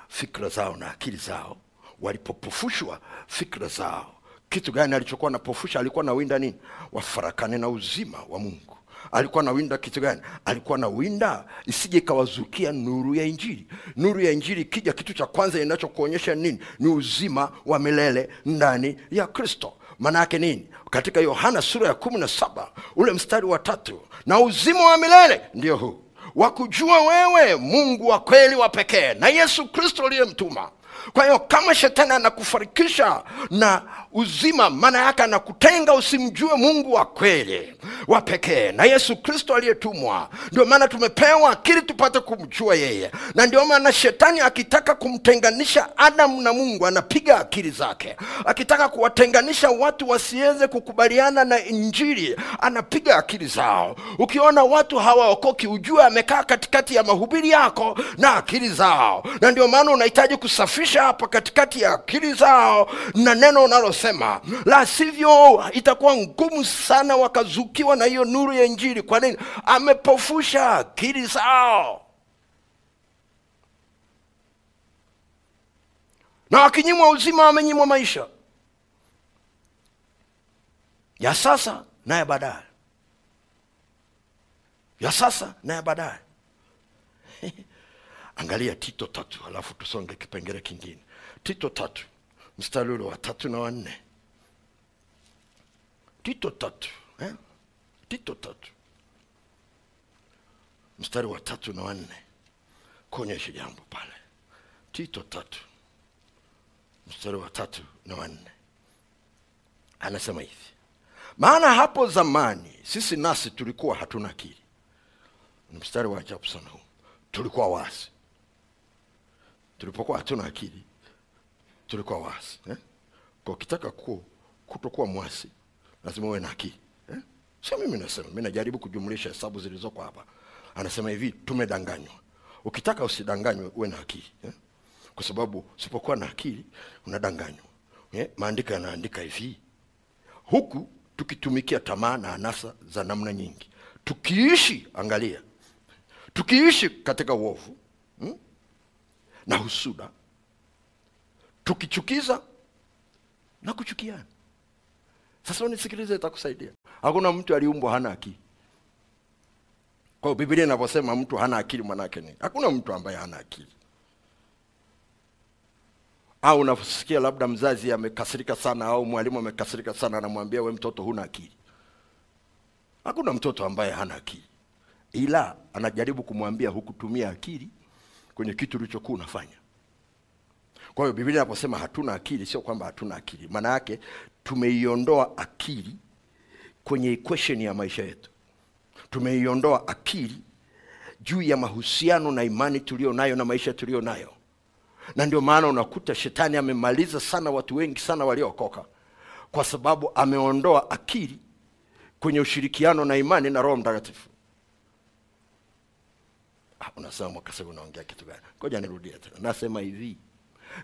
fikra 0.08 0.48
zao 0.48 0.76
na 0.76 0.90
akili 0.90 1.16
zao 1.16 1.56
walipopofushwa 2.00 3.00
fikra 3.26 3.68
zao. 3.68 4.14
Kitu 4.48 4.72
gani 4.72 4.94
alichokuwa 4.94 5.30
napofusha 5.30 5.80
alikuwa 5.80 6.04
nawinda 6.04 6.38
nini? 6.38 6.54
Wafarakane 6.92 7.58
na 7.58 7.68
uzima 7.68 8.18
wa 8.28 8.38
mungu 8.38 8.73
alikuwa 9.14 9.42
anawinda 9.42 9.78
kitu 9.78 10.00
gani? 10.00 10.20
Alikuwa 10.44 10.78
anawinda 10.78 11.44
isije 11.66 11.98
ikawazukia 11.98 12.72
nuru 12.72 13.14
ya 13.14 13.24
injili. 13.24 13.66
Nuru 13.96 14.20
ya 14.20 14.30
injili 14.32 14.60
ikija 14.60 14.92
kitu 14.92 15.14
cha 15.14 15.26
kwanza 15.26 15.60
inachokuonyesha 15.60 16.34
nini? 16.34 16.58
Ni 16.78 16.88
uzima 16.88 17.52
wa 17.66 17.78
milele 17.78 18.28
ndani 18.46 18.96
ya 19.10 19.26
kristo. 19.26 19.72
Maana 19.98 20.18
yake 20.18 20.38
nini? 20.38 20.68
Katika 20.90 21.20
yohana 21.20 21.62
sura 21.62 21.88
ya 21.88 21.94
kumi 21.94 22.18
na 22.18 22.28
saba 22.28 22.68
ule 22.96 23.12
mstari 23.12 23.46
wa 23.46 23.58
tatu 23.58 24.00
na 24.26 24.40
uzima 24.40 24.80
wa 24.84 24.96
milele 24.96 25.40
ndio 25.54 25.76
huu. 25.76 26.00
Wakujua 26.34 27.00
wewe 27.00 27.56
mungu 27.56 28.08
wa 28.08 28.20
kweli 28.20 28.54
wa 28.54 28.68
pekee 28.68 29.14
na 29.14 29.28
yesu 29.28 29.68
kristo 29.68 30.04
uliyemtuma. 30.04 30.70
Kwa 31.12 31.24
hiyo 31.24 31.38
kama 31.38 31.74
shetani 31.74 32.12
anakufarikisha 32.12 33.22
na 33.50 33.82
uzima 34.14 34.70
maana 34.70 34.98
yake 35.04 35.22
anakutenga 35.22 35.94
usimjue 35.94 36.54
mungu 36.56 36.92
wa 36.92 37.04
kweli 37.04 37.74
wa 38.08 38.20
pekee 38.20 38.72
na 38.72 38.84
yesu 38.84 39.16
kristo 39.16 39.54
aliyetumwa. 39.54 40.28
Ndio 40.52 40.64
maana 40.64 40.88
tumepewa 40.88 41.50
akili 41.50 41.82
tupate 41.82 42.20
kumjua 42.20 42.74
yeye. 42.74 43.10
Na 43.34 43.46
ndio 43.46 43.64
maana 43.64 43.92
shetani 43.92 44.40
akitaka 44.40 44.94
kumtenganisha 44.94 45.88
adamu 45.98 46.40
na 46.42 46.52
mungu 46.52 46.86
anapiga 46.86 47.38
akili 47.40 47.70
zake. 47.70 48.16
Akitaka 48.44 48.88
kuwatenganisha 48.88 49.70
watu 49.70 50.08
wasiweze 50.08 50.66
kukubaliana 50.66 51.44
na 51.44 51.64
injili 51.64 52.36
anapiga 52.60 53.16
akili 53.16 53.46
zao. 53.46 53.96
Ukiona 54.18 54.62
watu 54.64 54.98
hawaokoki 54.98 55.66
ujue 55.66 56.02
amekaa 56.04 56.42
katikati 56.42 56.94
ya 56.94 57.02
mahubiri 57.02 57.50
yako 57.50 57.98
na 58.18 58.34
akili 58.36 58.68
zao. 58.68 59.24
Na 59.40 59.50
ndio 59.50 59.68
maana 59.68 59.90
unahitaji 59.90 60.36
kusafisha 60.36 61.02
hapa 61.02 61.28
katikati 61.28 61.80
ya 61.82 61.92
akili 61.92 62.32
zao 62.34 62.90
na 63.14 63.34
neno 63.34 63.64
unalosema 64.12 64.40
la 64.64 64.86
sivyo 64.86 65.70
itakuwa 65.72 66.16
ngumu 66.16 66.64
sana 66.64 67.16
wakazukiwa 67.16 67.96
na 67.96 68.04
hiyo 68.04 68.24
nuru 68.24 68.52
ya 68.52 68.64
injili. 68.64 69.02
Kwa 69.02 69.20
nini? 69.20 69.38
Amepofusha 69.64 70.70
akili 70.70 71.26
zao. 71.26 72.06
Na 76.50 76.60
wakinyimwa 76.60 77.10
uzima 77.10 77.42
wamenyimwa 77.44 77.86
maisha 77.86 78.26
ya 81.18 81.34
sasa 81.34 81.84
na 82.06 82.16
ya 82.16 82.24
baadaye. 82.24 82.62
Ya 85.00 85.12
sasa 85.12 85.54
na 85.62 85.74
ya 85.74 85.82
baadaye. 85.82 86.18
Angalia 88.36 88.74
tito 88.74 89.06
tatu 89.06 89.40
alafu 89.46 89.74
tusonge 89.74 90.14
kipengele 90.14 90.60
kingine. 90.60 90.98
Tito 91.42 91.68
tatu 91.68 92.06
mstari 92.58 92.92
ule 92.92 93.04
wa 93.04 93.16
tatu 93.16 93.48
na 93.48 93.58
wanne 93.58 94.00
tito 96.22 96.50
tatu 96.50 96.88
eh? 97.18 97.34
tito 98.08 98.34
tatu 98.34 98.70
mstari 100.98 101.26
wa 101.26 101.40
tatu 101.40 101.72
na 101.72 101.82
wanne 101.82 102.22
kuonyesha 103.10 103.52
jambo 103.52 103.82
pale. 103.90 104.12
Tito 104.92 105.22
tatu 105.22 105.60
mstari 107.06 107.36
wa 107.36 107.50
tatu 107.50 107.82
na 108.06 108.14
wanne 108.14 108.50
anasema 110.00 110.40
hivi. 110.40 110.54
Maana 111.38 111.74
hapo 111.74 112.06
zamani 112.06 112.80
sisi 112.82 113.16
nasi 113.16 113.50
tulikuwa 113.50 113.96
hatuna 113.96 114.28
akili 114.30 114.62
ni 115.70 115.78
mstari 115.78 116.08
wa 116.08 116.20
ajabu 116.20 116.46
sana 116.46 116.70
huu. 116.70 116.80
Tulikuwa 117.32 117.68
wazi. 117.68 118.08
Tulipokuwa 119.78 120.18
hatuna 120.18 120.44
akili 120.44 120.84
tulikuwa 121.86 122.18
waasi 122.18 122.60
eh? 122.70 122.76
kwa 123.44 123.54
ukitaka 123.54 123.90
ku, 123.90 124.24
kutokuwa 124.66 125.06
mwasi 125.06 125.48
lazima 126.04 126.26
uwe 126.26 126.40
na 126.40 126.50
akili 126.50 126.78
eh? 127.10 127.18
sio 127.62 127.78
mimi 127.78 127.98
nasema 127.98 128.28
mi 128.28 128.42
najaribu 128.42 128.78
kujumlisha 128.78 129.28
hesabu 129.28 129.60
zilizoko 129.60 130.02
hapa 130.02 130.24
anasema 130.74 131.10
hivi 131.10 131.32
tumedanganywa 131.32 132.14
ukitaka 132.64 133.04
usidanganywe 133.04 133.70
uwe 133.74 133.88
na 133.88 133.98
akili 133.98 134.32
eh? 134.44 134.52
kwa 135.14 135.24
sababu 135.24 135.64
usipokuwa 135.76 136.16
na 136.16 136.26
akili 136.30 136.64
unadanganywa 137.06 137.64
eh? 138.12 138.30
maandiko 138.36 138.72
yanaandika 138.72 139.20
hivi 139.22 139.60
huku 140.44 140.88
tukitumikia 141.16 141.80
tamaa 141.80 142.16
na 142.16 142.32
anasa 142.34 142.74
za 142.88 143.04
namna 143.04 143.32
nyingi 143.32 143.70
tukiishi 144.04 144.88
angalia 144.94 145.42
tukiishi 146.32 146.90
katika 146.90 147.34
uovu 147.34 147.76
hmm? 148.18 148.38
na 149.46 149.56
husuda 149.56 150.10
tukichukiza 151.64 152.40
na 153.62 153.72
kuchukiana. 153.72 154.24
Sasa 155.42 155.64
unisikilize 155.64 156.14
itakusaidia. 156.14 156.70
Hakuna 157.02 157.32
mtu 157.32 157.54
aliumbwa 157.56 157.92
hana 157.92 158.10
akili. 158.10 158.38
Kwa 160.20 160.28
hiyo 160.30 160.34
biblia 160.34 160.64
inavyosema 160.64 161.16
mtu 161.16 161.36
hana 161.36 161.56
akili 161.58 161.82
manake 161.82 162.20
nini? 162.20 162.36
Hakuna 162.40 162.70
mtu 162.70 162.92
ambaye 162.94 163.16
hana 163.16 163.36
akili. 163.36 163.68
Au 166.42 166.60
unasikia 166.60 167.20
labda 167.20 167.48
mzazi 167.48 167.92
amekasirika 167.92 168.56
sana 168.56 168.84
au 168.84 169.06
mwalimu 169.06 169.38
amekasirika 169.38 169.94
sana 169.94 170.18
anamwambia 170.18 170.62
we 170.62 170.72
mtoto 170.72 171.02
huna 171.02 171.22
akili. 171.22 171.52
Hakuna 173.04 173.32
mtoto 173.32 173.64
ambaye 173.64 173.92
hana 173.92 174.14
akili. 174.14 174.44
Ila 175.12 175.56
anajaribu 175.72 176.22
kumwambia 176.22 176.68
hukutumia 176.70 177.28
akili 177.30 177.68
kwenye 178.34 178.54
kitu 178.54 178.76
ulichokuwa 178.78 179.18
unafanya 179.18 179.56
kwa 180.94 181.04
hiyo 181.04 181.12
biblia 181.12 181.36
inaposema 181.36 181.78
hatuna 181.78 182.12
akili 182.14 182.46
sio 182.46 182.60
kwamba 182.60 182.86
hatuna 182.86 183.16
akili. 183.16 183.48
Maana 183.48 183.68
yake 183.68 184.00
tumeiondoa 184.44 185.38
akili 185.38 185.96
kwenye 186.84 187.12
equation 187.12 187.60
ya 187.60 187.74
maisha 187.74 188.02
yetu. 188.04 188.30
Tumeiondoa 189.10 189.88
akili 189.88 190.42
juu 191.20 191.42
ya 191.42 191.56
mahusiano 191.56 192.30
na 192.32 192.44
imani 192.44 192.80
tulio 192.80 193.12
nayo 193.12 193.36
na 193.36 193.44
maisha 193.44 193.72
tulio 193.72 194.00
nayo 194.00 194.34
na 195.16 195.26
ndio 195.26 195.40
maana 195.40 195.68
unakuta 195.68 196.14
shetani 196.14 196.56
amemaliza 196.56 197.20
sana 197.20 197.50
watu 197.50 197.76
wengi 197.76 198.00
sana 198.00 198.24
waliookoka. 198.24 198.84
Kwa 199.52 199.64
sababu 199.64 200.10
ameondoa 200.14 200.90
akili 200.90 201.38
kwenye 202.20 202.40
ushirikiano 202.40 203.04
na 203.04 203.16
imani 203.16 203.50
na 203.50 203.62
roho 203.62 203.76
mtakatifu. 203.76 204.28
Ah, 206.80 206.90
unasema 206.96 207.28
mwakasema 207.28 207.70
unaongea 207.70 208.04
kitu 208.04 208.24
gani? 208.24 208.40
Ngoja 208.58 208.80
nirudie 208.80 209.12
tena. 209.12 209.36
Nasema 209.40 209.80
hivi 209.80 210.16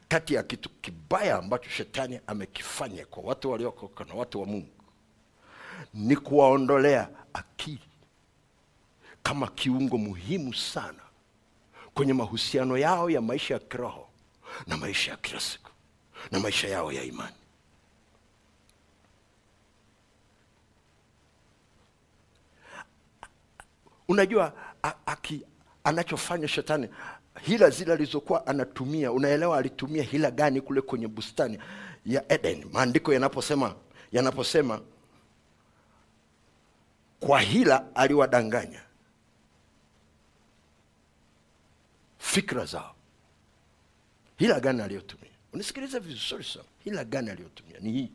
kati 0.09 0.35
ya 0.35 0.43
kitu 0.43 0.69
kibaya 0.71 1.37
ambacho 1.37 1.71
shetani 1.71 2.21
amekifanya 2.27 3.07
kwa 3.07 3.23
watu 3.23 3.51
waliokoka 3.51 4.05
na 4.05 4.15
watu 4.15 4.41
wa 4.41 4.47
mungu 4.47 4.69
ni 5.95 6.17
kuwaondolea 6.17 7.09
akili 7.33 7.81
kama 9.23 9.49
kiungo 9.49 9.99
muhimu 9.99 10.55
sana 10.55 11.03
kwenye 11.95 12.13
mahusiano 12.13 12.79
yao 12.79 13.11
ya 13.11 13.21
maisha 13.21 13.55
ya 13.55 13.61
kiroho 13.61 14.09
na 14.67 14.77
maisha 14.77 15.11
ya 15.11 15.17
kila 15.17 15.41
siku 15.41 15.71
na 16.31 16.41
maisha 16.41 16.69
yao 16.69 16.93
ya 16.93 17.03
imani. 17.03 17.35
Unajua 24.09 24.53
aki, 25.07 25.43
anachofanya 25.85 26.49
shetani 26.49 26.89
hila 27.43 27.71
zile 27.71 27.93
alizokuwa 27.93 28.47
anatumia 28.47 29.13
unaelewa 29.13 29.59
alitumia 29.59 30.03
hila 30.03 30.31
gani 30.31 30.61
kule 30.61 30.81
kwenye 30.81 31.09
bustani 31.09 31.59
ya 32.07 32.33
eden? 32.33 32.65
Maandiko 32.73 33.13
yanaposema 33.13 33.75
yanaposema 34.13 34.81
kwa 37.21 37.41
hila 37.41 37.95
aliwadanganya 37.97 38.83
fikra 42.19 42.65
zao. 42.65 42.95
Hila 44.37 44.61
gani 44.61 44.83
aliyotumia? 44.83 45.31
Unisikilize 45.53 45.99
vizuri 45.99 46.45
sana. 46.45 46.65
Hila 46.85 47.05
gani 47.05 47.31
aliyotumia? 47.31 47.79
Ni 47.81 47.93
hii. 47.93 48.13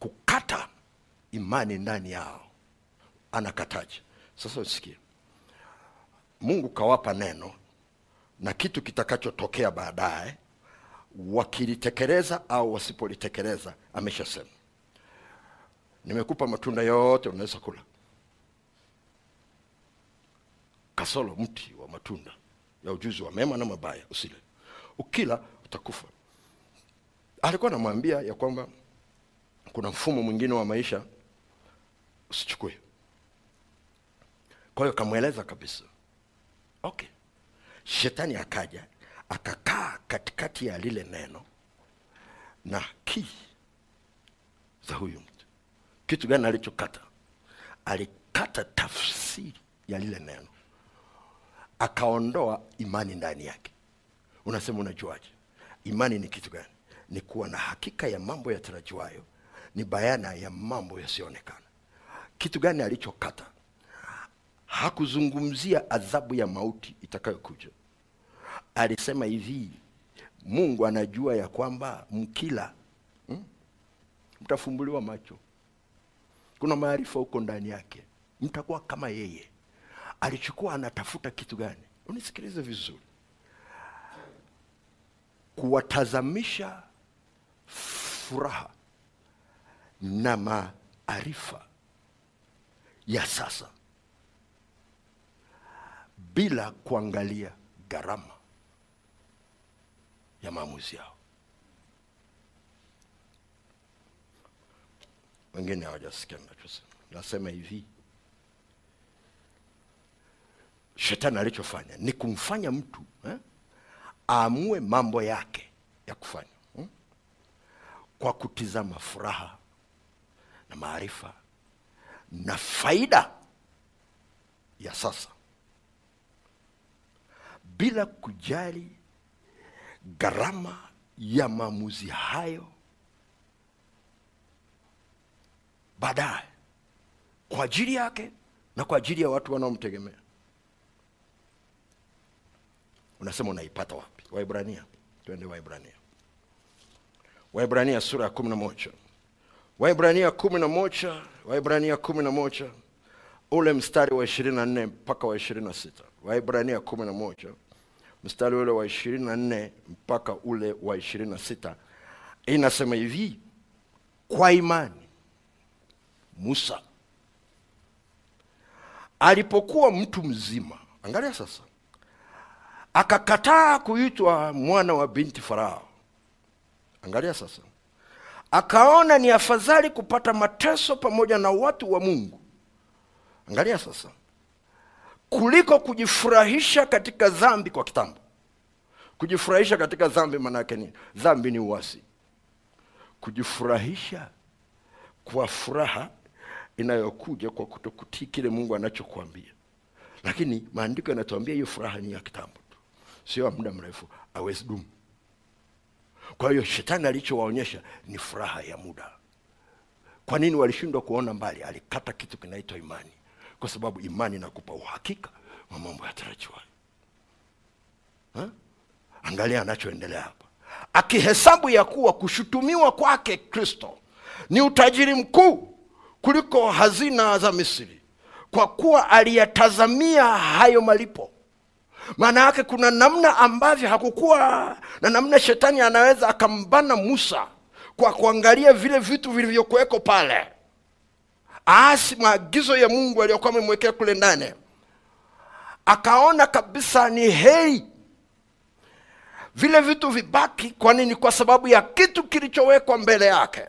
Kukata 0.00 0.68
imani 1.32 1.78
ndani 1.78 2.10
yao. 2.10 2.46
Anakataje? 3.32 4.02
Sasa 4.36 4.60
usikie 4.60 4.96
mungu 6.42 6.68
kawapa 6.68 7.14
neno 7.14 7.52
na 8.40 8.52
kitu 8.52 8.82
kitakachotokea 8.82 9.70
baadaye 9.70 10.36
wakilitekeleza 11.18 12.48
au 12.48 12.72
wasipolitekeleza 12.74 13.74
ameshasema. 13.94 14.48
Nimekupa 16.04 16.46
matunda 16.46 16.82
yote 16.82 17.28
unaweza 17.28 17.58
kula. 17.58 17.82
Kasoro 20.94 21.36
mti 21.38 21.74
wa 21.78 21.88
matunda 21.88 22.30
ya 22.84 22.92
ujuzi 22.92 23.22
wa 23.22 23.32
mema 23.32 23.56
na 23.56 23.64
mabaya 23.64 24.04
usile. 24.10 24.34
Ukila 24.98 25.42
utakufa. 25.64 26.06
Alikuwa 27.42 27.70
anamwambia 27.70 28.20
ya 28.20 28.34
kwamba 28.34 28.68
kuna 29.72 29.88
mfumo 29.88 30.22
mwingine 30.22 30.54
wa 30.54 30.64
maisha 30.64 31.02
usichukue. 32.30 32.78
Kwa 34.74 34.86
hiyo 34.86 34.92
kamweleza 34.92 35.44
kabisa 35.44 35.84
okay. 36.82 37.08
Shetani 37.84 38.36
akaja 38.36 38.86
akakaa 39.28 39.98
katikati 40.08 40.66
ya 40.66 40.78
lile 40.78 41.02
neno 41.04 41.42
na 42.64 42.84
kii 43.04 43.28
za 44.88 44.94
huyu 44.94 45.20
mtu. 45.20 45.46
Kitu 46.06 46.28
gani 46.28 46.46
alichokata? 46.46 47.00
Alikata 47.84 48.64
tafsiri 48.64 49.60
ya 49.88 49.98
lile 49.98 50.18
neno 50.18 50.48
akaondoa 51.78 52.62
imani 52.78 53.14
ndani 53.14 53.46
yake. 53.46 53.72
Unasema 54.44 54.78
unajuaje? 54.78 55.28
Imani 55.84 56.18
ni 56.18 56.28
kitu 56.28 56.50
gani? 56.50 56.68
Ni 57.08 57.20
kuwa 57.20 57.48
na 57.48 57.58
hakika 57.58 58.06
ya 58.08 58.18
mambo 58.18 58.52
yatarajiwayo 58.52 59.24
ni 59.74 59.84
bayana 59.84 60.34
ya 60.34 60.50
mambo 60.50 61.00
yasiyoonekana 61.00 61.66
kitu 62.38 62.60
gani 62.60 62.82
alichokata 62.82 63.46
hakuzungumzia 64.72 65.90
adhabu 65.90 66.34
ya 66.34 66.46
mauti 66.46 66.96
itakayokuja. 67.02 67.68
Alisema 68.74 69.24
hivi 69.24 69.70
mungu 70.46 70.86
anajua 70.86 71.36
ya 71.36 71.48
kwamba 71.48 72.06
mkila 72.10 72.72
hmm? 73.26 73.44
mtafumbuliwa 74.40 75.00
macho. 75.02 75.38
Kuna 76.58 76.76
maarifa 76.76 77.18
huko 77.18 77.40
ndani 77.40 77.68
yake 77.68 78.04
mtakuwa 78.40 78.80
kama 78.80 79.08
yeye. 79.08 79.48
Alichukua 80.20 80.74
anatafuta 80.74 81.30
kitu 81.30 81.56
gani? 81.56 81.82
Unisikilize 82.06 82.60
vizuri. 82.62 83.00
Kuwatazamisha 85.56 86.82
furaha 87.66 88.70
na 90.00 90.36
maarifa 90.36 91.66
ya 93.06 93.26
sasa 93.26 93.68
bila 96.34 96.70
kuangalia 96.70 97.52
gharama 97.88 98.34
ya 100.42 100.50
maamuzi 100.50 100.96
yao 100.96 101.16
wengine 105.54 105.84
hawajasikia 105.84 106.38
nachosema 106.38 106.88
nasema 107.10 107.50
hivi 107.50 107.84
shetani 110.96 111.38
alichofanya 111.38 111.96
ni 111.96 112.12
kumfanya 112.12 112.70
mtu 112.70 113.02
eh, 113.24 113.38
aamue 114.30 114.80
mambo 114.80 115.22
yake 115.22 115.70
ya 116.06 116.14
kufanya 116.14 116.48
hmm? 116.76 116.88
kwa 118.18 118.32
kutizama 118.32 118.98
furaha 118.98 119.58
na 120.70 120.76
maarifa 120.76 121.34
na 122.32 122.56
faida 122.56 123.30
ya 124.80 124.94
sasa 124.94 125.28
bila 127.82 128.06
kujali 128.06 128.86
gharama 130.18 130.88
ya 131.18 131.48
maamuzi 131.48 132.06
hayo. 132.06 132.66
Baadaye 135.98 136.44
kwa 137.48 137.64
ajili 137.64 137.94
yake 137.94 138.30
na 138.76 138.84
kwa 138.84 138.98
ajili 138.98 139.22
ya 139.22 139.30
watu 139.30 139.52
wanaomtegemea. 139.52 140.14
Unasema 143.20 143.50
unaipata 143.50 143.94
wapi? 143.94 144.24
Waibrania 144.32 144.84
twende 145.24 145.46
waibrania 145.46 145.92
waibrania 147.52 148.00
sura 148.00 148.24
ya 148.24 148.30
kumi 148.30 148.48
na 148.48 148.56
moja. 148.56 148.90
Waibrania 149.78 150.30
kumi 150.30 150.60
na 150.60 150.68
moja 150.68 151.22
waibrania 151.44 151.96
kumi 151.96 152.22
na 152.24 152.30
moja 152.30 152.70
ule 153.50 153.72
mstari 153.72 154.14
wa 154.14 154.24
ishirini 154.24 154.56
na 154.56 154.66
nne 154.66 154.86
mpaka 154.86 155.26
wa 155.26 155.36
ishirini 155.36 155.66
na 155.66 155.72
sita. 155.72 156.04
Waibrania 156.24 156.80
kumi 156.80 157.06
na 157.06 157.12
moja 157.12 157.48
mstari 158.24 158.56
ule 158.56 158.70
wa 158.70 158.86
ishirini 158.86 159.24
na 159.26 159.36
nne 159.36 159.72
mpaka 159.88 160.34
ule 160.34 160.74
wa 160.82 160.96
ishirini 160.96 161.30
na 161.30 161.38
sita. 161.38 161.76
Inasema 162.46 162.94
hivi 162.94 163.38
kwa 164.28 164.52
imani 164.52 165.08
musa 166.36 166.80
alipokuwa 169.20 169.90
mtu 169.92 170.22
mzima 170.22 170.78
angalia 171.02 171.34
sasa 171.34 171.62
akakataa 172.94 173.78
kuitwa 173.78 174.52
mwana 174.52 174.94
wa 174.94 175.08
binti 175.08 175.40
farao. 175.40 175.88
Angalia 177.02 177.34
sasa 177.34 177.62
akaona 178.50 179.18
ni 179.18 179.30
afadhali 179.30 179.90
kupata 179.90 180.32
mateso 180.32 180.96
pamoja 180.96 181.38
na 181.38 181.50
watu 181.50 181.92
wa 181.92 182.00
mungu. 182.00 182.40
Angalia 183.48 183.78
sasa 183.78 184.08
kuliko 185.38 185.78
kujifurahisha 185.80 186.86
katika 186.86 187.28
dhambi 187.28 187.70
kwa 187.70 187.84
kitambo. 187.84 188.18
Kujifurahisha 189.18 189.76
katika 189.76 190.08
dhambi 190.08 190.38
maanaake 190.38 190.76
ni 190.76 190.92
dhambi 191.14 191.50
ni 191.50 191.58
uasi. 191.58 192.02
Kujifurahisha 193.20 194.28
kwa 195.24 195.48
furaha 195.48 196.10
inayokuja 196.76 197.50
kwa 197.50 197.66
kutokutii 197.66 198.26
kile 198.26 198.48
mungu 198.48 198.76
anachokuambia. 198.76 199.52
Lakini 200.22 200.68
maandiko 200.72 201.10
yanatuambia 201.10 201.54
hiyo 201.54 201.66
furaha 201.66 201.98
ni 201.98 202.12
ya 202.12 202.20
kitambo 202.20 202.56
tu. 202.70 202.78
Sio 203.24 203.50
muda 203.50 203.70
mrefu 203.72 204.08
awezi 204.34 204.64
dumu. 204.64 204.84
Kwa 206.38 206.50
hiyo 206.50 206.64
shetani 206.64 207.06
alichowaonyesha 207.06 207.82
ni 208.06 208.18
furaha 208.18 208.62
ya 208.62 208.76
muda. 208.76 209.10
Kwa 210.26 210.38
nini 210.38 210.56
walishindwa 210.56 211.00
kuona 211.02 211.34
mbali? 211.34 211.62
Alikata 211.62 212.12
kitu 212.12 212.38
kinaitwa 212.38 212.78
imani 212.78 213.10
kwa 213.62 213.68
sababu 213.70 214.00
imani 214.00 214.36
inakupa 214.36 214.72
uhakika 214.72 215.30
wa 215.70 215.78
mambo 215.78 216.06
yatarajiwayo. 216.06 216.62
Angalia 219.22 219.62
anachoendelea 219.62 220.20
hapa. 220.20 220.44
Akihesabu 220.92 221.70
ya 221.70 221.84
kuwa 221.84 222.12
kushutumiwa 222.12 222.92
kwake 222.92 223.36
kristo 223.36 223.98
ni 224.50 224.60
utajiri 224.60 225.14
mkuu 225.14 225.78
kuliko 226.22 226.70
hazina 226.70 227.38
za 227.38 227.52
misri 227.52 228.00
kwa 228.50 228.68
kuwa 228.68 229.10
aliyatazamia 229.10 230.24
hayo 230.24 230.80
malipo. 230.80 231.30
Maana 232.16 232.40
yake 232.40 232.62
kuna 232.62 232.90
namna 232.90 233.36
ambavyo 233.38 233.88
hakukuwa 233.88 234.76
na 235.00 235.10
namna 235.10 235.38
shetani 235.38 235.80
anaweza 235.80 236.28
akambana 236.28 236.96
musa 236.96 237.46
kwa 237.96 238.12
kuangalia 238.12 238.72
vile 238.72 238.98
vitu 238.98 239.30
vilivyokuweko 239.30 240.00
pale 240.00 240.46
aasi 241.68 242.16
maagizo 242.16 242.76
ya 242.76 242.88
mungu 242.88 243.22
aliyokuwa 243.22 243.50
amemwekea 243.52 243.92
kule 243.92 244.14
ndani. 244.14 244.52
Akaona 245.86 246.46
kabisa 246.46 247.08
ni 247.10 247.30
heri 247.30 247.84
vile 249.54 249.80
vitu 249.80 250.10
vibaki 250.10 250.70
kwa 250.70 250.94
nini 250.94 251.14
kwa 251.16 251.32
sababu 251.32 251.68
ya 251.68 251.82
kitu 251.82 252.24
kilichowekwa 252.24 252.98
mbele 252.98 253.26
yake. 253.26 253.66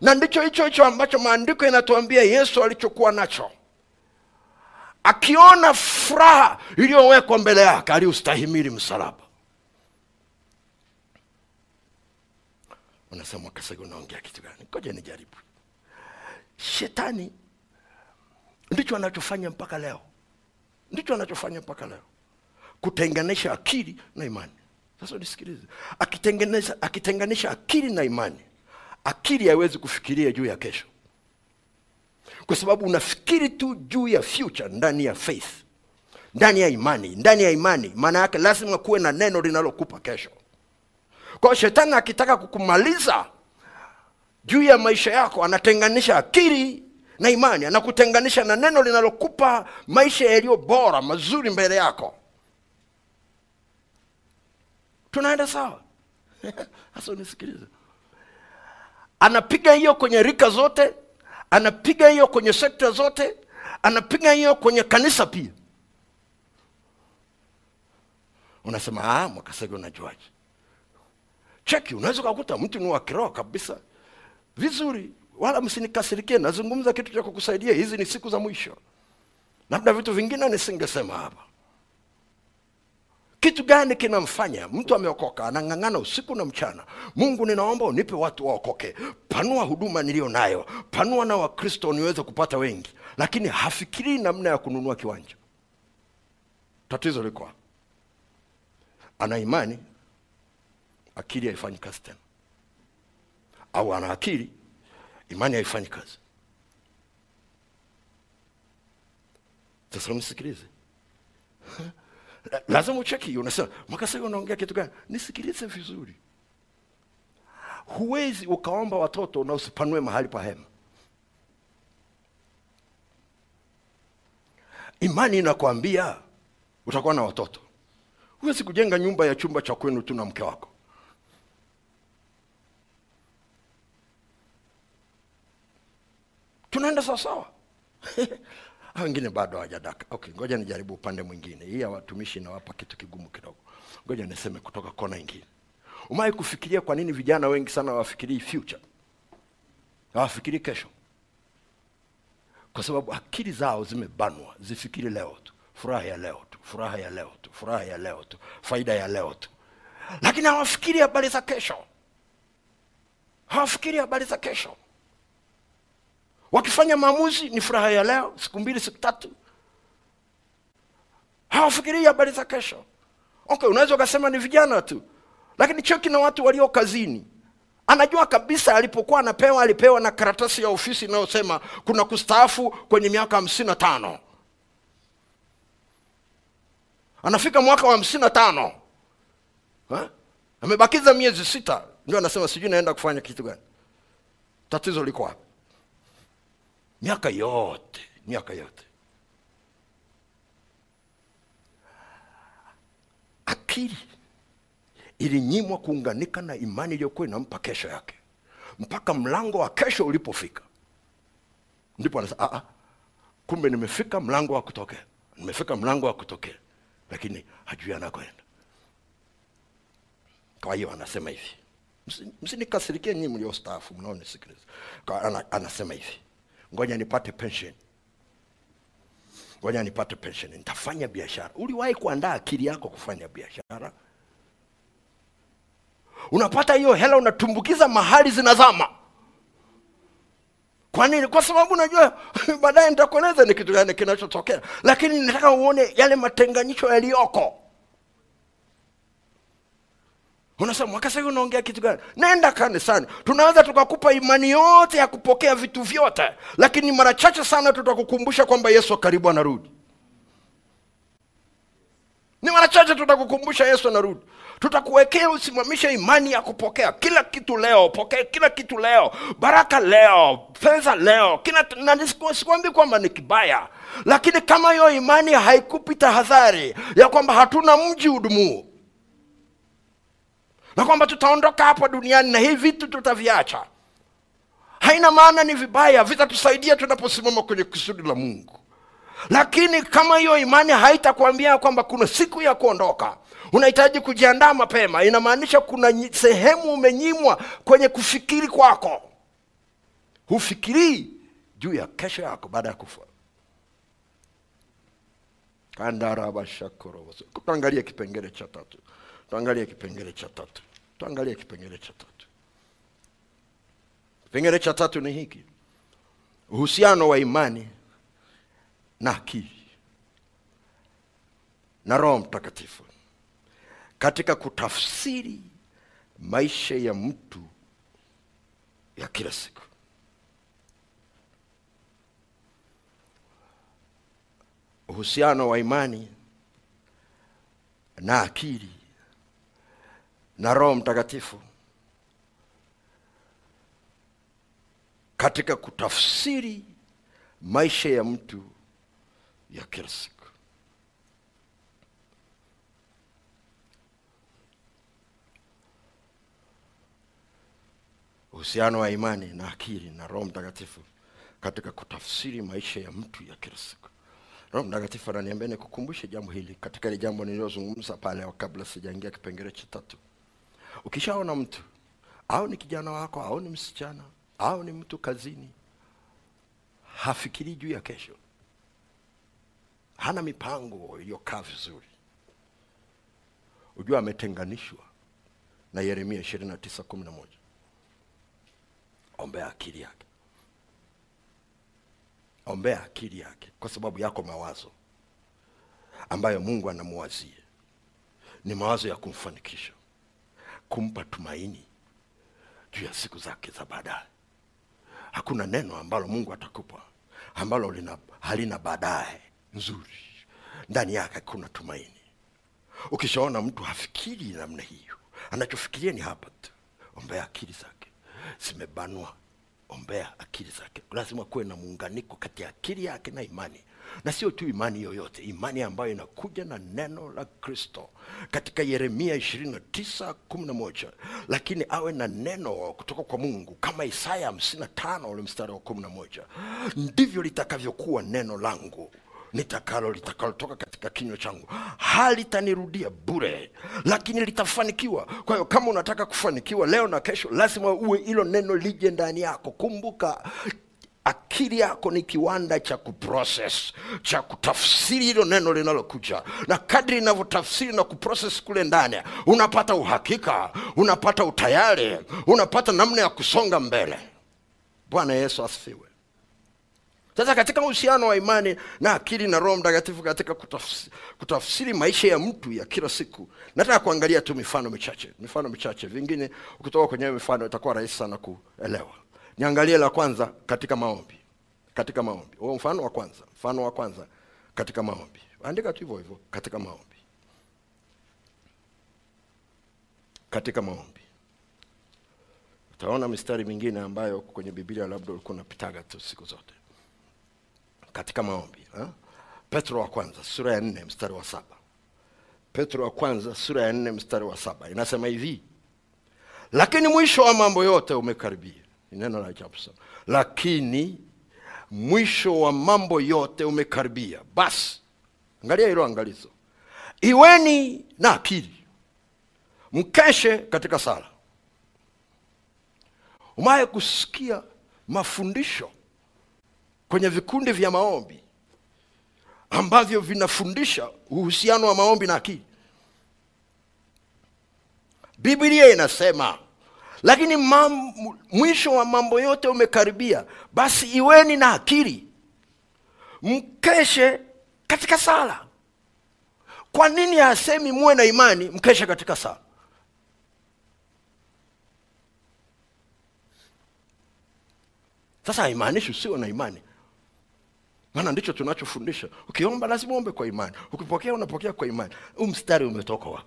Na 0.00 0.14
ndicho 0.14 0.42
hicho 0.42 0.64
hicho 0.64 0.84
ambacho 0.84 1.18
maandiko 1.18 1.64
yanatuambia 1.64 2.22
yesu 2.22 2.64
alichokuwa 2.64 3.12
nacho. 3.12 3.50
Akiona 5.04 5.74
furaha 5.74 6.58
iliyowekwa 6.76 7.38
mbele 7.38 7.60
yake 7.60 7.92
aliustahimili 7.92 8.70
msalaba. 8.70 9.22
Unasema 13.10 13.50
kasega 13.50 13.82
unaongea 13.82 14.20
kitu 14.20 14.42
gani? 14.42 14.66
Koja 14.70 14.92
nijaribu 14.92 15.36
shetani. 16.62 17.32
Ndicho 18.70 18.96
anachofanya 18.96 19.50
mpaka 19.50 19.78
leo. 19.78 20.00
Ndicho 20.92 21.14
anachofanya 21.14 21.60
mpaka 21.60 21.86
leo. 21.86 22.02
Kutenganisha 22.80 23.52
akili 23.52 23.96
na 24.16 24.24
imani. 24.24 24.52
Sasa 25.00 25.18
nisikilize. 25.18 25.66
Akitenganisha, 25.98 26.76
akitenganisha 26.82 27.50
akili 27.50 27.92
na 27.92 28.04
imani 28.04 28.40
akili 29.04 29.46
haiwezi 29.48 29.78
kufikiria 29.78 30.32
juu 30.32 30.44
ya 30.44 30.56
kesho. 30.56 30.86
Kwa 32.46 32.56
sababu 32.56 32.86
unafikiri 32.86 33.48
tu 33.48 33.74
juu 33.74 34.08
ya 34.08 34.22
future 34.22 34.68
ndani 34.68 35.04
ya 35.04 35.14
faith 35.14 35.46
ndani 36.34 36.60
ya 36.60 36.68
imani 36.68 37.08
ndani 37.08 37.42
ya 37.42 37.50
imani 37.50 37.92
maana 37.94 38.18
yake 38.18 38.38
lazima 38.38 38.78
kuwe 38.78 39.00
na 39.00 39.12
neno 39.12 39.40
linalokupa 39.40 40.00
kesho. 40.00 40.30
Kwa 41.40 41.50
hiyo 41.50 41.54
shetani 41.54 41.92
akitaka 41.92 42.36
kukumaliza 42.36 43.26
juu 44.44 44.62
ya 44.62 44.78
maisha 44.78 45.10
yako 45.12 45.44
anatenganisha 45.44 46.16
akili 46.16 46.82
na 47.18 47.30
imani 47.30 47.64
anakutenganisha 47.64 48.44
na 48.44 48.56
neno 48.56 48.82
linalokupa 48.82 49.68
maisha 49.86 50.30
yaliyo 50.30 50.56
bora 50.56 51.02
mazuri 51.02 51.50
mbele 51.50 51.76
yako. 51.76 52.14
Tunaenda 55.10 55.46
sawa? 55.46 55.82
Hasa 56.94 57.12
unisikilize. 57.12 57.66
Anapiga 59.20 59.72
hiyo 59.72 59.94
kwenye 59.94 60.22
rika 60.22 60.50
zote 60.50 60.94
anapiga 61.50 62.08
hiyo 62.08 62.26
kwenye 62.26 62.52
sekta 62.52 62.90
zote 62.90 63.36
anapiga 63.82 64.32
hiyo 64.32 64.54
kwenye 64.54 64.82
kanisa 64.82 65.26
pia. 65.26 65.50
Unasema 68.64 69.04
ah, 69.04 69.28
mwakasege 69.28 69.74
unajuaje? 69.74 70.24
Cheki 71.64 71.94
unaweza 71.94 72.20
ukakuta 72.20 72.58
mtu 72.58 72.78
ni 72.78 72.86
wa 72.88 73.00
kiroho 73.00 73.30
kabisa 73.30 73.78
vizuri. 74.56 75.10
Wala 75.38 75.60
msinikasirikie 75.60 76.38
nazungumza 76.38 76.92
kitu 76.92 77.12
cha 77.12 77.22
kukusaidia. 77.22 77.74
Hizi 77.74 77.96
ni 77.96 78.06
siku 78.06 78.30
za 78.30 78.38
mwisho. 78.38 78.76
Labda 79.70 79.92
vitu 79.92 80.12
vingine 80.12 80.48
nisingesema 80.48 81.14
hapa. 81.14 81.42
Kitu 83.40 83.64
gani 83.64 83.96
kinamfanya 83.96 84.68
mtu 84.68 84.94
ameokoka 84.94 85.44
anang'ang'ana 85.46 85.98
usiku 85.98 86.34
na 86.34 86.44
mchana? 86.44 86.84
Mungu 87.16 87.46
ninaomba 87.46 87.84
unipe 87.84 88.14
watu 88.14 88.46
waokoke. 88.46 88.94
Panua 89.28 89.64
huduma 89.64 90.02
niliyo 90.02 90.28
nayo. 90.28 90.66
Panua 90.90 91.24
na 91.24 91.36
wakristo 91.36 91.92
niweze 91.92 92.22
kupata 92.22 92.58
wengi. 92.58 92.90
Lakini 93.16 93.48
hafikirii 93.48 94.18
namna 94.18 94.50
ya 94.50 94.58
kununua 94.58 94.96
kiwanja. 94.96 95.36
Tatizo 96.88 97.22
liko 97.22 97.50
ana 99.18 99.38
imani 99.38 99.78
akili 101.14 101.46
haifanyi 101.46 101.78
kazi 101.78 102.00
tena 102.02 102.16
au 103.72 103.94
ana 103.94 104.10
akili 104.12 104.52
imani 105.28 105.54
haifanyi 105.54 105.86
kazi. 105.86 106.18
Sasa 109.90 110.14
msikilize 110.14 110.66
lazima 112.68 112.98
ucheki 112.98 113.38
unasema 113.38 113.68
makasa 113.88 114.22
unaongea 114.22 114.56
kitu 114.56 114.74
gani? 114.74 114.90
Nisikilize 115.08 115.66
vizuri. 115.66 116.14
Huwezi 117.86 118.46
ukaomba 118.46 118.96
watoto 118.96 119.44
na 119.44 119.54
usipanue 119.54 120.00
mahali 120.00 120.28
pa 120.28 120.42
hema. 120.42 120.64
Imani 125.00 125.38
inakwambia 125.38 126.16
utakuwa 126.86 127.14
na 127.14 127.22
watoto. 127.22 127.60
Huwezi 128.40 128.64
kujenga 128.64 128.98
nyumba 128.98 129.26
ya 129.26 129.34
chumba 129.34 129.62
cha 129.62 129.74
kwenu 129.74 130.02
tu 130.02 130.14
na 130.14 130.24
mke 130.24 130.42
wako 130.42 130.71
tunaenda 136.72 137.02
sawasawa 137.02 137.46
wengine 139.02 139.28
bado 139.30 139.52
hawajadaka. 139.56 140.06
Okay 140.10 140.34
ngoja 140.34 140.56
nijaribu 140.56 140.94
upande 140.94 141.22
mwingine. 141.22 141.64
Hii 141.64 141.80
ya 141.80 141.88
watumishi 141.90 142.38
inawapa 142.38 142.72
kitu 142.72 142.96
kigumu 142.96 143.28
kidogo. 143.28 143.56
Ngoja 144.06 144.26
niseme 144.26 144.60
kutoka 144.60 144.90
kona 144.90 145.18
ingine. 145.18 145.44
Umewahi 146.10 146.32
kufikiria 146.32 146.80
kwa 146.80 146.94
nini 146.96 147.12
vijana 147.12 147.48
wengi 147.48 147.70
sana 147.70 147.90
hawafikirii 147.92 148.40
future? 148.40 148.82
Hawafikirii 150.14 150.58
kesho. 150.60 150.88
Kwa 152.72 152.82
sababu 152.84 153.12
akili 153.12 153.52
zao 153.52 153.84
zimebanwa. 153.84 154.54
Zifikiri 154.60 155.10
leo 155.10 155.36
tu. 155.44 155.52
Furaha 155.74 156.04
ya 156.04 156.16
leo 156.16 156.40
tu. 156.50 156.58
Furaha 156.62 156.98
ya 156.98 157.10
leo 157.10 157.32
tu. 157.42 157.50
Furaha 157.52 157.84
ya 157.84 157.98
leo 157.98 158.24
tu. 158.24 158.38
Faida 158.62 158.94
ya 158.94 159.08
leo 159.08 159.34
tu. 159.34 159.50
Lakini 160.22 160.46
hawafikiri 160.46 160.98
habari 161.00 161.28
za 161.28 161.42
kesho. 161.42 161.76
Hawafikiri 163.46 163.98
habari 163.98 164.24
za 164.24 164.36
kesho 164.36 164.76
wakifanya 166.52 166.96
maamuzi 166.96 167.50
ni 167.50 167.60
furaha 167.60 167.90
ya 167.90 168.04
leo 168.04 168.32
siku 168.36 168.60
mbili 168.60 168.80
siku 168.80 168.98
tatu. 168.98 169.32
Hawafikirii 171.48 172.04
habari 172.04 172.30
za 172.30 172.44
kesho. 172.44 172.84
Okay 173.48 173.68
unaweza 173.68 173.94
ukasema 173.94 174.30
ni 174.30 174.38
vijana 174.38 174.82
tu 174.82 175.02
lakini 175.58 175.82
choki 175.82 176.08
na 176.08 176.18
watu 176.18 176.44
walio 176.44 176.68
kazini. 176.68 177.26
Anajua 177.86 178.26
kabisa 178.26 178.74
alipokuwa 178.76 179.20
anapewa 179.20 179.62
alipewa 179.62 180.00
na 180.00 180.10
karatasi 180.10 180.62
ya 180.62 180.68
ofisi 180.68 181.04
inayosema 181.04 181.60
kuna 181.84 182.04
kustaafu 182.04 182.70
kwenye 182.70 183.08
miaka 183.08 183.36
hamsini 183.36 183.66
na 183.68 183.74
tano. 183.74 184.18
Anafika 187.22 187.60
mwaka 187.62 187.86
wa 187.86 187.92
hamsini 187.92 188.20
na 188.22 188.30
tano. 188.30 188.72
Amebakiza 190.60 191.14
miezi 191.14 191.44
sita. 191.44 191.84
Ndio 192.06 192.18
anasema 192.18 192.48
sijui 192.48 192.68
naenda 192.70 192.94
kufanya 192.94 193.20
kitu 193.20 193.42
gani. 193.42 193.60
Tatizo 194.68 195.04
liko 195.04 195.22
wapi 195.22 195.44
miaka 197.02 197.28
yote 197.30 198.00
miaka 198.26 198.52
yote. 198.52 198.84
Akili 203.46 203.96
ilinyimwa 205.18 205.78
kuunganika 205.78 206.42
na 206.42 206.54
imani 206.56 206.94
iliyokuwa 206.94 207.28
inampa 207.28 207.58
kesho 207.58 207.88
yake. 207.88 208.14
Mpaka 208.78 209.14
mlango 209.14 209.58
wa 209.58 209.70
kesho 209.70 210.06
ulipofika. 210.06 210.62
Ndipo 211.98 212.18
anasema 212.18 212.40
"Ah, 212.52 212.56
ah, 212.56 212.62
kumbe 213.46 213.70
nimefika 213.70 214.20
mlango 214.20 214.54
wa 214.54 214.62
kutokea. 214.62 215.04
Nimefika 215.36 215.76
mlango 215.76 216.06
wa 216.06 216.14
kutokea. 216.14 216.54
Lakini 217.10 217.44
hajui 217.64 217.94
anakwenda 217.94 218.32
kwa 220.60 220.74
hiyo 220.74 220.90
anasema 220.92 221.30
hivi. 221.30 221.50
Msi- 222.08 222.32
msinikasirikie 222.42 223.14
nyinyi 223.14 223.28
mliostaafu 223.28 223.94
mnaonisikiliza. 223.94 224.60
Anasema 225.50 225.94
hivi 225.94 226.20
ngoja 226.74 226.96
nipate 226.96 227.32
pension. 227.32 227.72
Ngoja 229.60 229.82
nipate 229.82 230.16
pension. 230.16 230.52
Nitafanya 230.52 231.08
biashara. 231.08 231.50
Uliwahi 231.54 231.94
kuandaa 231.94 232.32
akili 232.32 232.66
yako 232.66 232.88
kufanya 232.88 233.28
biashara? 233.28 233.92
Unapata 236.30 236.74
hiyo 236.74 236.94
hela 236.94 237.16
unatumbukiza 237.16 237.88
mahali 237.88 238.30
zinazama. 238.30 238.88
Kwa 240.92 241.08
nini? 241.08 241.26
Kwa 241.26 241.42
sababu 241.42 241.72
unajua 241.72 242.18
baadaye 242.62 242.90
nitakueleza 242.90 243.44
ni 243.44 243.54
kitu 243.54 243.72
gani 243.72 243.94
kinachotokea. 243.94 244.60
Lakini 244.82 245.20
nataka 245.20 245.50
uone 245.50 245.92
yale 245.96 246.16
matenganisho 246.16 246.88
yaliyoko 246.94 247.61
unasema 250.62 250.90
mwaka 250.90 251.10
sasa 251.10 251.26
unaongea 251.26 251.62
kitu 251.62 251.80
gani? 251.80 251.98
Nenda 252.16 252.52
kanisani. 252.52 253.06
Tunaweza 253.24 253.62
tukakupa 253.62 254.12
imani 254.12 254.50
yote 254.50 254.96
ya 254.98 255.06
kupokea 255.06 255.54
vitu 255.54 255.82
vyote. 255.82 256.22
Lakini 256.56 256.92
mara 256.92 257.14
chache 257.14 257.44
sana 257.44 257.72
tutakukumbusha 257.72 258.44
kwamba 258.44 258.70
yesu 258.70 258.98
karibu 258.98 259.30
anarudi. 259.30 259.70
Ni 262.42 262.50
mara 262.50 262.68
chache 262.68 262.94
tutakukumbusha 262.94 263.66
yesu 263.66 263.88
anarudi. 263.88 264.20
Tutakuwekea 264.60 265.30
usimamishe 265.30 265.92
imani 265.92 266.32
ya 266.32 266.42
kupokea 266.42 266.92
kila 266.92 267.24
kitu 267.24 267.56
leo. 267.56 267.88
Pokea 267.88 268.24
kila 268.24 268.50
kitu 268.50 268.78
leo. 268.78 269.10
Baraka 269.38 269.80
leo. 269.80 270.38
Fedha 270.60 270.96
leo. 270.96 271.40
Sikuambi 272.32 272.70
kwamba 272.70 272.98
ni 272.98 273.08
kibaya. 273.08 273.68
Lakini 274.04 274.40
kama 274.40 274.72
hiyo 274.72 274.90
imani 274.90 275.32
haikupi 275.32 275.94
tahadhari 275.94 276.74
ya 276.96 277.08
kwamba 277.08 277.34
hatuna 277.34 277.76
mji 277.76 278.08
udumuo 278.08 278.64
na 280.76 280.84
kwamba 280.84 281.06
tutaondoka 281.06 281.64
hapa 281.64 281.88
duniani 281.88 282.32
na 282.32 282.38
hivi 282.38 282.54
vitu 282.56 282.86
tutaviacha. 282.88 283.64
Haina 284.80 285.10
maana 285.10 285.44
ni 285.44 285.54
vibaya 285.54 286.04
vitatusaidia 286.04 286.76
tunaposimama 286.76 287.42
kwenye 287.42 287.64
kusudi 287.64 288.02
la 288.08 288.14
mungu. 288.14 288.58
Lakini 289.30 289.82
kama 289.82 290.18
hiyo 290.18 290.38
imani 290.38 290.72
haitakwambia 290.72 291.58
kwamba 291.58 291.82
kuna 291.84 292.06
siku 292.06 292.42
ya 292.42 292.54
kuondoka 292.54 293.16
unahitaji 293.52 294.00
kujiandaa 294.00 294.54
mapema 294.54 295.04
inamaanisha 295.04 295.60
kuna 295.60 296.08
sehemu 296.12 296.62
umenyimwa 296.74 297.36
kwenye 297.64 297.88
kufikiri 297.88 298.48
kwako. 298.48 299.02
Hufikirii 300.26 301.10
juu 301.58 301.74
ya 301.74 301.86
kesho 301.86 302.22
yako 302.22 302.48
baada 302.48 302.68
ya 302.68 302.74
kufa. 302.74 303.00
Kandarabashakorobo 305.76 307.14
tuangalie 307.44 307.82
kipengele 307.82 308.30
cha 308.30 308.48
tatu 308.48 308.78
tuangalie 309.32 309.66
kipengele 309.66 310.12
cha 310.12 310.28
tatu. 310.28 310.62
Tuangalie 310.98 311.34
kipengele 311.34 311.78
cha 311.78 311.92
tatu. 311.92 312.26
Kipengele 314.24 314.58
cha 314.58 314.74
tatu 314.74 315.00
ni 315.00 315.12
hiki. 315.12 315.44
Uhusiano 316.48 317.08
wa 317.08 317.18
imani 317.18 317.68
na 319.00 319.16
akili 319.16 319.68
na 321.84 321.96
roho 321.96 322.18
mtakatifu 322.18 322.84
katika 323.98 324.34
kutafsiri 324.34 325.40
maisha 326.18 326.74
ya 326.74 326.94
mtu 326.94 327.42
ya 328.96 329.08
kila 329.08 329.32
siku. 329.32 329.62
Uhusiano 334.88 335.48
wa 335.48 335.58
imani 335.58 336.08
na 337.96 338.22
akili 338.22 338.81
na 340.42 340.54
roho 340.54 340.74
mtakatifu 340.74 341.40
katika 345.16 345.56
kutafsiri 345.56 346.64
maisha 347.42 347.88
ya 347.88 348.04
mtu 348.04 348.42
ya 349.50 349.64
kila 349.64 349.88
siku. 349.88 350.24
Uhusiano 358.32 358.80
wa 358.80 358.90
imani 358.90 359.26
na 359.32 359.52
akili 359.52 359.90
na 359.90 360.06
roho 360.06 360.24
mtakatifu 360.24 360.80
katika 361.40 361.72
kutafsiri 361.72 362.42
maisha 362.42 362.80
ya 362.80 362.92
mtu 362.92 363.22
ya 363.24 363.36
kila 363.36 363.56
siku. 363.56 363.88
Roho 364.52 364.68
mtakatifu 364.68 365.10
ananiambia 365.10 365.48
nikukumbushe 365.48 366.08
jambo 366.08 366.32
hili 366.32 366.54
katika 366.60 366.88
ile 366.88 366.98
jambo 366.98 367.24
nililozungumza 367.24 367.96
pale 367.96 368.32
kabla 368.38 368.64
sijaingia 368.64 369.10
kipengele 369.10 369.50
cha 369.50 369.66
tatu 369.66 369.96
ukishaona 370.84 371.34
mtu 371.34 371.62
au 372.28 372.48
ni 372.48 372.56
kijana 372.56 372.90
wako 372.90 373.22
au 373.22 373.40
ni 373.40 373.48
msichana 373.48 374.04
au 374.38 374.64
ni 374.64 374.72
mtu 374.72 374.98
kazini 374.98 375.50
hafikirii 376.94 377.54
juu 377.54 377.70
ya 377.70 377.80
kesho. 377.80 378.16
Hana 379.96 380.22
mipango 380.22 381.00
iliyokaa 381.00 381.42
vizuri. 381.42 381.86
Ujua 383.76 383.98
ametenganishwa 383.98 384.84
na 385.72 385.80
yeremia 385.80 386.20
ishirini 386.20 386.50
na 386.50 386.56
tisa 386.56 386.82
kumi 386.82 387.04
na 387.04 387.10
moja. 387.10 387.36
Ombea 389.18 389.46
akili 389.46 389.80
yake. 389.80 390.06
Ombea 392.46 392.82
akili 392.84 393.18
yake 393.20 393.52
kwa 393.60 393.70
sababu 393.70 393.98
yako 393.98 394.22
mawazo 394.22 394.70
ambayo 396.08 396.40
mungu 396.40 396.70
anamuwazie 396.70 397.38
ni 398.44 398.54
mawazo 398.54 398.88
ya 398.88 398.96
kumfanikisha 398.96 399.72
kumpa 400.72 401.04
tumaini 401.04 401.66
juu 402.72 402.84
ya 402.84 402.94
siku 402.94 403.18
zake 403.18 403.50
za 403.50 403.64
baadaye. 403.64 404.06
Hakuna 405.12 405.46
neno 405.46 405.76
ambalo 405.76 406.08
mungu 406.08 406.32
atakupa 406.32 406.82
ambalo 407.34 407.72
lina, 407.72 407.98
halina 408.20 408.58
baadaye 408.58 409.20
nzuri. 409.54 409.98
Ndani 410.68 410.94
yake 410.94 411.20
kuna 411.20 411.48
tumaini. 411.48 412.00
Ukishaona 412.90 413.42
mtu 413.42 413.62
hafikiri 413.62 414.24
namna 414.26 414.62
hiyo 414.62 414.96
anachofikiria 415.30 415.92
ni 415.92 416.00
hapa 416.00 416.30
tu 416.42 416.50
ombea 416.96 417.24
akili 417.24 417.52
zake. 417.52 417.92
Zimebanwa 418.48 419.16
ombea 419.68 420.18
akili 420.18 420.50
zake. 420.50 420.82
Lazima 420.92 421.24
kuwe 421.24 421.44
na 421.44 421.56
muunganiko 421.56 422.16
kati 422.16 422.42
ya 422.42 422.48
akili 422.48 422.84
yake 422.84 423.10
na 423.10 423.22
imani 423.22 423.64
na 424.04 424.12
sio 424.12 424.30
tu 424.30 424.48
imani 424.48 424.82
yoyote 424.82 425.22
imani 425.22 425.62
ambayo 425.62 425.92
inakuja 425.92 426.44
na 426.44 426.58
neno 426.58 427.12
la 427.12 427.24
kristo. 427.24 427.88
Katika 428.30 428.62
yeremia 428.62 429.16
29:11 429.16 430.88
lakini 431.28 431.64
awe 431.68 431.92
na 431.92 432.08
neno 432.08 432.52
kutoka 432.54 433.02
kwa 433.02 433.18
mungu 433.18 433.54
kama 433.60 433.84
isaya 433.84 434.30
55 434.30 435.10
ule 435.10 435.22
mstari 435.22 435.52
wa 435.52 435.58
11 435.60 436.22
ndivyo 436.76 437.22
litakavyokuwa 437.22 438.02
neno 438.02 438.38
langu 438.38 438.90
nitakalo 439.32 439.92
litakalotoka 439.92 440.56
katika 440.56 440.90
kinywa 440.90 441.16
changu. 441.16 441.46
Halitanirudia 441.78 442.90
bure 442.90 443.50
lakini 443.84 444.24
litafanikiwa. 444.24 445.04
Kwa 445.24 445.36
hiyo 445.36 445.44
kama 445.44 445.70
unataka 445.70 446.06
kufanikiwa 446.06 446.66
leo 446.66 446.86
na 446.88 447.00
kesho 447.00 447.28
lazima 447.30 447.70
uwe 447.72 447.98
hilo 447.98 448.24
neno 448.24 448.56
lije 448.56 448.90
ndani 448.90 449.20
yako. 449.20 449.50
Kumbuka 449.50 450.30
akili 451.04 451.58
yako 451.58 451.90
ni 451.90 452.02
kiwanda 452.02 452.60
cha 452.60 452.76
kuprocess 452.76 453.72
cha 454.02 454.22
kutafsiri 454.22 455.04
hilo 455.04 455.24
neno 455.24 455.52
linalokuja. 455.52 456.22
Na 456.48 456.58
kadri 456.58 456.98
inavyotafsiri 456.98 457.72
na 457.72 457.84
kuprocess 457.84 458.42
kule 458.42 458.64
ndani 458.64 458.96
unapata 459.26 459.74
uhakika 459.74 460.50
unapata 460.76 461.24
utayari 461.24 461.98
unapata 462.26 462.72
namna 462.72 463.02
ya 463.02 463.08
kusonga 463.08 463.60
mbele. 463.60 463.98
Bwana 464.90 465.14
yesu 465.14 465.44
asifiwe. 465.44 465.88
Sasa 467.16 467.34
katika 467.34 467.62
uhusiano 467.62 468.06
wa 468.06 468.16
imani 468.16 468.56
na 468.80 468.94
akili 468.94 469.28
na 469.28 469.38
roho 469.38 469.56
mtakatifu 469.56 470.02
katika 470.02 470.34
kutafsiri, 470.34 470.92
kutafsiri 471.18 471.72
maisha 471.74 472.08
ya 472.08 472.18
mtu 472.18 472.52
ya 472.52 472.64
kila 472.64 472.88
siku 472.88 473.28
nataka 473.56 473.78
kuangalia 473.78 474.20
tu 474.20 474.34
mifano 474.34 474.70
michache 474.70 475.12
mifano 475.18 475.48
michache. 475.48 475.86
Vingine 475.86 476.30
ukitoka 476.60 476.86
kwenye 476.88 477.10
mifano 477.10 477.46
itakuwa 477.46 477.74
rahisi 477.74 477.94
sana 477.94 478.18
kuelewa 478.18 479.01
niangalie 479.38 479.78
la 479.78 479.90
kwanza 479.90 480.26
katika 480.46 480.76
maombi. 480.76 481.18
Katika 481.74 482.02
maombi. 482.02 482.36
Huo 482.36 482.54
mfano 482.56 482.82
wa 482.82 482.90
kwanza. 482.90 483.24
Mfano 483.32 483.62
wa 483.62 483.70
kwanza 483.70 484.06
katika 484.54 484.82
maombi. 484.82 485.20
Andika 485.44 485.72
tu 485.72 485.78
hivyo 485.80 485.96
hivyo 485.96 486.20
katika 486.30 486.58
maombi. 486.58 486.96
Katika 490.30 490.62
maombi. 490.62 491.00
Utaona 492.72 493.08
mistari 493.08 493.44
mingine 493.44 493.80
ambayo 493.80 494.20
kwenye 494.20 494.52
biblia 494.52 494.86
labda 494.86 495.12
ulikuwa 495.12 495.34
unapitaga 495.34 495.82
tu 495.82 496.00
siku 496.00 496.24
zote. 496.24 496.54
Katika 497.92 498.22
maombi 498.22 498.66
ha? 498.76 498.88
petro 499.50 499.80
wa 499.80 499.88
kwanza 499.88 500.24
sura 500.24 500.52
ya 500.52 500.60
nne 500.60 500.84
mstari 500.84 501.12
wa 501.12 501.24
saba. 501.24 501.56
Petro 502.52 502.84
wa 502.84 502.90
kwanza 502.90 503.34
sura 503.34 503.62
ya 503.62 503.72
nne 503.72 503.92
mstari 503.92 504.24
wa 504.24 504.36
saba. 504.36 504.70
Inasema 504.70 505.06
hivi 505.06 505.42
lakini 506.52 506.88
mwisho 506.88 507.22
wa 507.22 507.34
mambo 507.34 507.64
yote 507.64 507.94
umekaribia 507.94 508.61
ni 508.92 508.98
neno 508.98 509.20
la 509.20 509.26
ajabu 509.28 509.58
sana. 509.58 509.76
Lakini 510.06 510.98
mwisho 511.70 512.40
wa 512.40 512.52
mambo 512.52 513.00
yote 513.00 513.44
umekaribia. 513.44 514.20
Basi 514.34 514.80
angalia 515.44 515.68
hilo 515.68 515.84
angalizo. 515.84 516.28
Iweni 517.00 517.84
na 517.98 518.14
akili. 518.14 518.64
Mkeshe 519.72 520.38
katika 520.38 520.78
sala. 520.78 521.06
Umaye 523.36 523.66
kusikia 523.66 524.42
mafundisho 524.88 525.70
kwenye 526.88 527.08
vikundi 527.08 527.52
vya 527.52 527.70
maombi 527.70 528.20
ambavyo 529.50 530.00
vinafundisha 530.00 530.90
uhusiano 531.10 531.66
wa 531.66 531.74
maombi 531.74 532.06
na 532.06 532.14
akili? 532.14 532.42
Biblia 535.18 535.72
inasema 535.72 536.38
lakini 537.02 537.36
mam, 537.36 537.92
mwisho 538.32 538.72
wa 538.72 538.84
mambo 538.84 539.20
yote 539.20 539.48
umekaribia. 539.48 540.24
Basi 540.52 540.86
iweni 540.86 541.36
na 541.36 541.52
akili. 541.52 542.06
Mkeshe 543.22 544.20
katika 544.66 544.98
sala. 544.98 545.46
Kwa 546.72 546.88
nini 546.88 547.16
hasemi 547.16 547.72
muwe 547.72 547.94
na 547.94 548.04
imani 548.04 548.48
mkeshe 548.50 548.86
katika 548.86 549.16
sala? 549.16 549.38
Sasa 555.26 555.42
haimaanishi 555.42 555.90
usio 555.90 556.16
na 556.16 556.28
imani. 556.28 556.62
Maana 557.94 558.12
ndicho 558.12 558.32
tunachofundisha. 558.32 559.08
Ukiomba 559.28 559.66
lazima 559.66 559.92
uombe 559.94 560.12
kwa 560.12 560.26
imani. 560.26 560.56
Ukipokea 560.72 561.14
unapokea 561.14 561.52
kwa 561.52 561.66
imani. 561.66 561.94
Huu 562.16 562.26
mstari 562.26 562.64
umetoka? 562.66 563.22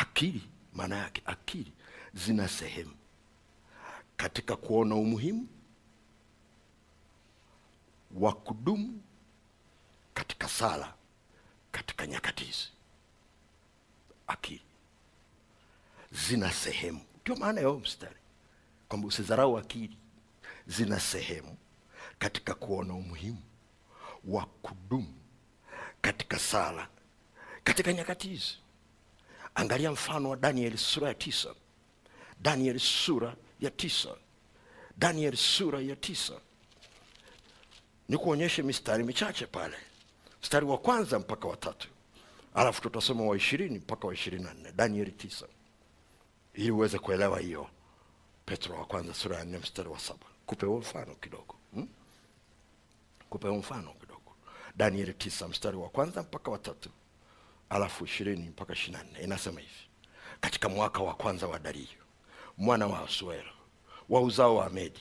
Akili 0.00 0.42
maana 0.74 0.96
yake 0.96 1.22
akili 1.24 1.72
zina 2.14 2.48
sehemu. 2.48 2.94
Katika 4.16 4.56
kuona 4.56 4.94
umuhimu 4.94 5.48
wa 8.14 8.32
kudumu 8.32 9.02
katika 10.14 10.48
sala 10.48 10.94
katika 11.72 12.06
nyakati 12.06 12.44
hizi. 12.44 12.68
Akili 14.26 14.62
zina 16.12 16.52
sehemu. 16.52 17.00
Ndio 17.22 17.36
maana 17.36 17.60
ya 17.60 17.72
mstari 17.72 18.16
kwamba 18.88 19.08
usidharau 19.08 19.58
akili. 19.58 19.96
Zina 20.66 21.00
sehemu 21.00 21.56
katika 22.18 22.54
kuona 22.54 22.94
umuhimu 22.94 23.42
wa 24.24 24.46
kudumu 24.46 25.14
katika 26.00 26.38
sala 26.38 26.88
katika 27.64 27.92
nyakati 27.92 28.28
hizi 28.28 28.58
angalia 29.54 29.92
mfano 29.92 30.30
wa 30.30 30.36
danieli 30.36 30.78
sura 30.78 31.08
ya 31.08 31.14
tisa. 31.14 31.54
Danieli 32.40 32.78
sura 32.80 33.36
ya 33.60 33.70
tisa. 33.70 34.16
Danieli 34.96 35.36
sura 35.36 35.80
ya 35.80 35.96
tisa. 35.96 36.34
Ni 38.08 38.16
kuonyeshe 38.18 38.62
mistari 38.62 39.04
michache 39.04 39.46
pale. 39.46 39.76
Mstari 40.42 40.66
wa 40.66 40.78
kwanza 40.78 41.18
mpaka 41.18 41.48
wa 41.48 41.56
tatu. 41.56 41.88
Alafu 42.54 42.82
tutasoma 42.82 43.24
wa 43.24 43.36
ishirini 43.36 43.78
mpaka 43.78 44.06
wa 44.06 44.14
ishirini 44.14 44.44
na 44.44 44.54
nne. 44.54 44.72
Danieli 44.72 45.12
tisa. 45.12 45.46
Ili 46.54 46.70
uweze 46.70 46.98
kuelewa 46.98 47.38
hiyo. 47.40 47.66
Petro 48.46 48.76
wa 48.76 48.84
kwanza 48.84 49.14
sura 49.14 49.36
ya 49.38 49.44
nne 49.44 49.58
mstari 49.58 49.88
wa 49.88 49.98
saba. 49.98 50.26
Kupe 50.46 50.66
huo 50.66 50.78
mfano 50.78 51.14
kidogo. 51.14 51.56
Hmm? 51.74 51.88
kupe 53.30 53.48
huo 53.48 53.58
mfano 53.58 53.94
kidogo. 53.94 54.36
Danieli 54.76 55.14
tisa 55.14 55.48
mstari 55.48 55.76
wa 55.76 55.88
kwanza 55.88 56.22
mpaka 56.22 56.50
wa 56.50 56.58
tatu 56.58 56.90
alafu 57.70 58.04
ishirini 58.04 58.48
mpaka 58.48 58.72
ishiri 58.72 58.92
na 58.92 59.02
nne 59.04 59.18
inasema 59.24 59.60
hivi. 59.60 59.72
Katika 60.40 60.68
mwaka 60.68 61.02
wa 61.02 61.14
kwanza 61.14 61.46
wa 61.46 61.58
dario 61.58 61.86
mwana 62.58 62.86
wa 62.86 63.00
asuero 63.04 63.50
wa 64.08 64.20
uzao 64.20 64.56
wa 64.56 64.66
amedi 64.66 65.00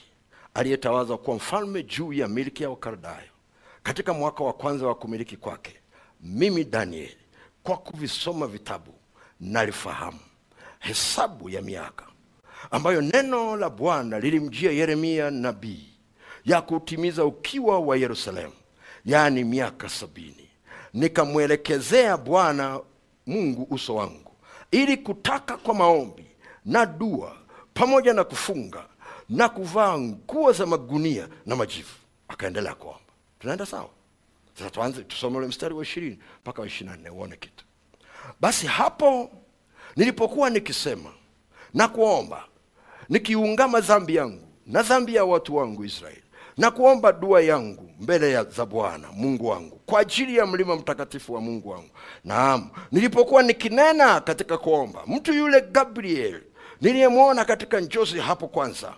aliyetawazwa 0.54 1.18
kuwa 1.18 1.36
mfalme 1.36 1.84
juu 1.84 2.14
ya 2.14 2.28
milki 2.28 2.64
ya 2.64 2.70
wakaldayo 2.70 3.30
katika 3.84 4.14
mwaka 4.14 4.44
wa 4.44 4.54
kwanza 4.54 4.88
wa 4.88 4.96
kumiliki 4.96 5.38
kwake 5.38 5.80
mimi 6.22 6.64
danieli 6.64 7.18
kwa 7.64 7.78
kuvisoma 7.78 8.48
vitabu 8.48 8.94
nalifahamu 9.40 10.20
hesabu 10.80 11.50
ya 11.50 11.62
miaka 11.62 12.06
ambayo 12.72 13.02
neno 13.02 13.56
la 13.56 13.70
bwana 13.70 14.20
lilimjia 14.20 14.72
yeremia 14.72 15.32
nabii 15.32 15.90
ya 16.46 16.62
kutimiza 16.62 17.26
ukiwa 17.26 17.80
wa 17.80 17.98
yerusalemu 17.98 18.54
yaani 19.06 19.44
miaka 19.44 19.90
sabini 19.90 20.49
nikamwelekezea 20.94 22.18
bwana 22.18 22.80
mungu 23.28 23.68
uso 23.70 23.96
wangu 23.96 24.32
ili 24.72 24.98
kutaka 24.98 25.58
kwa 25.58 25.74
maombi 25.74 26.26
na 26.66 26.86
dua 26.86 27.36
pamoja 27.74 28.14
na 28.14 28.24
kufunga 28.24 28.86
na 29.30 29.50
kuvaa 29.50 29.98
nguo 29.98 30.52
za 30.52 30.66
magunia 30.66 31.28
na 31.46 31.56
majivu. 31.56 31.90
Akaendelea 32.28 32.76
kuomba. 32.76 33.00
Tunaenda 33.40 33.66
sawa? 33.66 33.90
Sasa 34.58 34.70
tuanze 34.70 35.04
tusome 35.04 35.38
ule 35.38 35.48
mstari 35.48 35.74
wa 35.74 35.84
ishirini 35.84 36.20
mpaka 36.42 36.62
wa 36.62 36.68
ishiri 36.68 36.90
na 36.90 36.96
nne 36.98 37.10
uone 37.10 37.36
kitu. 37.36 37.66
Basi 38.40 38.68
hapo 38.68 39.32
nilipokuwa 39.96 40.50
nikisema 40.50 41.10
na 41.74 41.88
kuomba 41.88 42.46
nikiungama 43.10 43.82
dhambi 43.82 44.16
yangu 44.16 44.48
na 44.66 44.82
dhambi 44.84 45.16
ya 45.16 45.26
watu 45.26 45.56
wangu 45.56 45.86
israeli 45.86 46.24
na 46.60 46.72
kuomba 46.72 47.12
dua 47.14 47.42
yangu 47.42 47.90
mbele 48.00 48.32
ya 48.32 48.44
za 48.44 48.66
bwana 48.66 49.08
mungu 49.12 49.48
wangu 49.48 49.82
kwa 49.86 50.00
ajili 50.00 50.38
ya 50.38 50.46
mlima 50.46 50.76
mtakatifu 50.76 51.34
wa 51.34 51.42
mungu 51.42 51.70
wangu. 51.70 51.90
Naam 52.24 52.70
nilipokuwa 52.92 53.44
nikinena 53.44 54.20
katika 54.22 54.58
kuomba 54.58 55.04
mtu 55.08 55.34
yule 55.34 55.62
gabriel 55.62 56.42
niliyemwona 56.82 57.46
katika 57.46 57.80
njozi 57.80 58.20
hapo 58.20 58.48
kwanza 58.48 58.94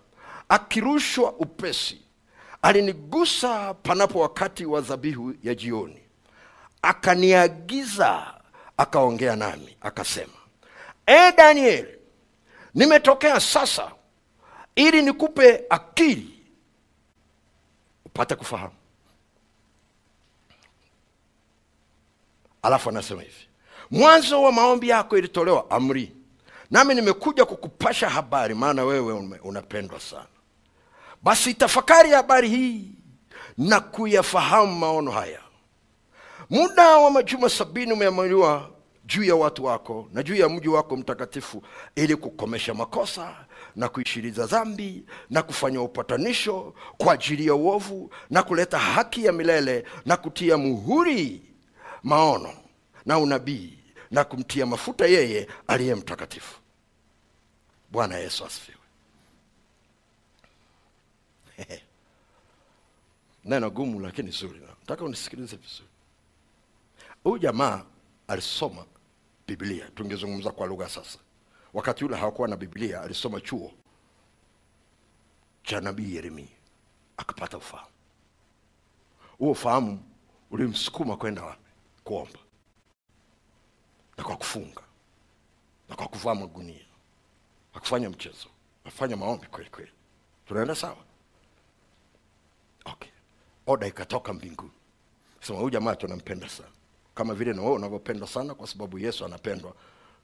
akirushwa 0.49 1.33
upesi 1.33 2.01
alinigusa 2.61 3.73
panapo 3.73 4.19
wakati 4.19 4.65
wa 4.65 4.81
dhabihu 4.81 5.33
ya 5.43 5.55
jioni. 5.55 6.01
Akaniagiza 6.81 8.33
akaongea 8.77 9.35
nami 9.35 9.77
akasema 9.81 10.33
e 11.05 11.31
Daniel, 11.37 11.87
nimetokea 12.73 13.39
sasa 13.39 13.91
ili 14.75 15.01
nikupe 15.01 15.63
akili 15.69 16.30
upate 18.13 18.35
kufahamu. 18.35 18.73
Alafu 22.61 22.89
anasema 22.89 23.21
hivi 23.21 23.47
mwanzo 23.91 24.43
wa 24.43 24.51
maombi 24.51 24.89
yako 24.89 25.17
ilitolewa 25.17 25.71
amri. 25.71 26.11
Nami 26.71 26.95
nimekuja 26.95 27.45
kukupasha 27.45 28.09
habari 28.09 28.55
maana 28.55 28.83
wewe 28.83 29.13
unapendwa 29.43 29.99
sana. 29.99 30.25
Basi 31.23 31.53
tafakari 31.53 32.09
habari 32.09 32.49
hii 32.49 32.91
na 33.57 33.79
kuyafahamu 33.79 34.75
maono 34.75 35.11
haya. 35.11 35.39
Muda 36.49 36.97
wa 36.97 37.11
majuma 37.11 37.49
sabini 37.49 37.93
umeamriwa 37.93 38.69
juu 39.05 39.23
ya 39.23 39.35
watu 39.35 39.65
wako 39.65 40.07
na 40.13 40.23
juu 40.23 40.35
ya 40.35 40.49
mji 40.49 40.67
wako 40.67 40.97
mtakatifu 40.97 41.63
ili 41.95 42.15
kukomesha 42.15 42.73
makosa 42.73 43.35
na 43.75 43.89
kuishiriza 43.89 44.45
dhambi 44.45 45.05
na 45.29 45.43
kufanya 45.43 45.81
upatanisho 45.81 46.73
kwa 46.97 47.13
ajili 47.13 47.47
ya 47.47 47.55
uovu 47.55 48.11
na 48.29 48.43
kuleta 48.43 48.79
haki 48.79 49.25
ya 49.25 49.31
milele 49.31 49.85
na 50.05 50.17
kutia 50.17 50.57
muhuri 50.57 51.41
maono 52.03 52.53
na 53.05 53.19
unabii 53.19 53.77
na 54.11 54.23
kumtia 54.23 54.65
mafuta 54.65 55.05
yeye 55.05 55.47
aliye 55.67 55.95
mtakatifu. 55.95 56.59
Bwana 57.91 58.17
yesu 58.17 58.45
asifiwe. 58.45 58.77
Neno 63.45 63.69
gumu 63.69 63.99
lakini 63.99 64.31
zuri 64.31 64.59
nataka 64.59 65.05
unisikilize 65.05 65.55
vizuri. 65.55 65.89
Huyu 67.23 67.37
jamaa 67.37 67.85
alisoma 68.27 68.85
biblia 69.47 69.89
tungezungumza 69.89 70.51
kwa 70.51 70.67
lugha 70.67 70.89
sasa 70.89 71.19
wakati 71.73 72.05
ule 72.05 72.15
hawakuwa 72.17 72.47
na 72.47 72.57
biblia 72.57 73.01
alisoma 73.01 73.41
chuo 73.41 73.71
cha 75.63 75.81
nabii 75.81 76.15
yeremia 76.15 76.47
akapata 77.17 77.57
ufahamu. 77.57 77.89
Huo 79.37 79.51
ufahamu 79.51 80.03
ulimsukuma 80.51 81.17
kwenda 81.17 81.57
kuomba. 82.03 82.39
Na 84.17 84.23
kwa 84.23 84.37
kufunga. 84.37 84.81
Na 85.89 85.95
kwa 85.95 86.07
kuvaa 86.07 86.35
magunia. 86.35 86.85
Akufanya 87.73 88.09
mchezo. 88.09 88.47
Afanya 88.85 89.17
maombi 89.17 89.47
kweli 89.47 89.69
kweli. 89.69 89.91
Tunaenda 90.47 90.75
sawa? 90.75 90.97
Okay. 92.85 93.09
Oda 93.67 93.87
ikatoka 93.87 94.33
mbinguni. 94.33 94.71
Sema 95.41 95.59
huyu 95.59 95.69
jamaa 95.69 95.95
tunampenda 95.95 96.49
sana. 96.49 96.69
Kama 97.15 97.33
vile 97.33 97.53
na 97.53 97.61
wewe 97.61 97.73
unavyopendwa 97.75 98.27
sana 98.27 98.53
kwa 98.55 98.67
sababu 98.67 98.99
yesu 98.99 99.25
anapendwa. 99.25 99.75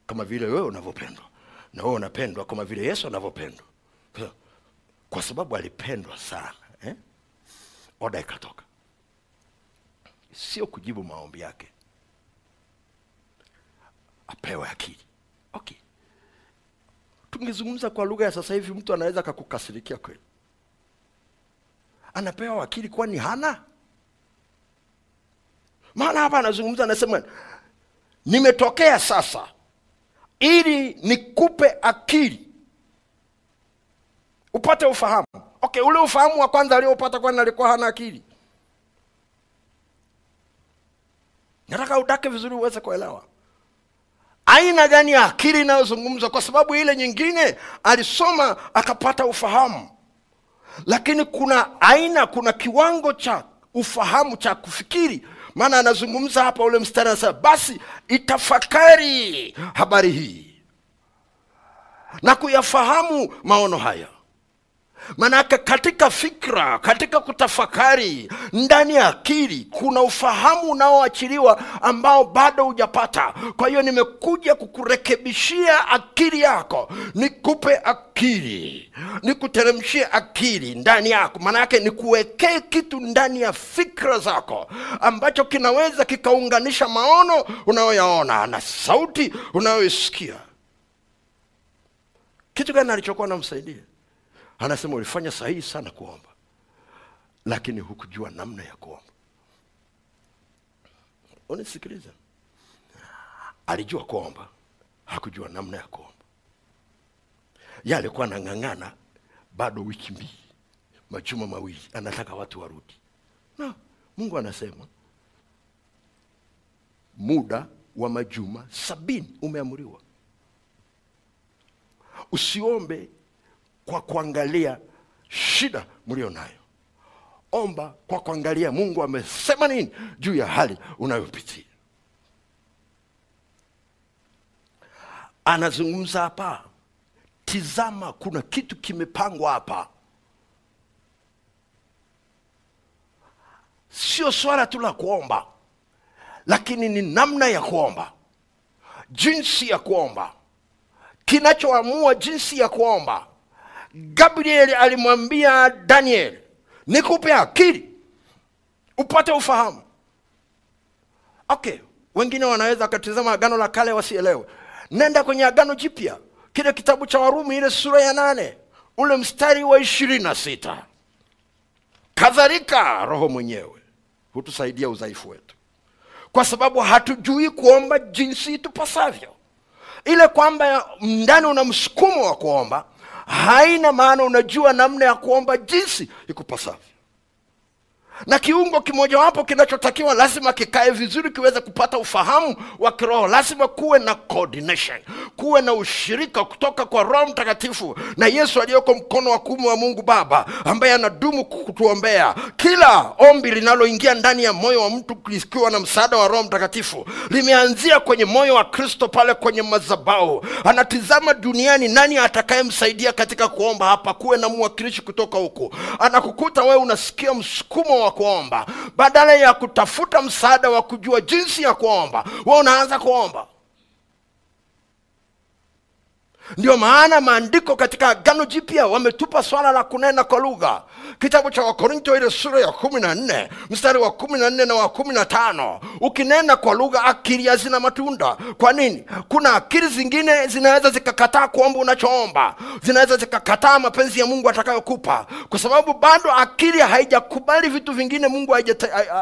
Kama 0.06 0.24
vile 0.24 0.46
wewe 0.46 0.60
unavyopendwa 0.60 1.24
na 1.72 1.82
wewe 1.82 1.94
unapendwa 1.94 2.44
kama 2.44 2.64
vile 2.64 2.84
yesu 2.86 3.06
anavyopendwa. 3.06 3.66
Kwa 5.10 5.22
sababu 5.22 5.56
alipendwa 5.56 6.18
sana 6.18 6.54
eh? 6.82 6.94
oda 8.00 8.20
ikatoka. 8.20 8.64
Sio 10.32 10.66
kujibu 10.66 11.04
maombi 11.04 11.40
yake. 11.40 11.68
Apewe 14.26 14.68
akili. 14.68 14.98
Okay. 15.52 15.76
Tungezungumza 17.30 17.90
kwa 17.90 18.04
lugha 18.04 18.24
ya 18.24 18.32
sasa 18.32 18.54
hivi 18.54 18.72
mtu 18.72 18.94
anaweza 18.94 19.20
akakukasirikia 19.20 19.96
kweli? 19.96 20.20
Anapewa 22.14 22.64
akili 22.64 22.88
kwani 22.88 23.16
hana? 23.18 23.62
Maana 25.94 26.20
hapa 26.20 26.38
anazungumza 26.38 26.84
anasema 26.84 27.22
nimetokea 28.26 28.98
sasa 28.98 29.48
ili 30.40 30.94
nikupe 30.94 31.76
akili. 31.82 32.48
Upate 34.54 34.86
ufahamu. 34.86 35.26
Okay 35.62 35.82
ule 35.82 35.98
ufahamu 35.98 36.40
wa 36.40 36.48
kwanza 36.48 36.76
aliopata 36.76 37.20
kwani 37.20 37.38
alikuwa 37.40 37.68
hana 37.68 37.86
akili? 37.86 38.22
Nataka 41.68 41.98
udake 41.98 42.28
vizuri 42.28 42.54
uweze 42.54 42.80
kuelewa. 42.80 43.24
Aina 44.46 44.88
gani 44.88 45.12
ya 45.12 45.24
akili 45.24 45.60
inayozungumzwa? 45.60 46.30
Kwa 46.30 46.42
sababu 46.42 46.74
ile 46.74 46.96
nyingine 46.96 47.56
alisoma 47.82 48.56
akapata 48.74 49.26
ufahamu. 49.26 49.90
Lakini 50.86 51.24
kuna 51.24 51.80
aina 51.80 52.26
kuna 52.26 52.52
kiwango 52.52 53.12
cha 53.12 53.44
ufahamu 53.74 54.36
cha 54.36 54.54
kufikiri 54.54 55.26
maana 55.58 55.78
anazungumza 55.78 56.44
hapa 56.44 56.64
ule 56.64 56.78
mstari 56.78 57.08
anasema 57.08 57.32
basi 57.32 57.80
itafakari 58.08 59.54
habari 59.74 60.10
hii 60.12 60.54
na 62.22 62.34
kuyafahamu 62.34 63.34
maono 63.44 63.76
haya 63.78 64.06
manake 65.16 65.58
katika 65.58 66.10
fikra 66.10 66.78
katika 66.78 67.20
kutafakari 67.20 68.30
ndani 68.52 68.94
ya 68.94 69.08
akili 69.08 69.66
kuna 69.70 70.02
ufahamu 70.02 70.70
unaoachiliwa 70.70 71.82
ambao 71.82 72.24
bado 72.24 72.64
hujapata. 72.64 73.34
Kwa 73.56 73.68
hiyo 73.68 73.82
nimekuja 73.82 74.54
kukurekebishia 74.54 75.88
akili 75.88 76.40
yako. 76.40 76.88
Nikupe 77.14 77.76
akili. 77.84 78.92
Nikuteremshie 79.22 80.06
akili 80.12 80.74
ndani 80.74 81.10
yako. 81.10 81.38
Maanayake 81.38 81.80
nikuwekee 81.80 82.60
kitu 82.60 83.00
ndani 83.00 83.40
ya 83.40 83.52
fikra 83.52 84.18
zako 84.18 84.66
ambacho 85.00 85.44
kinaweza 85.44 86.04
kikaunganisha 86.04 86.88
maono 86.88 87.44
unayoyaona 87.66 88.46
na 88.46 88.60
sauti 88.60 89.32
unayoisikia. 89.54 90.34
Kitu 92.54 92.72
gani 92.72 92.90
alichokuwa 92.92 93.28
namsaidia 93.28 93.74
anasema 94.58 94.94
ulifanya 94.94 95.30
sahihi 95.30 95.62
sana 95.62 95.90
kuomba 95.90 96.28
lakini 97.44 97.80
hukujua 97.80 98.30
namna 98.30 98.62
ya 98.64 98.76
kuomba. 98.76 99.02
Unisikiliza 101.48 102.10
alijua 103.66 104.04
kuomba 104.04 104.48
hakujua 105.04 105.48
namna 105.48 105.76
ya 105.76 105.86
kuomba. 105.86 106.12
Ye 107.84 107.96
alikuwa 107.96 108.26
anang'ang'ana 108.26 108.92
bado 109.56 109.82
wiki 109.84 110.12
mbili 110.12 110.38
majuma 111.10 111.46
mawili 111.46 111.80
anataka 111.92 112.34
watu 112.34 112.60
warudi. 112.60 112.94
Na 113.58 113.74
mungu 114.16 114.38
anasema 114.38 114.86
muda 117.16 117.66
wa 117.96 118.08
majuma 118.08 118.66
sabini 118.70 119.38
umeamriwa. 119.42 120.00
Usiombe 122.32 123.08
kwa 123.88 124.00
kuangalia 124.00 124.78
shida 125.28 125.86
mlio 126.06 126.30
nayo. 126.30 126.58
Omba 127.52 127.94
kwa 128.06 128.20
kuangalia 128.20 128.72
mungu 128.72 129.02
amesema 129.02 129.68
nini 129.68 129.90
juu 130.18 130.34
ya 130.34 130.46
hali 130.46 130.78
unayopitia. 130.98 131.64
Anazungumza 135.44 136.20
hapa 136.22 136.64
tizama 137.44 138.12
kuna 138.12 138.42
kitu 138.42 138.76
kimepangwa 138.76 139.52
hapa. 139.52 139.88
Sio 143.90 144.32
swala 144.32 144.66
tu 144.66 144.80
la 144.80 144.92
kuomba 144.92 145.46
lakini 146.46 146.88
ni 146.88 147.02
namna 147.02 147.48
ya 147.48 147.60
kuomba 147.60 148.12
jinsi 149.10 149.68
ya 149.68 149.78
kuomba 149.78 150.32
kinachoamua 151.24 152.14
jinsi 152.14 152.58
ya 152.58 152.68
kuomba 152.68 153.26
gabriel 153.94 154.74
alimwambia 154.74 155.70
daniel 155.70 156.38
nikupe 156.86 157.32
akili 157.34 157.90
upate 158.98 159.32
ufahamu. 159.32 159.82
Okay 161.48 161.78
wengine 162.14 162.44
wanaweza 162.44 162.84
wakatizama 162.84 163.32
agano 163.32 163.56
la 163.56 163.68
kale 163.68 163.92
wasielewe. 163.92 164.46
Nenda 164.90 165.24
kwenye 165.24 165.44
agano 165.44 165.74
jipya 165.74 166.18
kile 166.52 166.72
kitabu 166.72 167.06
cha 167.06 167.18
warumi 167.18 167.56
ile 167.56 167.70
sura 167.70 168.00
ya 168.02 168.12
nane 168.12 168.56
ule 168.96 169.16
mstari 169.16 169.64
wa 169.64 169.78
ishirini 169.80 170.24
na 170.24 170.34
sita. 170.34 170.84
Kadhalika 172.14 173.04
roho 173.04 173.28
mwenyewe 173.28 173.82
hutusaidia 174.32 174.88
udhaifu 174.88 175.28
wetu. 175.28 175.54
Kwa 176.32 176.44
sababu 176.44 176.80
hatujui 176.80 177.50
kuomba 177.50 177.98
jinsi 177.98 178.54
itupasavyo. 178.54 179.34
Ile 180.04 180.28
kwamba 180.28 180.88
ndani 181.00 181.46
una 181.46 181.64
msukumo 181.64 182.24
wa 182.26 182.36
kuomba 182.36 182.84
haina 183.28 183.92
maana 183.92 184.24
unajua 184.24 184.72
namna 184.72 185.04
ya 185.04 185.14
kuomba 185.14 185.56
jinsi 185.56 186.08
ikupasavyo 186.28 186.80
na 188.26 188.38
kiungo 188.38 188.80
kimojawapo 188.80 189.44
kinachotakiwa 189.44 190.14
lazima 190.14 190.52
kikae 190.52 190.90
vizuri 190.90 191.30
kiweze 191.30 191.60
kupata 191.60 191.98
ufahamu 191.98 192.56
wa 192.78 192.92
kiroho. 192.92 193.28
Lazima 193.28 193.68
kuwe 193.68 193.98
na 193.98 194.14
coordination 194.14 194.98
kuwe 195.36 195.60
na 195.62 195.72
ushirika 195.72 196.44
kutoka 196.44 196.84
kwa 196.86 197.02
roho 197.02 197.26
mtakatifu 197.26 197.96
na 198.16 198.26
yesu 198.26 198.62
aliyoko 198.62 198.94
mkono 198.94 199.30
wa 199.30 199.38
kuume 199.38 199.68
wa 199.68 199.76
mungu 199.76 200.02
baba 200.02 200.46
ambaye 200.64 200.92
anadumu 200.92 201.44
kutuombea 201.44 202.34
kila 202.56 203.12
ombi 203.18 203.50
linaloingia 203.50 204.14
ndani 204.14 204.44
ya 204.44 204.52
moyo 204.52 204.82
wa 204.82 204.90
mtu 204.90 205.16
likiwa 205.28 205.70
na 205.70 205.80
msaada 205.80 206.16
wa 206.16 206.28
roho 206.28 206.42
mtakatifu 206.42 207.06
limeanzia 207.30 208.00
kwenye 208.00 208.24
moyo 208.24 208.54
wa 208.54 208.64
kristo 208.64 209.08
pale 209.08 209.34
kwenye 209.34 209.62
mazabau 209.62 210.44
anatizama 210.64 211.34
duniani 211.34 211.88
nani 211.88 212.18
atakayemsaidia 212.18 213.12
katika 213.12 213.48
kuomba 213.48 213.86
hapa. 213.88 214.14
Kuwe 214.14 214.36
na 214.38 214.48
mwakilishi 214.48 215.02
kutoka 215.02 215.38
huku 215.38 215.74
anakukuta 215.98 216.62
wewe 216.62 216.76
unasikia 216.76 217.34
msukumo 217.34 218.04
wa 218.04 218.07
wa 218.08 218.12
kuomba 218.14 218.66
badala 218.96 219.32
ya 219.34 219.54
kutafuta 219.54 220.22
msaada 220.22 220.70
wa 220.70 220.82
kujua 220.82 221.20
jinsi 221.20 221.62
ya 221.62 221.74
kuomba 221.74 222.24
we 222.46 222.58
unaanza 222.58 222.98
kuomba 222.98 223.46
ndio 226.56 226.76
maana 226.76 227.20
maandiko 227.20 227.76
katika 227.76 228.08
agano 228.08 228.44
jipya 228.44 228.86
wametupa 228.86 229.42
swala 229.42 229.72
la 229.72 229.84
kunena 229.84 230.24
kwa 230.24 230.38
lugha. 230.38 230.82
Kitabu 231.20 231.50
cha 231.50 231.62
wakorinto 231.62 232.16
ile 232.16 232.30
sura 232.30 232.60
ya 232.60 232.72
kumi 232.72 233.00
na 233.00 233.14
nne 233.14 233.48
mstari 233.70 233.98
wa 233.98 234.10
kumi 234.10 234.38
na 234.38 234.50
nne 234.50 234.64
na 234.64 234.74
wa 234.74 234.88
kumi 234.88 235.14
na 235.14 235.24
tano. 235.24 235.80
Ukinena 236.00 236.56
kwa 236.56 236.74
lugha 236.74 237.04
akili 237.04 237.46
hazina 237.46 237.80
matunda. 237.80 238.36
Kwa 238.58 238.72
nini? 238.72 239.04
Kuna 239.28 239.52
akili 239.54 239.88
zingine 239.88 240.46
zinaweza 240.46 240.90
zikakataa 240.90 241.48
kuomba 241.48 241.78
unachoomba. 241.78 242.54
Zinaweza 242.82 243.16
zikakataa 243.16 243.78
mapenzi 243.78 244.20
ya 244.20 244.26
mungu 244.26 244.48
atakayokupa. 244.48 245.26
Kwa 245.48 245.58
sababu 245.58 245.94
bado 245.94 246.32
akili 246.32 246.80
haijakubali 246.80 247.68
vitu 247.68 247.92
vingine 247.92 248.28
mungu 248.28 248.54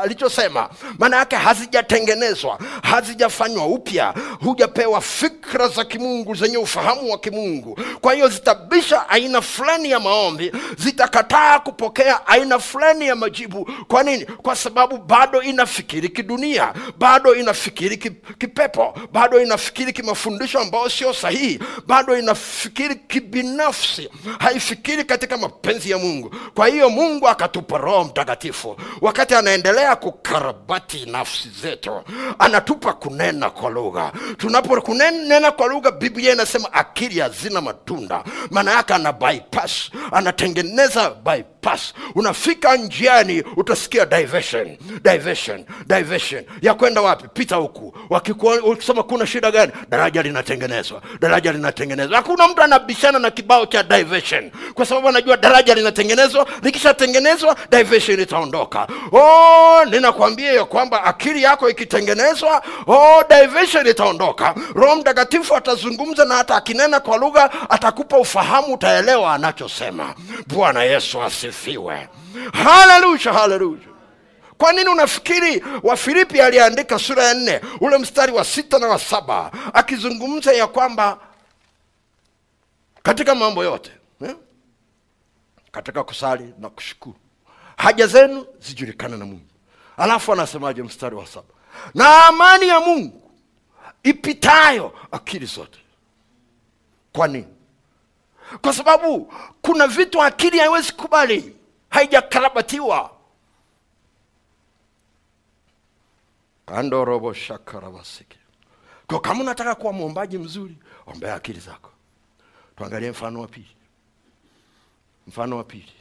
alichosema. 0.02 0.68
Maana 0.98 1.16
yake 1.16 1.36
hazijatengenezwa 1.36 2.58
hazijafanywa 2.82 3.66
upya. 3.66 4.14
Hujapewa 4.44 5.00
fikra 5.00 5.68
za 5.68 5.84
kimungu 5.84 6.34
zenye 6.34 6.56
ufahamu 6.58 7.10
wa 7.16 7.20
kimungu. 7.20 7.78
Kwa 8.00 8.14
hiyo 8.14 8.28
zitabisha 8.28 9.08
aina 9.08 9.42
fulani 9.42 9.90
ya 9.90 10.00
maombi 10.00 10.52
zitakataa 10.78 11.58
kupokea 11.58 12.26
aina 12.26 12.58
fulani 12.58 13.06
ya 13.06 13.16
majibu. 13.16 13.70
Kwa 13.88 14.02
nini? 14.02 14.24
Kwa 14.26 14.56
sababu 14.56 14.98
bado 14.98 15.42
inafikiri 15.42 16.08
kidunia 16.08 16.74
bado 16.98 17.34
inafikiri 17.34 17.96
kipepo 18.38 18.94
bado 19.12 19.40
inafikiri 19.42 19.92
kimafundisho 19.92 20.58
ambayo 20.60 20.88
sio 20.88 21.14
sahihi 21.14 21.58
bado 21.86 22.18
inafikiri 22.18 22.94
kibinafsi 22.94 24.08
haifikiri 24.38 25.04
katika 25.04 25.36
mapenzi 25.36 25.90
ya 25.90 25.98
mungu. 25.98 26.34
Kwa 26.54 26.66
hiyo 26.68 26.90
mungu 26.90 27.28
akatupa 27.28 27.78
roho 27.78 28.04
mtakatifu. 28.04 28.76
Wakati 29.00 29.34
anaendelea 29.34 29.96
kukarabati 29.96 31.06
nafsi 31.06 31.48
zetu 31.62 32.02
anatupa 32.38 32.92
kunena 32.92 33.50
kwa 33.50 33.70
lugha. 33.70 34.12
Tunapo 34.38 34.80
kunena 34.80 35.50
kwa 35.50 35.66
lugha 35.66 35.90
biblia 35.90 36.32
inasema 36.32 36.72
akili 36.72 37.05
hazina 37.14 37.60
matunda. 37.60 38.24
Maana 38.50 38.70
yake 38.72 38.94
ana 38.94 39.12
bypass 39.12 39.90
anatengeneza 40.12 41.10
bypass. 41.10 41.94
Unafika 42.14 42.76
njiani 42.76 43.42
utasikia 43.56 44.06
diversion 44.06 44.76
diversion 45.02 45.64
diversion. 45.86 46.44
Ya 46.62 46.74
kwenda 46.74 47.00
wapi? 47.00 47.28
Pita 47.34 47.56
huku. 47.56 47.94
Ukisema 48.64 49.02
kuna 49.02 49.26
shida 49.26 49.50
gani? 49.50 49.72
Daraja 49.88 50.22
linatengenezwa 50.22 51.02
daraja 51.20 51.52
linatengenezwa. 51.52 52.16
Hakuna 52.16 52.48
mtu 52.48 52.62
anabishana 52.62 53.18
na 53.18 53.30
kibao 53.30 53.66
cha 53.66 53.82
diversion. 53.82 54.50
Kwa 54.74 54.86
sababu 54.86 55.08
anajua 55.08 55.36
daraja 55.36 55.74
linatengenezwa 55.74 56.46
likishatengenezwa 56.62 57.56
diversion 57.70 58.20
itaondoka. 58.20 58.86
Oh, 59.12 59.84
ninakwambia 59.84 60.52
ya 60.52 60.64
kwamba 60.64 61.04
akili 61.04 61.42
yako 61.42 61.70
ikitengenezwa 61.70 62.62
oh, 62.86 63.24
diversion 63.28 63.86
itaondoka. 63.86 64.54
Roho 64.74 64.96
mtakatifu 64.96 65.56
atazungumza 65.56 66.24
na 66.24 66.34
hata 66.34 66.56
akinena 66.56 66.95
kwa 67.00 67.16
lugha 67.16 67.70
atakupa 67.70 68.18
ufahamu 68.18 68.74
utaelewa 68.74 69.34
anachosema. 69.34 70.14
Bwana 70.46 70.82
yesu 70.82 71.22
asifiwe. 71.22 72.08
Haleluya 72.52 73.32
haleluya. 73.32 73.80
Kwa 74.58 74.72
nini 74.72 74.88
unafikiri 74.88 75.64
wafilipi 75.82 76.40
aliandika 76.40 76.98
sura 76.98 77.24
ya 77.24 77.34
nne 77.34 77.60
ule 77.80 77.98
mstari 77.98 78.32
wa 78.32 78.44
sita 78.44 78.78
na 78.78 78.86
wa 78.86 78.98
saba 78.98 79.50
akizungumza 79.74 80.52
ya 80.52 80.66
kwamba 80.66 81.18
katika 83.02 83.34
mambo 83.34 83.64
yote 83.64 83.90
eh? 84.24 84.36
katika 85.72 86.04
kusali 86.04 86.54
na 86.58 86.70
kushukuru 86.70 87.16
haja 87.76 88.06
zenu 88.06 88.46
zijulikane 88.60 89.16
na 89.16 89.24
mungu. 89.24 89.46
Alafu 89.96 90.32
anasemaje 90.32 90.82
mstari 90.82 91.14
wa 91.16 91.26
saba? 91.26 91.46
Na 91.94 92.26
amani 92.26 92.68
ya 92.68 92.80
mungu 92.80 93.30
ipitayo 94.02 94.92
akili 95.12 95.46
zote 95.46 95.78
kwa 97.16 97.28
nini? 97.28 97.48
Kwa 98.60 98.72
sababu 98.72 99.32
kuna 99.62 99.86
vitu 99.86 100.22
akili 100.22 100.58
haiwezi 100.58 100.92
kubali 100.92 101.56
haijakarabatiwa. 101.90 103.10
Kandorobo 106.66 107.32
shakarabasiki 107.32 108.38
kwa 109.06 109.20
kama 109.20 109.40
unataka 109.40 109.74
kuwa 109.74 109.92
mwombaji 109.92 110.38
mzuri 110.38 110.76
ombea 111.06 111.34
akili 111.34 111.60
zako. 111.60 111.90
Tuangalie 112.76 113.10
mfano 113.10 113.40
wa 113.40 113.46
pili. 113.48 113.76
Mfano 115.26 115.56
wa 115.56 115.64
pili. 115.64 115.92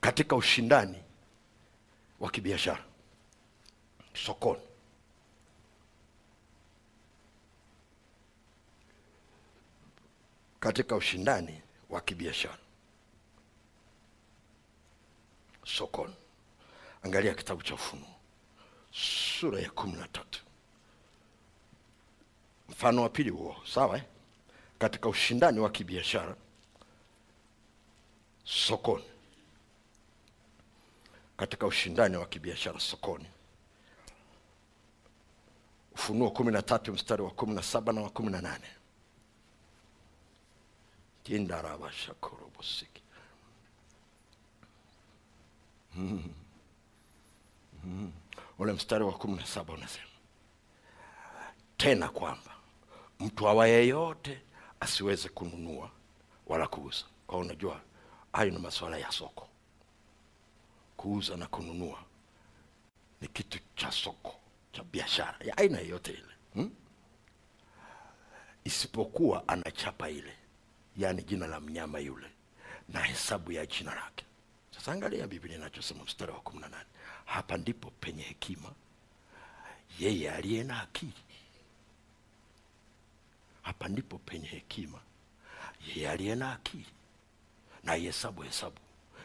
Katika 0.00 0.36
ushindani 0.36 0.98
wa 2.20 2.30
kibiashara. 2.30 2.84
Sokoni 4.26 4.60
katika 10.62 10.96
ushindani 10.96 11.62
wa 11.90 12.00
kibiashara. 12.00 12.58
Sokoni. 15.64 16.14
Angalia 17.02 17.34
kitabu 17.34 17.62
cha 17.62 17.74
ufunuo. 17.74 18.08
Sura 18.92 19.60
ya 19.60 19.70
kumi 19.70 19.92
na 19.92 20.08
tatu. 20.08 20.42
Mfano 22.68 23.02
wa 23.02 23.08
pili 23.08 23.30
huo 23.30 23.56
sawa 23.74 23.96
eh? 23.96 24.04
katika 24.78 25.08
ushindani 25.08 25.60
wa 25.60 25.70
kibiashara 25.70 26.36
sokoni. 28.44 29.04
Katika 31.36 31.66
ushindani 31.66 32.16
wa 32.16 32.26
kibiashara 32.26 32.80
sokoni. 32.80 33.26
Ufunuo 35.94 36.30
kumi 36.30 36.52
na 36.52 36.62
tatu 36.62 36.92
mstari 36.92 37.22
wa 37.22 37.30
kumi 37.30 37.54
na 37.54 37.62
saba 37.62 37.92
na 37.92 38.00
wa 38.00 38.10
kumi 38.10 38.30
na 38.32 38.40
nane 38.40 38.81
tindarabashakorobosiki 41.22 43.02
ule 48.58 48.72
mstari 48.72 49.04
wa 49.04 49.12
kumi 49.12 49.36
na 49.36 49.46
saba 49.46 49.74
unasema 49.74 50.06
tena 51.76 52.08
kwamba 52.08 52.50
mtu 53.20 53.48
awa 53.48 53.66
yeyote 53.68 54.42
asiweze 54.80 55.28
kununua 55.28 55.90
wala 56.46 56.66
kuuza. 56.66 57.04
Kwa 57.26 57.38
unajua 57.38 57.80
hayo 58.32 58.50
ni 58.50 58.58
masuala 58.58 58.98
ya 58.98 59.12
soko. 59.12 59.48
Kuuza 60.96 61.36
na 61.36 61.46
kununua 61.46 61.98
ni 63.20 63.28
kitu 63.28 63.58
cha 63.76 63.90
soko 63.92 64.34
cha 64.72 64.84
biashara 64.84 65.36
ya 65.44 65.56
aina 65.58 65.78
yeyote 65.78 66.12
ile. 66.12 66.32
Hmm? 66.54 66.70
isipokuwa 68.64 69.48
anachapa 69.48 70.10
ile 70.10 70.36
yaani 70.96 71.22
jina 71.22 71.46
la 71.46 71.60
mnyama 71.60 71.98
yule 71.98 72.30
na 72.88 73.00
hesabu 73.02 73.52
ya 73.52 73.66
jina 73.66 73.94
lake. 73.94 74.24
Sasa 74.70 74.92
angalia 74.92 75.26
biblia 75.26 75.56
inachosema 75.56 76.04
mstari 76.04 76.32
wa 76.32 76.40
kumi 76.40 76.60
na 76.60 76.68
nane. 76.68 76.88
Hapa 77.24 77.56
ndipo 77.56 77.90
penye 77.90 78.22
hekima. 78.22 78.72
Yeye 79.98 80.30
aliye 80.32 80.64
na 80.64 80.82
akili. 80.82 81.12
Hapa 83.62 83.88
ndipo 83.88 84.18
penye 84.18 84.46
hekima. 84.48 85.00
Yeye 85.86 86.10
aliye 86.10 86.34
na 86.34 86.52
akili. 86.52 86.86
Na 87.82 87.96
ihesabu 87.96 88.42
hesabu 88.42 88.78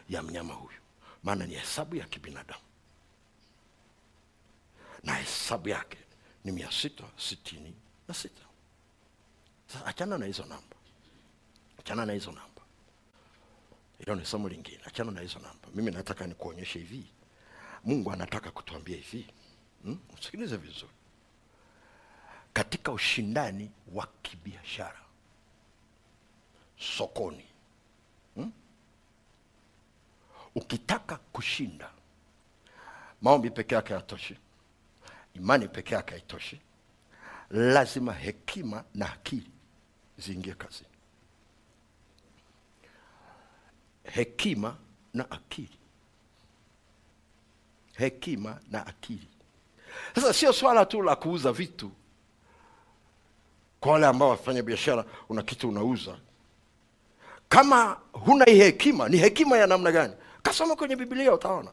ya 0.10 0.23
mnyama 0.23 0.53
huyu. 0.53 0.77
Maana 1.23 1.45
ni 1.45 1.56
hesabu 1.56 1.95
ya 1.95 2.06
kibinadamu. 2.06 2.64
Na 5.03 5.15
hesabu 5.15 5.69
yake 5.69 5.98
ni 6.44 6.52
mia 6.52 6.72
sita 6.72 7.03
sitini 7.18 7.73
na 8.07 8.14
sita. 8.14 8.41
Sasa 9.68 9.85
achana 9.85 10.18
na 10.18 10.26
hizo 10.26 10.45
namba 10.45 10.76
achana 11.88 12.05
na 12.05 12.14
hizo 12.14 12.31
namba. 12.31 12.61
Hilo 13.99 14.15
ni 14.15 14.26
somo 14.26 14.49
lingine. 14.49 14.80
Achana 14.85 15.11
na 15.11 15.22
hizo 15.22 15.39
namba. 15.39 15.68
Mimi 15.76 15.91
nataka 15.91 16.27
nikuonyeshe 16.27 16.80
hivi. 16.80 17.05
Mungu 17.84 18.11
anataka 18.11 18.51
kutuambia 18.51 18.95
hivi. 18.95 19.27
Hmm? 19.84 19.99
vizuri. 20.41 20.91
Katika 22.53 22.91
ushindani 22.91 23.72
wa 23.93 24.07
kibiashara 24.22 24.99
sokoni 26.80 27.45
hmm? 28.35 28.51
ukitaka 30.55 31.15
kushinda 31.18 31.89
maombi 33.22 33.49
peke 33.49 33.76
yake 33.76 33.93
hayatoshi. 33.93 34.38
Imani 35.34 35.68
peke 35.68 35.93
yake 35.95 36.11
haitoshi. 36.11 36.61
Lazima 37.49 38.14
hekima 38.14 38.84
na 38.93 39.14
akili 39.14 39.51
ziingie 40.18 40.53
kazini 40.53 40.96
hekima 44.11 44.75
na 45.13 45.31
akili. 45.31 45.77
Hekima 47.93 48.59
na 48.71 48.88
akili. 48.88 49.27
Sasa 50.15 50.34
sio 50.34 50.53
swala 50.53 50.85
tu 50.85 51.01
la 51.01 51.15
kuuza 51.15 51.51
vitu. 51.51 51.91
Kwa 53.79 53.91
wale 53.91 54.05
ambao 54.05 54.29
wafanya 54.29 54.63
biashara 54.63 55.05
una 55.29 55.41
kitu 55.43 55.69
unauza. 55.69 56.17
Kama 57.49 57.99
huna 58.11 58.45
hii 58.45 58.57
hekima 58.57 59.09
ni 59.09 59.17
hekima 59.17 59.57
ya 59.57 59.67
namna 59.67 59.91
gani? 59.91 60.13
Kasoma 60.43 60.75
kwenye 60.75 60.95
biblia 60.95 61.34
utaona. 61.34 61.71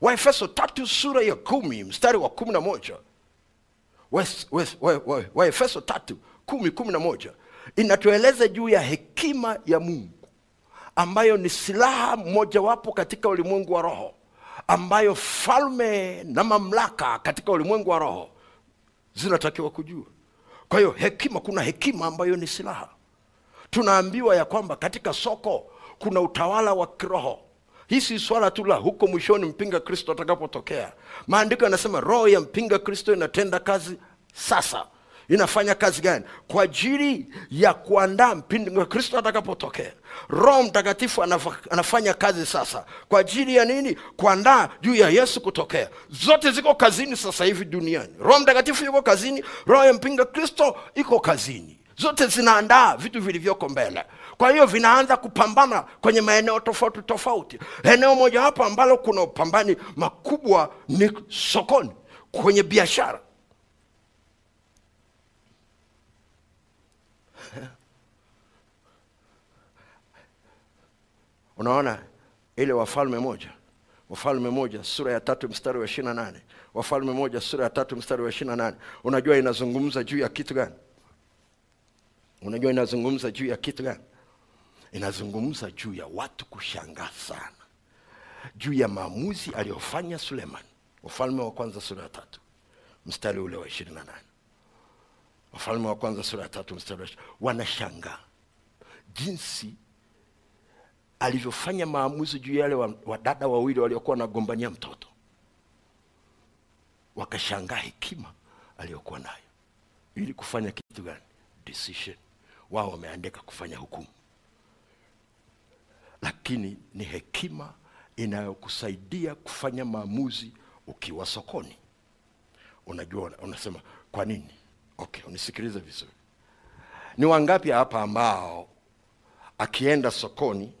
Waefeso 0.00 0.46
tatu 0.46 0.86
sura 0.86 1.22
ya 1.22 1.34
kumi 1.34 1.84
mstari 1.84 2.18
wa 2.18 2.28
kumi 2.30 2.52
na 2.52 2.60
moja. 2.60 2.96
Waefeso 5.34 5.80
tatu 5.80 6.18
kumi 6.46 6.70
kumi 6.70 6.92
na 6.92 6.98
moja. 6.98 7.32
Inatueleza 7.76 8.48
juu 8.48 8.68
ya 8.68 8.80
hekima 8.80 9.58
ya 9.66 9.80
mungu 9.80 10.13
ambayo 10.96 11.36
ni 11.36 11.48
silaha 11.50 12.16
mojawapo 12.16 12.92
katika 12.92 13.28
ulimwengu 13.28 13.72
wa 13.72 13.82
roho 13.82 14.14
ambayo 14.66 15.14
falme 15.14 16.22
na 16.24 16.44
mamlaka 16.44 17.18
katika 17.18 17.52
ulimwengu 17.52 17.90
wa 17.90 17.98
roho 17.98 18.28
zinatakiwa 19.14 19.70
kujua. 19.70 20.04
Kwa 20.68 20.78
hiyo 20.78 20.90
hekima 20.90 21.40
kuna 21.40 21.62
hekima 21.62 22.06
ambayo 22.06 22.36
ni 22.36 22.46
silaha. 22.46 22.88
Tunaambiwa 23.70 24.36
ya 24.36 24.44
kwamba 24.44 24.76
katika 24.76 25.12
soko 25.12 25.70
kuna 25.98 26.20
utawala 26.20 26.74
wa 26.74 26.86
kiroho. 26.86 27.38
Hii 27.86 28.00
si 28.00 28.18
swala 28.18 28.50
tu 28.50 28.64
la 28.64 28.74
huko 28.76 29.06
mwishoni 29.06 29.46
mpinga 29.46 29.80
kristo 29.80 30.12
atakapotokea. 30.12 30.92
Maandiko 31.26 31.64
yanasema 31.64 32.00
roho 32.00 32.28
ya 32.28 32.40
mpinga 32.40 32.78
kristo 32.78 33.12
inatenda 33.14 33.58
kazi 33.60 33.96
sasa 34.34 34.86
inafanya 35.28 35.74
kazi 35.74 36.00
gani? 36.00 36.24
Kwa 36.48 36.62
ajili 36.62 37.26
ya 37.50 37.74
kuandaa 37.74 38.34
mpinga 38.34 38.86
kristo 38.86 39.18
atakapotokea 39.18 39.92
roho 40.28 40.62
mtakatifu 40.62 41.22
anafanya 41.70 42.14
kazi 42.14 42.46
sasa. 42.46 42.84
Kwa 43.08 43.20
ajili 43.20 43.56
ya 43.56 43.64
nini? 43.64 43.94
Kuandaa 44.16 44.68
juu 44.80 44.94
ya 44.94 45.08
yesu 45.10 45.40
kutokea. 45.40 45.88
Zote 46.10 46.50
ziko 46.50 46.74
kazini 46.74 47.16
sasa 47.16 47.44
hivi 47.44 47.64
duniani. 47.64 48.14
Roho 48.20 48.40
mtakatifu 48.40 48.84
yuko 48.84 49.02
kazini 49.02 49.44
roho 49.66 49.84
ya 49.84 49.92
mpinga 49.92 50.24
kristo 50.24 50.76
iko 50.94 51.20
kazini. 51.20 51.78
Zote 51.96 52.26
zinaandaa 52.26 52.96
vitu 52.96 53.20
vilivyoko 53.22 53.68
mbele. 53.68 54.04
Kwa 54.36 54.50
hiyo 54.50 54.66
vinaanza 54.66 55.16
kupambana 55.16 55.82
kwenye 56.00 56.20
maeneo 56.20 56.60
tofauti 56.60 57.02
tofauti. 57.02 57.58
Eneo 57.82 58.14
mojawapo 58.14 58.64
ambalo 58.64 58.96
kuna 58.98 59.22
upambani 59.22 59.76
makubwa 59.96 60.72
ni 60.88 61.10
sokoni 61.28 61.90
kwenye 62.32 62.62
biashara 62.62 63.20
unaona? 71.56 72.02
Ile 72.56 72.72
wafalme 72.72 73.18
moja. 73.18 73.52
Wafalme 74.08 74.50
moja 74.50 74.84
sura 74.84 75.12
ya 75.12 75.20
tatu 75.20 75.48
mstari 75.48 75.78
wa 75.78 75.84
ishirina 75.84 76.14
nane. 76.14 76.42
Wafalme 76.74 77.12
moja 77.12 77.40
sura 77.40 77.64
ya 77.64 77.70
tatu 77.70 77.96
mstari 77.96 78.22
wa 78.22 78.28
ishirina 78.28 78.56
nane. 78.56 78.76
Unajua 79.04 79.36
inazungumza 79.38 80.04
juu 80.04 80.18
ya 80.18 80.28
kitu 80.28 80.54
gani? 80.54 80.74
Unajua 82.42 82.70
inazungumza 82.70 83.30
juu 83.30 83.46
ya 83.46 83.56
kitu 83.56 83.82
gani? 83.82 84.00
Inazungumza 84.92 85.70
juu 85.70 85.94
ya 85.94 86.06
watu 86.06 86.46
kushangaa 86.46 87.10
sana. 87.26 87.48
Juu 88.56 88.72
ya 88.72 88.88
maamuzi 88.88 89.50
aliyofanya 89.54 90.18
suleman 90.18 90.62
wafalme 91.02 91.42
wa 91.42 91.50
kwanza 91.52 91.80
sura 91.80 92.02
ya 92.02 92.08
tatu 92.08 92.40
mstari 93.06 93.38
ule 93.38 93.56
wa 93.56 93.66
ishirini 93.66 93.96
na 93.96 94.04
nane. 94.04 94.18
Wafalme 95.52 95.86
wa 95.88 95.96
kwanza 95.96 96.22
sura 96.22 96.42
ya 96.42 96.48
tatu 96.48 96.74
mstari 96.74 97.02
wa 97.02 97.08
wanashangaa. 97.40 98.18
Jinsi 99.14 99.74
alivyofanya 101.24 101.86
maamuzi 101.86 102.40
juu 102.40 102.54
yale 102.54 102.62
yale 102.62 102.74
wa- 102.74 102.94
wadada 103.06 103.48
wawili 103.48 103.80
waliokuwa 103.80 104.12
wanagombania 104.12 104.70
mtoto. 104.70 105.08
Wakashangaa 107.16 107.76
hekima 107.76 108.32
aliyokuwa 108.78 109.18
nayo. 109.18 109.42
Ili 110.14 110.34
kufanya 110.34 110.70
kitu 110.70 111.02
gani? 111.02 111.20
Decision. 111.66 112.16
Wao 112.70 112.90
wameandika 112.90 113.40
kufanya 113.40 113.76
hukumu. 113.76 114.06
Lakini 116.22 116.76
ni 116.94 117.04
hekima 117.04 117.74
inayokusaidia 118.16 119.34
kufanya 119.34 119.84
maamuzi 119.84 120.52
ukiwa 120.86 121.26
sokoni. 121.26 121.76
Unajua 122.86 123.32
unasema 123.42 123.80
kwa 124.12 124.24
nini? 124.24 124.54
Okay 124.98 125.22
unisikilize 125.24 125.78
vizuri. 125.78 126.10
Ni 127.16 127.24
wangapi 127.24 127.70
hapa 127.70 128.02
ambao 128.02 128.68
akienda 129.58 130.10
sokoni 130.10 130.72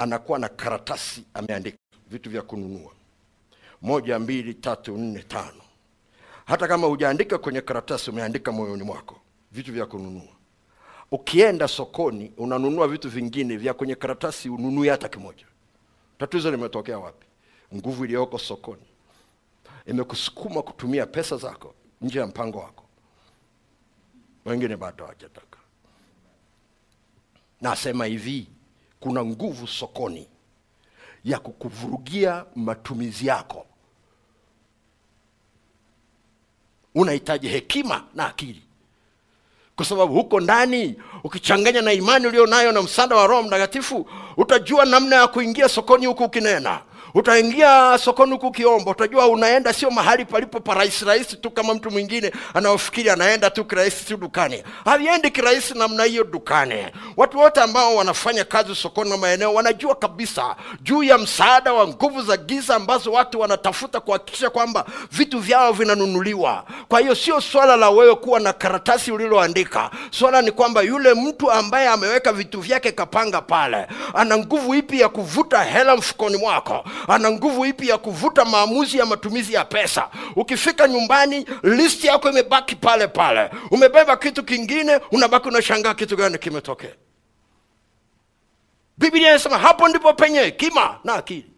anakuwa 0.00 0.38
na 0.38 0.48
karatasi 0.48 1.24
ameandika 1.34 1.78
vitu 2.10 2.30
vya 2.30 2.42
kununua. 2.42 2.92
Moja 3.82 4.18
mbili 4.18 4.54
tatu 4.54 4.96
nne 4.96 5.22
tano. 5.22 5.62
Hata 6.44 6.68
kama 6.68 6.86
hujaandika 6.86 7.38
kwenye 7.38 7.60
karatasi 7.60 8.10
umeandika 8.10 8.52
moyoni 8.52 8.82
mwako 8.82 9.20
vitu 9.52 9.72
vya 9.72 9.86
kununua. 9.86 10.32
Ukienda 11.10 11.68
sokoni 11.68 12.32
unanunua 12.36 12.88
vitu 12.88 13.10
vingine 13.10 13.56
vya 13.56 13.74
kwenye 13.74 13.94
karatasi 13.94 14.48
ununui 14.48 14.88
hata 14.88 15.08
kimoja. 15.08 15.46
Tatizo 16.18 16.50
limetokea 16.50 16.98
wapi? 16.98 17.26
Nguvu 17.74 18.04
iliyoko 18.04 18.38
sokoni. 18.38 18.82
Imekusukuma 19.86 20.62
kutumia 20.62 21.06
pesa 21.06 21.36
zako 21.36 21.74
nje 22.00 22.18
ya 22.18 22.26
mpango 22.26 22.58
wako. 22.58 22.84
Wengine 24.44 24.76
bado 24.76 25.04
hawajataka. 25.04 25.58
Nasema 27.60 28.04
hivi 28.06 28.48
kuna 29.00 29.24
nguvu 29.24 29.66
sokoni 29.66 30.28
ya 31.24 31.38
kukuvurugia 31.38 32.44
matumizi 32.56 33.26
yako. 33.26 33.66
Unahitaji 36.94 37.48
hekima 37.48 38.04
na 38.14 38.26
akili. 38.26 38.62
Kwa 39.76 39.84
sababu 39.84 40.14
huko 40.14 40.40
ndani 40.40 40.96
ukichanganya 41.24 41.82
na 41.82 41.92
imani 41.92 42.26
ulio 42.26 42.46
nayo 42.46 42.72
na 42.72 42.82
msaada 42.82 43.16
wa 43.16 43.26
roho 43.26 43.42
mtakatifu 43.42 44.08
utajua 44.36 44.84
namna 44.84 45.16
ya 45.16 45.26
kuingia 45.26 45.68
sokoni 45.68 46.06
huku 46.06 46.24
ukinena 46.24 46.82
utaingia 47.14 47.98
sokoni 47.98 48.32
huku 48.32 48.46
ukiomba 48.46 48.90
utajua 48.90 49.26
unaenda 49.26 49.72
sio 49.72 49.90
mahali 49.90 50.24
palipo 50.24 50.60
parahisi 50.60 51.04
rahisi 51.04 51.36
tu 51.36 51.50
kama 51.50 51.74
mtu 51.74 51.90
mwingine 51.90 52.32
anaofikiri 52.54 53.10
anaenda 53.10 53.50
tu 53.50 53.64
kirahisi 53.64 54.04
tu 54.04 54.16
dukani. 54.16 54.62
Haviendi 54.84 55.30
kirahisi 55.30 55.74
namna 55.78 56.04
hiyo 56.04 56.24
dukani. 56.24 56.86
Watu 57.16 57.38
wote 57.38 57.60
ambao 57.60 57.96
wanafanya 57.96 58.44
kazi 58.44 58.74
sokoni 58.74 59.10
na 59.10 59.16
maeneo 59.16 59.54
wanajua 59.54 59.94
kabisa 59.94 60.56
juu 60.82 61.02
ya 61.02 61.18
msaada 61.18 61.72
wa 61.72 61.88
nguvu 61.88 62.22
za 62.22 62.36
giza 62.36 62.76
ambazo 62.76 63.12
watu 63.12 63.40
wanatafuta 63.40 64.00
kuhakikisha 64.00 64.50
kwamba 64.50 64.84
vitu 65.12 65.38
vyao 65.38 65.72
vinanunuliwa. 65.72 66.64
Kwa 66.88 67.00
hiyo 67.00 67.14
sio 67.14 67.40
swala 67.40 67.76
la 67.76 67.90
wewe 67.90 68.14
kuwa 68.14 68.40
na 68.40 68.52
karatasi 68.52 69.12
uliloandika. 69.12 69.90
Swala 70.10 70.42
ni 70.42 70.50
kwamba 70.50 70.82
yule 70.82 71.14
mtu 71.14 71.50
ambaye 71.50 71.88
ameweka 71.88 72.32
vitu 72.32 72.60
vyake 72.60 72.92
kapanga 72.92 73.40
pale. 73.40 73.86
Ana 74.14 74.38
nguvu 74.38 74.74
ipi 74.74 75.00
ya 75.00 75.08
kuvuta 75.08 75.62
hela 75.64 75.96
mfukoni 75.96 76.36
mwako 76.36 76.84
ana 77.08 77.30
nguvu 77.30 77.64
ipi 77.66 77.88
ya 77.88 77.98
kuvuta 77.98 78.44
maamuzi 78.44 78.98
ya 78.98 79.06
matumizi 79.06 79.52
ya 79.52 79.64
pesa. 79.64 80.10
Ukifika 80.36 80.88
nyumbani 80.88 81.46
listi 81.62 82.06
yako 82.06 82.30
imebaki 82.30 82.76
pale 82.76 83.08
pale. 83.08 83.50
Umebeba 83.70 84.16
kitu 84.16 84.44
kingine 84.44 84.96
unabaki 85.12 85.48
unashangaa 85.48 85.94
kitu 85.94 86.16
gani 86.16 86.38
kimetokea. 86.38 86.94
Biblia 88.98 89.28
inasema 89.30 89.58
hapo 89.58 89.88
ndipo 89.88 90.12
penye 90.12 90.38
hekima 90.40 91.00
na 91.04 91.14
akili. 91.14 91.50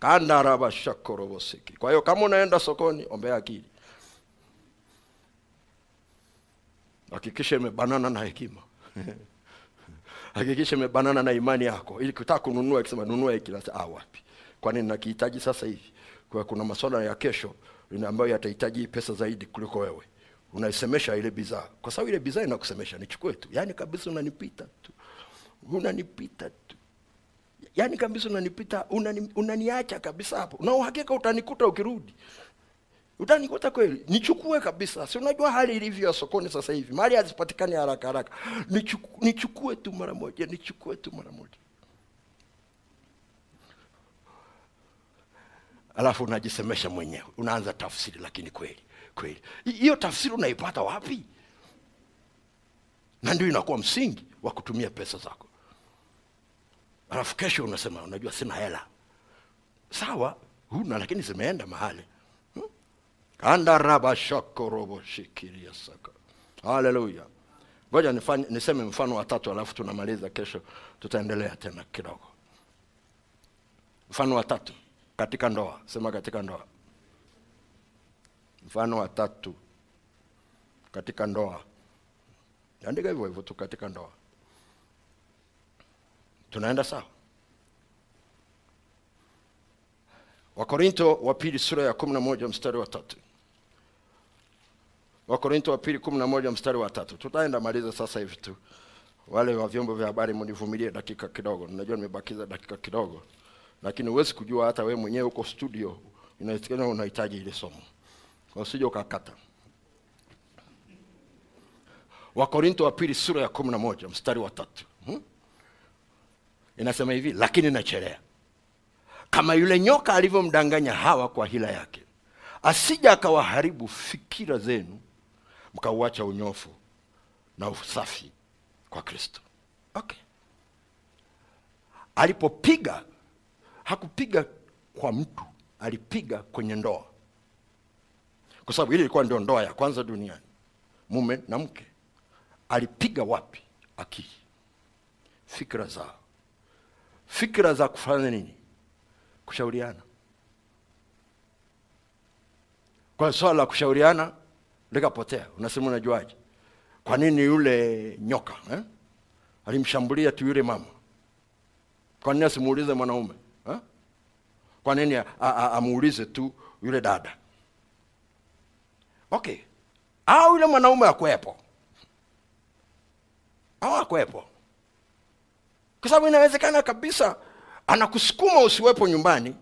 Kandarabashakorobosiki. 0.00 1.72
Kwa 1.76 1.90
hiyo 1.90 2.02
kama 2.02 2.22
unaenda 2.22 2.58
sokoni 2.58 3.06
ombea 3.10 3.36
akili. 3.36 3.64
Hakikisha 7.10 7.56
imebanana 7.56 8.10
na 8.10 8.24
hekima 8.24 8.62
hakikisha 10.36 10.76
imebanana 10.76 11.22
na 11.22 11.32
imani 11.32 11.64
yako. 11.64 12.00
Ili 12.00 12.12
kutaka 12.12 12.40
kununua 12.40 12.80
ikisema 12.80 13.04
nunua 13.04 13.32
hiki 13.32 13.52
ah, 13.72 13.86
wapi? 13.86 14.22
Kwani 14.60 14.82
nakihitaji 14.82 15.40
sasa 15.40 15.66
hivi? 15.66 15.92
Kwa 16.30 16.44
kuna 16.44 16.64
masuala 16.64 17.04
ya 17.04 17.14
kesho 17.14 17.54
ambayo 18.08 18.30
yatahitaji 18.30 18.88
pesa 18.88 19.12
zaidi 19.14 19.46
kuliko 19.46 19.78
wewe. 19.78 20.02
Unaisemesha 20.52 21.16
ile 21.16 21.30
bidhaa. 21.30 21.68
Kwa 21.82 21.92
sababu 21.92 22.08
ile 22.08 22.18
bidhaa 22.18 22.42
inakusemesha 22.42 22.98
nichukue 22.98 23.32
tu. 23.32 23.48
Yaani 23.52 23.74
kabisa 23.74 24.10
unanipita 24.10 24.64
tu. 24.82 24.92
Unanipita 25.72 26.50
tu. 26.50 26.76
Yaani 27.76 27.96
kabisa 27.96 28.28
unanipita 28.28 28.84
unani, 28.90 29.30
unaniacha 29.36 30.00
kabisa 30.00 30.38
hapo. 30.38 30.64
Na 30.64 30.72
uhakika 30.72 31.14
utanikuta 31.14 31.66
ukirudi 31.66 32.14
utanikuta 33.18 33.70
kweli? 33.70 34.04
Nichukue 34.08 34.60
kabisa. 34.60 35.06
Si 35.06 35.18
unajua 35.18 35.52
hali 35.52 35.76
ilivyo 35.76 36.06
ya 36.08 36.12
sokoni 36.14 36.48
sasa 36.48 36.72
hivi? 36.72 36.92
Mali 36.92 37.16
hazipatikani 37.16 37.74
haraka 37.74 38.06
haraka. 38.06 38.32
Nichukue, 38.70 39.26
nichukue 39.26 39.76
tu 39.76 39.92
mara 39.92 40.14
moja 40.14 40.46
nichukue 40.46 40.96
tu 40.96 41.12
mara 41.12 41.32
moja. 41.32 41.56
Alafu 45.94 46.24
unajisemesha 46.24 46.90
mwenyewe. 46.90 47.24
Unaanza 47.36 47.72
tafsiri 47.72 48.20
lakini 48.20 48.50
kweli 48.50 48.82
kweli. 49.14 49.42
Hiyo 49.64 49.96
tafsiri 49.96 50.34
unaipata 50.34 50.82
wapi? 50.82 51.22
Na 53.22 53.34
ndio 53.34 53.48
inakuwa 53.48 53.78
msingi 53.78 54.24
wa 54.42 54.50
kutumia 54.50 54.90
pesa 54.90 55.18
zako. 55.18 55.46
Alafu 57.10 57.36
kesho 57.36 57.64
unasema 57.64 58.02
unajua 58.02 58.32
sina 58.32 58.54
hela. 58.54 58.86
Sawa 59.90 60.36
huna 60.68 60.98
lakini 60.98 61.22
zimeenda 61.22 61.66
mahali 61.66 62.04
kandarabashakoroboshikiriasaka 63.38 66.10
haleluya 66.62 67.26
ngoja 67.92 68.12
niseme 68.50 68.84
mfano 68.84 69.14
wa 69.14 69.24
tatu 69.24 69.50
alafu 69.50 69.74
tunamaliza 69.74 70.30
kesho 70.30 70.60
tutaendelea 71.00 71.56
tena 71.56 71.84
kidogo. 71.84 72.20
Mfano 74.10 74.34
watatu 74.36 74.72
katika 75.16 75.48
ndoa 75.48 75.80
sema 75.86 76.12
katika 76.12 76.42
ndoa. 76.42 76.64
Mfano 78.66 78.98
watatu 78.98 79.54
katika 80.92 81.26
ndoa. 81.26 81.64
Andika 82.86 83.08
hivyo 83.08 83.26
hivyo 83.26 83.42
tu 83.42 83.54
katika 83.54 83.88
ndoa. 83.88 84.10
Tunaenda 86.50 86.84
sawa? 86.84 87.04
Wakorinto 90.56 91.14
wa 91.14 91.34
pili 91.34 91.58
sura 91.58 91.82
ya 91.82 91.92
kumi 91.92 92.12
na 92.12 92.20
moja 92.20 92.48
mstari 92.48 92.78
wa 92.78 92.86
tatu 92.86 93.16
wakorinto 95.28 95.70
wa 95.70 95.78
pili 95.78 95.98
kumi 95.98 96.18
na 96.18 96.26
moja 96.26 96.50
mstari 96.50 96.78
wa 96.78 96.90
tatu. 96.90 97.16
Tutaenda 97.16 97.60
maliza 97.60 97.92
sasa 97.92 98.20
hivi 98.20 98.36
tu. 98.36 98.56
Wale 99.28 99.54
wa 99.54 99.68
vyombo 99.68 99.94
vya 99.94 100.06
habari 100.06 100.34
mnivumilie 100.34 100.90
dakika 100.90 101.28
kidogo. 101.28 101.66
Najua 101.68 101.96
nimebakiza 101.96 102.46
dakika 102.46 102.76
kidogo. 102.76 103.22
Lakini 103.82 104.08
huwezi 104.10 104.34
kujua 104.34 104.66
hata 104.66 104.84
wewe 104.84 105.00
mwenyewe 105.00 105.22
uko 105.22 105.44
studio. 105.44 105.98
Inawezekana 106.40 106.88
unahitaji 106.88 107.36
ile 107.36 107.52
somo. 107.52 107.82
Usije 108.54 108.84
ukakata. 108.84 109.32
Wakorinto 112.34 112.84
wa 112.84 112.92
pili 112.92 113.14
sura 113.14 113.42
ya 113.42 113.48
kumi 113.48 113.70
na 113.70 113.78
moja 113.78 114.08
mstari 114.08 114.40
wa 114.40 114.50
tatu. 114.50 114.84
Hmm? 115.06 115.22
inasema 116.76 117.12
hivi 117.12 117.32
lakini 117.32 117.70
nachelea. 117.70 118.18
Kama 119.30 119.54
yule 119.54 119.80
nyoka 119.80 120.14
alivyomdanganya 120.14 120.92
hawa 120.92 121.28
kwa 121.28 121.46
hila 121.46 121.70
yake 121.70 122.02
asija 122.62 123.12
akawaharibu 123.12 123.88
fikira 123.88 124.58
zenu 124.58 125.00
mkauacha 125.76 126.24
unyofu 126.24 126.68
na 127.58 127.70
usafi 127.70 128.32
kwa 128.90 129.02
kristo. 129.02 129.40
Okay. 129.94 130.18
Alipopiga 132.14 133.04
hakupiga 133.84 134.44
kwa 134.94 135.12
mtu 135.12 135.44
alipiga 135.80 136.42
kwenye 136.42 136.74
ndoa. 136.74 137.04
Kwa 138.64 138.74
sababu 138.74 138.92
ile 138.92 139.00
ilikuwa 139.02 139.24
ndio 139.24 139.40
ndoa 139.40 139.62
ya 139.62 139.74
kwanza 139.74 140.02
duniani 140.04 140.42
mume 141.10 141.40
na 141.48 141.58
mke. 141.58 141.86
Alipiga 142.68 143.22
wapi? 143.22 143.62
Akili. 143.96 144.30
Fikra 145.46 145.84
zao 145.86 146.14
fikra 147.26 147.74
za 147.74 147.88
kufanya 147.88 148.30
nini? 148.30 148.54
Kushauriana. 149.46 150.02
Kwa 153.16 153.32
swala 153.32 153.54
la 153.54 153.66
kushauriana 153.66 154.32
likapotea 154.92 155.46
unasema 155.58 155.86
unajuaje? 155.86 156.36
Kwa 157.04 157.16
nini 157.16 157.40
yule 157.42 158.16
nyoka 158.20 158.54
eh? 158.72 158.82
alimshambulia 159.66 160.32
tu 160.32 160.46
yule 160.46 160.62
mama. 160.62 160.86
Kwa 162.22 162.34
nini 162.34 162.44
asimuulize 162.46 162.94
mwanaume 162.94 163.34
eh? 163.70 163.78
kwa 164.82 164.94
nini 164.94 165.22
amuulize 165.40 166.26
tu 166.26 166.52
yule 166.82 167.00
dada? 167.00 167.36
Okay. 169.30 169.56
Au 170.26 170.52
yule 170.54 170.66
mwanaume 170.66 171.08
akwepo 171.08 171.56
au 173.80 173.96
akwepo 173.96 174.44
kwa 176.00 176.10
sababu 176.10 176.28
inawezekana 176.28 176.82
kabisa 176.82 177.36
anakusukuma 177.86 178.60
usiwepo 178.64 179.08
nyumbani 179.08 179.56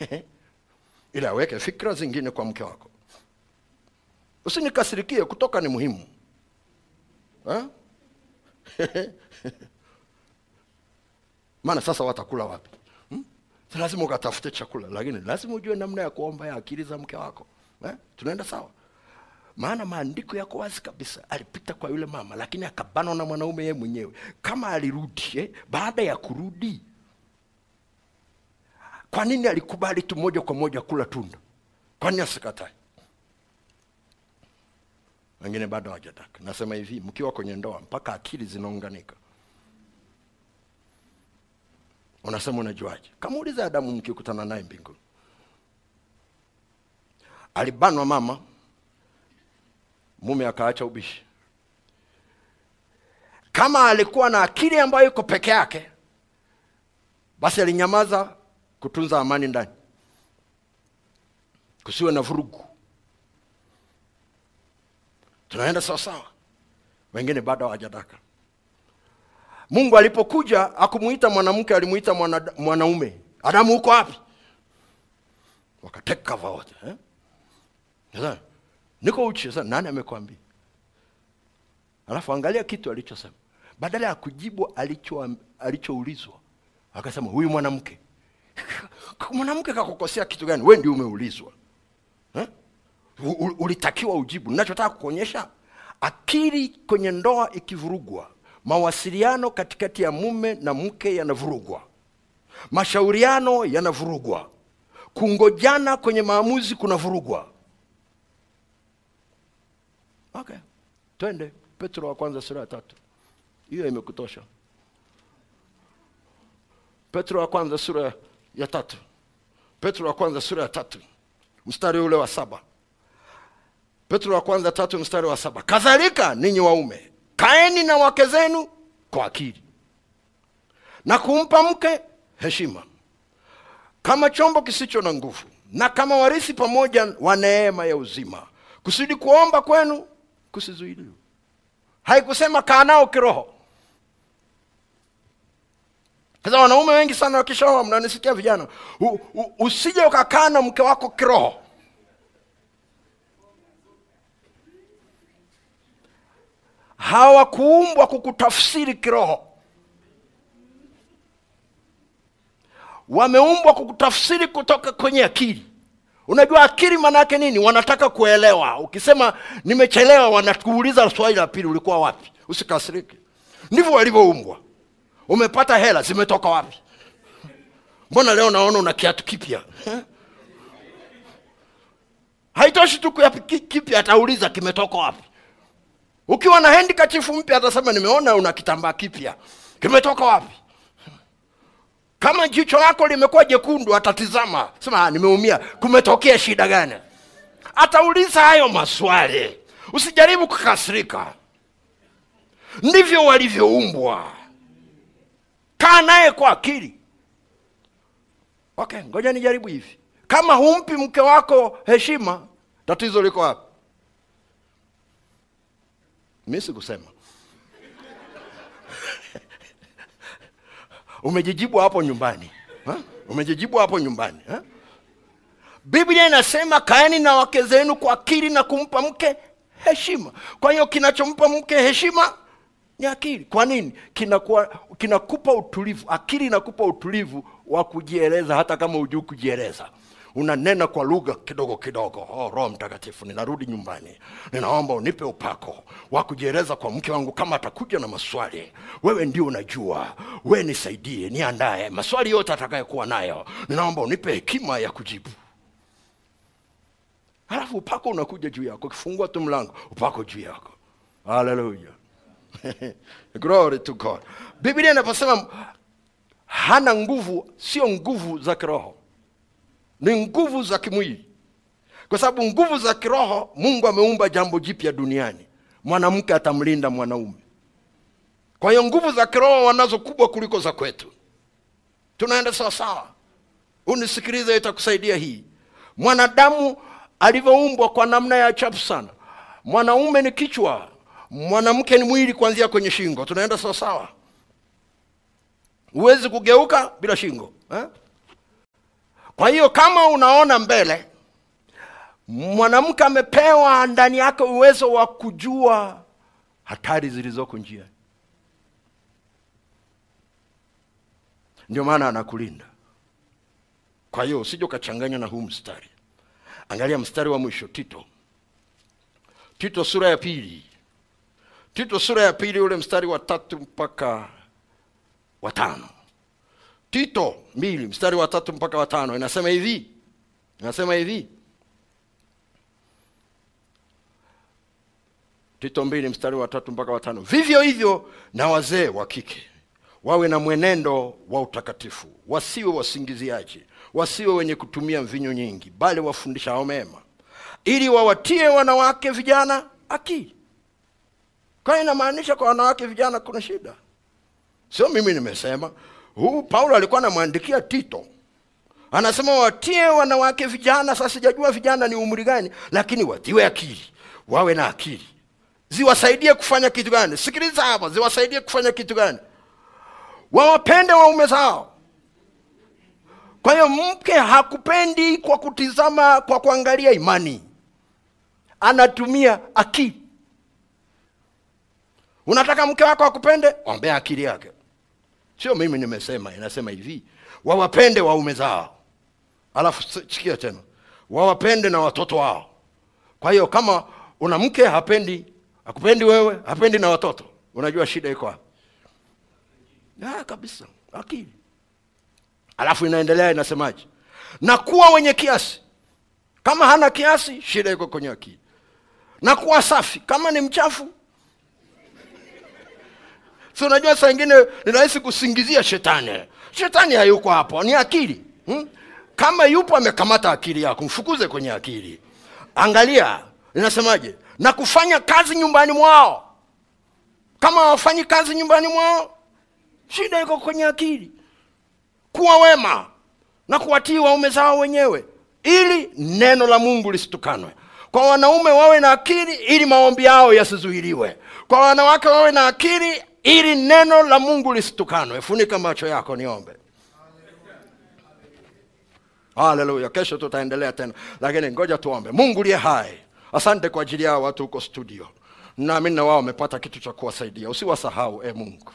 ili 1.14 1.26
aweke 1.26 1.58
fikra 1.58 1.92
zingine 1.94 2.30
kwa 2.30 2.44
mke 2.44 2.62
wako 2.62 2.89
usinikasirikie 4.44 5.24
kutoka 5.24 5.60
ni 5.60 5.68
muhimu. 5.68 6.06
Maana 11.64 11.80
sasa 11.80 12.04
watakula 12.04 12.44
wapi? 12.44 12.70
Hmm? 13.08 13.24
Lazima 13.78 14.04
ukatafute 14.04 14.50
chakula 14.50 14.88
lakini 14.88 15.20
lazima 15.20 15.54
ujue 15.54 15.76
namna 15.76 16.02
ya 16.02 16.10
kuomba 16.10 16.46
ya 16.46 16.54
akili 16.54 16.82
za 16.84 16.98
mke 16.98 17.16
wako. 17.16 17.46
Eh? 17.84 17.92
tunaenda 18.16 18.44
sawa? 18.44 18.70
Maana 19.56 19.84
maandiko 19.84 20.36
yako 20.36 20.58
wazi 20.58 20.80
kabisa. 20.82 21.30
Alipita 21.30 21.74
kwa 21.74 21.90
yule 21.90 22.06
mama 22.06 22.36
lakini 22.36 22.64
akabanwa 22.64 23.14
na 23.14 23.24
mwanaume 23.24 23.62
yeye 23.62 23.72
mwenyewe. 23.74 24.12
Kama 24.42 24.68
alirudi 24.68 25.22
eh? 25.34 25.50
baada 25.70 26.02
ya 26.02 26.16
kurudi 26.16 26.80
kwa 29.10 29.24
nini 29.24 29.46
alikubali 29.48 30.02
tu 30.02 30.16
moja 30.16 30.40
kwa 30.40 30.54
moja 30.54 30.80
kula 30.80 31.04
tunda? 31.04 31.38
Kwa 31.98 32.10
nini 32.10 32.22
asikatae 32.22 32.72
wengine 35.40 35.66
bado 35.66 35.90
hawajataka. 35.90 36.40
Nasema 36.44 36.74
hivi 36.74 37.00
mkiwa 37.00 37.32
kwenye 37.32 37.56
ndoa 37.56 37.80
mpaka 37.80 38.14
akili 38.14 38.44
zinaunganika. 38.44 39.16
Unasema 42.24 42.58
unajuaje? 42.58 43.10
Kamuuliza 43.20 43.64
adamu 43.66 43.92
mkikutana 43.92 44.44
naye 44.44 44.62
mbinguni. 44.62 44.98
Alibanwa 47.54 48.06
mama 48.06 48.40
mume 50.18 50.46
akaacha 50.46 50.84
ubishi. 50.84 51.24
Kama 53.52 53.88
alikuwa 53.88 54.30
na 54.30 54.42
akili 54.42 54.80
ambayo 54.80 55.08
iko 55.08 55.22
peke 55.22 55.50
yake 55.50 55.90
basi 57.38 57.62
alinyamaza 57.62 58.36
kutunza 58.80 59.20
amani 59.20 59.48
ndani. 59.48 59.70
Kusiwe 61.84 62.12
na 62.12 62.20
vurugu 62.20 62.64
tunaenda 65.50 65.80
sawasawa 65.80 66.24
wengine 67.12 67.40
bado 67.40 67.64
hawajadaka 67.66 68.16
mungu 69.70 69.98
alipokuja 69.98 70.76
akumuita 70.76 71.30
mwanamke 71.30 71.74
alimuita 71.76 72.14
mwana, 72.14 72.52
mwanaume. 72.58 73.20
Adamu 73.42 73.72
huko 73.72 73.90
wapi? 73.90 74.20
Wakateka 75.82 76.36
vaote 76.36 76.74
eh? 78.14 78.36
Niko 79.02 79.26
uchi 79.26 79.48
sasa 79.48 79.64
nani 79.64 79.88
amekwambia? 79.88 80.36
Alafu 82.06 82.32
angalia 82.32 82.64
kitu 82.64 82.90
alichosema. 82.90 83.34
Badala 83.78 84.06
ya 84.06 84.14
kujibu 84.14 84.72
alicho 84.76 85.28
alichoulizwa 85.58 86.34
akasema 86.94 87.30
huyu 87.30 87.50
mwanamke. 87.50 87.98
Mwanamke 89.32 89.72
kakukosea 89.72 90.24
kitu 90.24 90.46
gani? 90.46 90.62
We 90.62 90.76
ndio 90.76 90.92
umeulizwa 90.92 91.52
ulitakiwa 93.58 94.14
ujibu. 94.14 94.50
Nachotaka 94.50 94.90
kukuonyesha 94.90 95.48
akili 96.00 96.68
kwenye 96.68 97.10
ndoa 97.10 97.52
ikivurugwa 97.52 98.30
mawasiliano 98.64 99.50
katikati 99.50 100.02
ya 100.02 100.12
mume 100.12 100.54
na 100.54 100.74
mke 100.74 101.14
yanavurugwa 101.16 101.82
mashauriano 102.70 103.64
yanavurugwa 103.64 104.50
kungojana 105.14 105.96
kwenye 105.96 106.22
maamuzi 106.22 106.74
kunavurugwa. 106.74 107.46
Okay. 110.34 110.56
Twende. 111.18 111.52
Petro 111.78 112.08
wa 112.08 112.14
kwanza 112.14 112.40
sura 112.40 112.60
ya 112.60 112.66
tatu. 112.66 112.96
Hiyo 113.70 113.86
imekutosha. 113.86 114.42
Petro 117.12 117.40
wa 117.40 117.46
kwanza 117.46 117.78
sura 117.78 118.12
ya 118.54 118.66
tatu. 118.66 118.96
Petro 119.80 120.06
wa 120.06 120.14
kwanza 120.14 120.40
sura 120.40 120.62
ya 120.62 120.68
tatu. 120.68 120.98
Mstari 121.66 121.98
ule 121.98 122.16
wa 122.16 122.26
saba 122.26 122.60
petro 124.10 124.34
wa 124.34 124.40
kwanza 124.40 124.72
tatu 124.72 124.98
mstari 124.98 125.26
wa 125.26 125.36
saba 125.36 125.62
kadhalika 125.62 126.34
ninyi 126.34 126.60
waume 126.60 127.10
kaeni 127.36 127.82
na 127.82 127.96
wake 127.96 128.26
zenu 128.26 128.68
kwa 129.10 129.24
akili 129.26 129.62
na 131.04 131.18
kumpa 131.18 131.62
mke 131.62 132.00
heshima 132.36 132.82
kama 134.02 134.30
chombo 134.30 134.62
kisicho 134.62 135.02
na 135.02 135.14
nguvu 135.14 135.44
na 135.72 135.88
kama 135.88 136.16
warithi 136.16 136.54
pamoja 136.54 137.14
wa 137.20 137.36
neema 137.36 137.86
ya 137.86 137.96
uzima. 137.96 138.46
Kusudi 138.82 139.14
kuomba 139.14 139.62
kwenu 139.62 140.06
kusizuiliwe. 140.52 141.12
Haikusema 142.02 142.62
kaa 142.62 142.84
nao 142.84 143.06
kiroho. 143.06 143.54
Sasa 146.44 146.60
wanaume 146.60 146.92
wengi 146.92 147.14
sana 147.14 147.38
wakishaoa 147.38 147.84
mnanisikia 147.84 148.34
vijana 148.34 148.66
usije 149.58 150.04
ukakaa 150.06 150.48
na 150.48 150.62
mke 150.62 150.82
wako 150.82 151.08
kiroho 151.10 151.54
hawakuumbwa 157.00 158.06
kukutafsiri 158.06 158.94
kiroho. 158.94 159.46
Wameumbwa 163.08 163.74
kukutafsiri 163.74 164.46
kutoka 164.48 164.92
kwenye 164.92 165.24
akili. 165.24 165.66
Unajua 166.28 166.62
akili 166.62 166.98
maanaake 166.98 167.38
nini? 167.38 167.58
Wanataka 167.58 168.08
kuelewa. 168.10 168.78
Ukisema 168.78 169.32
nimechelewa 169.64 170.28
wanakuuliza 170.28 171.10
swali 171.10 171.34
la 171.36 171.46
pili 171.46 171.66
ulikuwa 171.68 171.98
wapi? 171.98 172.32
Usikasirike. 172.48 173.16
Ndivyo 173.70 173.92
walivyoumbwa. 173.92 174.58
Umepata 175.28 175.78
hela 175.78 176.02
zimetoka 176.02 176.48
wapi? 176.48 176.78
Mbona 178.10 178.34
leo 178.34 178.50
naona 178.50 178.78
una 178.78 178.92
kiatu 178.92 179.24
kipya? 179.24 179.62
Haitoshi 182.54 182.98
tu 182.98 183.12
kipya 183.68 183.98
atauliza 183.98 184.48
kimetoka 184.48 184.98
wapi 184.98 185.24
ukiwa 186.30 186.60
na 186.60 186.70
hendikachifu 186.72 187.34
mpya 187.34 187.56
atasema 187.56 187.92
nimeona 187.92 188.34
una 188.34 188.52
kitambaa 188.52 188.92
kipya. 188.92 189.34
Kimetoka 189.80 190.24
wapi? 190.24 190.54
Kama 192.18 192.48
jicho 192.48 192.78
lako 192.78 193.06
limekuwa 193.06 193.44
jekundu 193.44 193.94
atatizama. 193.94 194.68
Sema 194.78 195.04
"Ah, 195.04 195.10
nimeumia. 195.10 195.58
Kumetokea 195.58 196.38
shida 196.38 196.68
gani? 196.68 196.94
Atauliza 197.74 198.40
hayo 198.40 198.68
maswali. 198.68 199.58
Usijaribu 199.92 200.48
kukasirika. 200.48 201.32
Ndivyo 202.82 203.24
walivyoumbwa. 203.24 204.32
Kaa 205.78 206.02
naye 206.02 206.32
kwa 206.32 206.50
akili. 206.50 206.94
Okay 208.76 209.00
ngoja 209.04 209.32
nijaribu 209.32 209.68
hivi. 209.68 209.98
Kama 210.28 210.54
humpi 210.54 210.92
mke 210.92 211.20
wako 211.20 211.78
heshima 211.86 212.46
tatizo 212.86 213.22
liko 213.22 213.40
wapi 213.40 213.60
mi 216.50 216.60
sikusema 216.60 217.04
umejijibu 221.22 221.78
hapo 221.78 222.02
nyumbani 222.02 222.50
ha? 222.86 222.96
umejijibu 223.28 223.76
hapo 223.78 223.98
nyumbani 223.98 224.38
ha? 224.48 224.62
biblia 225.84 226.26
inasema 226.26 226.80
kaeni 226.80 227.18
na 227.18 227.36
wake 227.36 227.62
zenu 227.62 227.96
kwa 227.96 228.12
akili 228.12 228.50
na 228.50 228.62
kumpa 228.62 229.02
mke 229.02 229.36
heshima. 229.84 230.32
Kwa 230.60 230.72
hiyo 230.72 230.86
kinachompa 230.86 231.48
mke 231.48 231.80
heshima 231.82 232.34
ni 232.98 233.06
akili. 233.06 233.44
Kwa 233.44 233.66
nini? 233.66 233.92
Kinakuwa 234.14 234.78
kinakupa 234.98 235.52
utulivu. 235.54 236.04
Akili 236.10 236.46
inakupa 236.46 236.84
utulivu 236.84 237.44
wa 237.66 237.84
kujieleza 237.84 238.56
hata 238.56 238.76
kama 238.76 238.94
hujui 238.98 239.22
kujieleza 239.22 239.88
unanena 240.34 240.86
kwa 240.86 241.04
lugha 241.04 241.34
kidogo 241.34 241.76
kidogo. 241.76 242.20
Oh, 242.30 242.50
roho 242.54 242.68
mtakatifu 242.68 243.26
ninarudi 243.26 243.66
nyumbani. 243.66 244.18
Ninaomba 244.52 244.94
unipe 244.94 245.24
upako 245.24 245.84
wa 246.10 246.24
kujieleza 246.24 246.76
kwa 246.76 246.90
mke 246.90 247.12
wangu 247.12 247.32
kama 247.32 247.56
atakuja 247.56 247.98
na 247.98 248.08
maswali. 248.08 248.72
Wewe 249.02 249.26
ndio 249.26 249.46
unajua. 249.46 250.16
Wewe 250.44 250.64
nisaidie 250.64 251.30
niandaye 251.30 251.90
maswali 251.90 252.30
yote 252.30 252.52
atakayokuwa 252.52 253.06
nayo. 253.06 253.46
Ninaomba 253.68 254.02
unipe 254.02 254.32
hekima 254.34 254.78
ya 254.78 254.90
kujibu. 254.90 255.30
Halafu 257.46 257.76
upako 257.76 258.08
unakuja 258.08 258.50
juu 258.50 258.62
yako 258.64 258.86
ukifungua 258.86 259.28
tu 259.28 259.40
mlango 259.40 259.74
upako 259.90 260.24
juu 260.24 260.40
yako. 260.40 260.72
Haleluya 261.26 261.90
glory 263.40 263.78
to 263.78 263.94
god. 263.94 264.20
Biblia 264.60 264.90
inaposema 264.90 265.46
hana 266.46 266.94
nguvu 266.94 267.52
sio 267.56 267.88
nguvu 267.88 268.38
za 268.38 268.54
kiroho 268.54 268.94
ni 270.00 270.26
nguvu 270.26 270.62
za 270.62 270.78
kimwili. 270.78 271.24
Kwa 272.08 272.18
sababu 272.18 272.42
nguvu 272.44 272.78
za 272.78 272.94
kiroho 272.94 273.50
mungu 273.56 273.86
ameumba 273.88 274.28
jambo 274.28 274.60
jipya 274.60 274.92
duniani. 274.92 275.46
Mwanamke 275.84 276.34
atamlinda 276.34 276.90
mwanaume. 276.90 277.34
Kwa 278.58 278.70
hiyo 278.70 278.84
nguvu 278.84 279.12
za 279.12 279.26
kiroho 279.26 279.64
wanazo 279.64 279.98
kubwa 279.98 280.28
kuliko 280.28 280.60
za 280.60 280.72
kwetu. 280.72 281.12
Tunaenda 282.16 282.52
sawasawa 282.52 283.08
unisikilize 283.86 284.56
itakusaidia 284.56 285.16
hii. 285.16 285.44
Mwanadamu 285.96 286.76
alivyoumbwa 287.20 287.88
kwa 287.88 288.06
namna 288.06 288.36
ya 288.36 288.52
chafu 288.52 288.78
sana. 288.78 289.08
Mwanaume 289.64 290.22
ni 290.22 290.32
kichwa. 290.32 290.88
Mwanamke 291.30 291.98
ni 291.98 292.04
mwili 292.04 292.34
kuanzia 292.34 292.68
kwenye 292.68 292.90
shingo. 292.90 293.24
Tunaenda 293.24 293.58
sawasawa 293.58 294.08
huwezi 295.92 296.28
kugeuka 296.28 296.92
bila 297.00 297.16
shingo 297.16 297.52
eh? 297.72 297.86
Kwa 299.40 299.48
hiyo 299.48 299.70
kama 299.70 300.08
unaona 300.08 300.58
mbele 300.58 301.06
mwanamke 302.28 303.04
amepewa 303.04 303.86
ndani 303.86 304.18
yake 304.18 304.42
uwezo 304.42 304.92
wa 304.92 305.06
kujua 305.06 306.04
hatari 306.64 307.08
zilizoko 307.10 307.58
njia 307.58 307.84
ndio 311.68 311.84
maana 311.84 312.08
anakulinda. 312.08 312.64
Kwa 314.10 314.24
hiyo 314.24 314.40
usije 314.40 314.64
ukachanganya 314.64 315.18
na 315.18 315.26
huu 315.26 315.42
mstari. 315.42 315.90
Angalia 316.68 316.98
mstari 316.98 317.30
wa 317.30 317.38
mwisho 317.38 317.68
tito. 317.68 318.04
Tito 319.58 319.84
sura 319.84 320.08
ya 320.08 320.16
pili. 320.16 320.62
Tito 321.74 321.98
sura 321.98 322.22
ya 322.22 322.32
pili 322.32 322.60
ule 322.60 322.76
mstari 322.76 323.06
wa 323.06 323.18
tatu 323.18 323.58
mpaka 323.58 324.28
wa 325.42 325.52
tano 325.52 325.88
tito 326.90 327.34
mbili 327.54 327.86
mstari 327.86 328.16
wa 328.16 328.28
tatu 328.28 328.52
mpaka 328.52 328.78
wa 328.78 328.86
tano 328.86 329.16
inasema 329.16 329.48
hivi 329.48 329.90
inasema 330.60 330.94
hivi. 330.94 331.28
Tito 335.60 335.84
mbili 335.84 336.08
mstari 336.08 336.36
wa 336.36 336.48
tatu 336.48 336.72
mpaka 336.72 336.92
wa 336.92 337.00
tano. 337.00 337.20
Vivyo 337.20 337.60
hivyo 337.62 338.10
na 338.34 338.48
wazee 338.48 338.88
wa 338.88 339.06
kike 339.06 339.42
wawe 340.04 340.28
na 340.28 340.38
mwenendo 340.38 341.14
wa 341.28 341.42
utakatifu 341.42 342.08
wasiwe 342.28 342.72
wasingiziaji 342.72 343.62
wasiwe 343.94 344.34
wenye 344.34 344.54
kutumia 344.54 345.02
mvinyo 345.02 345.32
nyingi 345.32 345.70
bali 345.70 346.00
wafundishao 346.00 346.64
mema 346.64 347.02
ili 347.64 347.88
wawatie 347.88 348.48
wanawake 348.48 349.10
vijana 349.10 349.66
akili. 349.88 350.34
Kwa 351.64 351.80
inamaanisha 351.80 352.36
kwa 352.36 352.48
wanawake 352.48 352.86
vijana 352.86 353.20
kuna 353.20 353.40
shida. 353.40 353.74
Sio 354.70 354.88
mimi 354.88 355.12
nimesema 355.12 355.72
huu 356.14 356.42
paulo 356.42 356.76
alikuwa 356.76 356.98
anamwandikia 356.98 357.60
tito. 357.60 358.06
Anasema 358.92 359.32
watie 359.32 359.86
wanawake 359.86 360.46
vijana. 360.46 360.94
Sasa 360.94 361.08
sijajua 361.10 361.52
vijana 361.52 361.88
ni 361.88 361.94
umri 361.94 362.24
gani 362.24 362.50
lakini 362.70 363.04
watiwe 363.04 363.44
akili 363.46 363.80
wawe 364.28 364.54
na 364.54 364.66
akili. 364.68 365.08
Ziwasaidie 365.68 366.34
kufanya 366.34 366.70
kitu 366.70 366.90
gani? 366.90 367.16
Sikiliza 367.16 367.62
hapa 367.62 367.88
ziwasaidie 367.88 368.40
kufanya 368.40 368.72
kitu 368.72 368.94
gani? 368.94 369.18
Wawapende 370.32 370.92
waume 370.92 371.26
zao. 371.26 371.72
Kwa 373.42 373.52
hiyo 373.52 373.68
mke 373.68 374.12
hakupendi 374.12 375.18
kwa 375.18 375.38
kutizama 375.38 376.20
kwa 376.20 376.40
kuangalia 376.40 376.92
imani. 376.92 377.42
Anatumia 378.60 379.40
akili. 379.54 380.02
Unataka 382.26 382.66
mke 382.66 382.84
wako 382.84 383.04
akupende? 383.04 383.54
Ombea 383.64 383.96
akili 383.96 384.22
yake 384.22 384.50
sio 385.42 385.54
mimi 385.54 385.78
nimesema 385.78 386.34
inasema 386.34 386.70
hivi. 386.70 387.02
Wawapende 387.44 388.00
waume 388.00 388.32
zao. 388.32 388.76
Alafu 389.54 389.82
sikia 390.08 390.36
tena. 390.36 390.58
Wawapende 391.10 391.70
na 391.70 391.80
watoto 391.80 392.16
wao. 392.16 392.50
Kwa 393.20 393.32
hiyo 393.32 393.46
kama 393.46 393.84
una 394.20 394.38
mke 394.38 394.66
hapendi. 394.66 395.24
Akupendi 395.64 396.04
wewe 396.04 396.40
hapendi 396.46 396.78
na 396.78 396.88
watoto. 396.88 397.24
Unajua 397.54 397.86
shida 397.86 398.10
iko 398.10 398.34
Ah, 400.02 400.24
kabisa. 400.24 400.66
Akili. 400.92 401.32
Alafu 402.56 402.86
inaendelea 402.86 403.30
inasemaje? 403.30 403.86
Na 404.40 404.58
kuwa 404.58 404.90
wenye 404.90 405.14
kiasi. 405.14 405.60
Kama 406.42 406.66
hana 406.66 406.90
kiasi 406.90 407.42
shida 407.42 407.70
iko 407.70 407.86
kwenye 407.86 408.08
akili. 408.08 408.38
Na 409.22 409.36
kuwa 409.36 409.62
safi. 409.62 410.00
Kama 410.00 410.30
ni 410.30 410.40
mchafu 410.40 410.88
si 413.60 413.66
unajua 413.66 413.96
saa 413.96 414.10
ingine 414.10 414.34
ni 414.66 414.72
rahisi 414.72 415.00
kusingizia 415.00 415.62
shetani. 415.62 416.10
Shetani 416.50 416.94
hayuko 416.94 417.30
hapo 417.30 417.62
ni 417.62 417.74
akili. 417.74 418.24
Hmm? 418.46 418.68
kama 419.16 419.44
yupo 419.44 419.76
amekamata 419.76 420.30
akili 420.30 420.62
yako 420.62 420.84
mfukuze 420.84 421.28
kwenye 421.28 421.52
akili. 421.52 422.00
Angalia 422.54 423.20
inasemaje? 423.54 424.14
Na 424.38 424.52
kufanya 424.52 425.00
kazi 425.00 425.36
nyumbani 425.36 425.72
mwao. 425.72 426.34
Kama 427.40 427.60
hawafanyi 427.60 428.04
kazi 428.04 428.34
nyumbani 428.34 428.66
mwao 428.68 429.18
shida 429.88 430.22
iko 430.22 430.38
kwenye 430.38 430.64
akili. 430.64 431.10
Kuwa 432.12 432.38
wema 432.38 432.86
na 433.48 433.58
kuwatii 433.58 433.98
waume 433.98 434.28
zao 434.28 434.58
wenyewe 434.58 435.04
ili 435.42 435.90
neno 435.96 436.46
la 436.46 436.58
mungu 436.58 436.92
lisitukanwe. 436.92 437.50
Kwa 437.90 438.08
wanaume 438.10 438.50
wawe 438.50 438.80
na 438.80 438.92
akili 438.92 439.34
ili 439.34 439.66
maombi 439.66 440.04
yao 440.04 440.34
yasizuiliwe. 440.34 441.16
Kwa 441.48 441.60
wanawake 441.60 442.08
wawe 442.08 442.32
na 442.32 442.46
akili 442.46 443.02
ili 443.22 443.54
neno 443.56 444.02
la 444.02 444.18
mungu 444.18 444.54
lisitukanwe 444.54 445.20
funika 445.20 445.58
macho 445.58 445.86
yako 445.86 446.16
niombe. 446.16 446.52
Haleluya 449.34 449.88
kesho 449.88 450.16
tutaendelea 450.16 450.72
tena. 450.72 450.94
Lakini 451.20 451.50
ngoja 451.50 451.78
tuombe. 451.78 452.10
Mungu 452.10 452.42
liye 452.42 452.56
hai. 452.56 452.98
Asante 453.32 453.68
kwa 453.68 453.82
ajili 453.82 454.02
yao 454.02 454.22
watu 454.22 454.42
huko 454.42 454.60
studio. 454.60 455.08
Naamini 455.56 455.96
na 455.96 456.04
wao 456.04 456.16
wamepata 456.16 456.58
kitu 456.58 456.80
cha 456.80 456.92
kuwasaidia. 456.92 457.50
Usiwasahau 457.50 458.22
e 458.24 458.32
mungu 458.32 458.72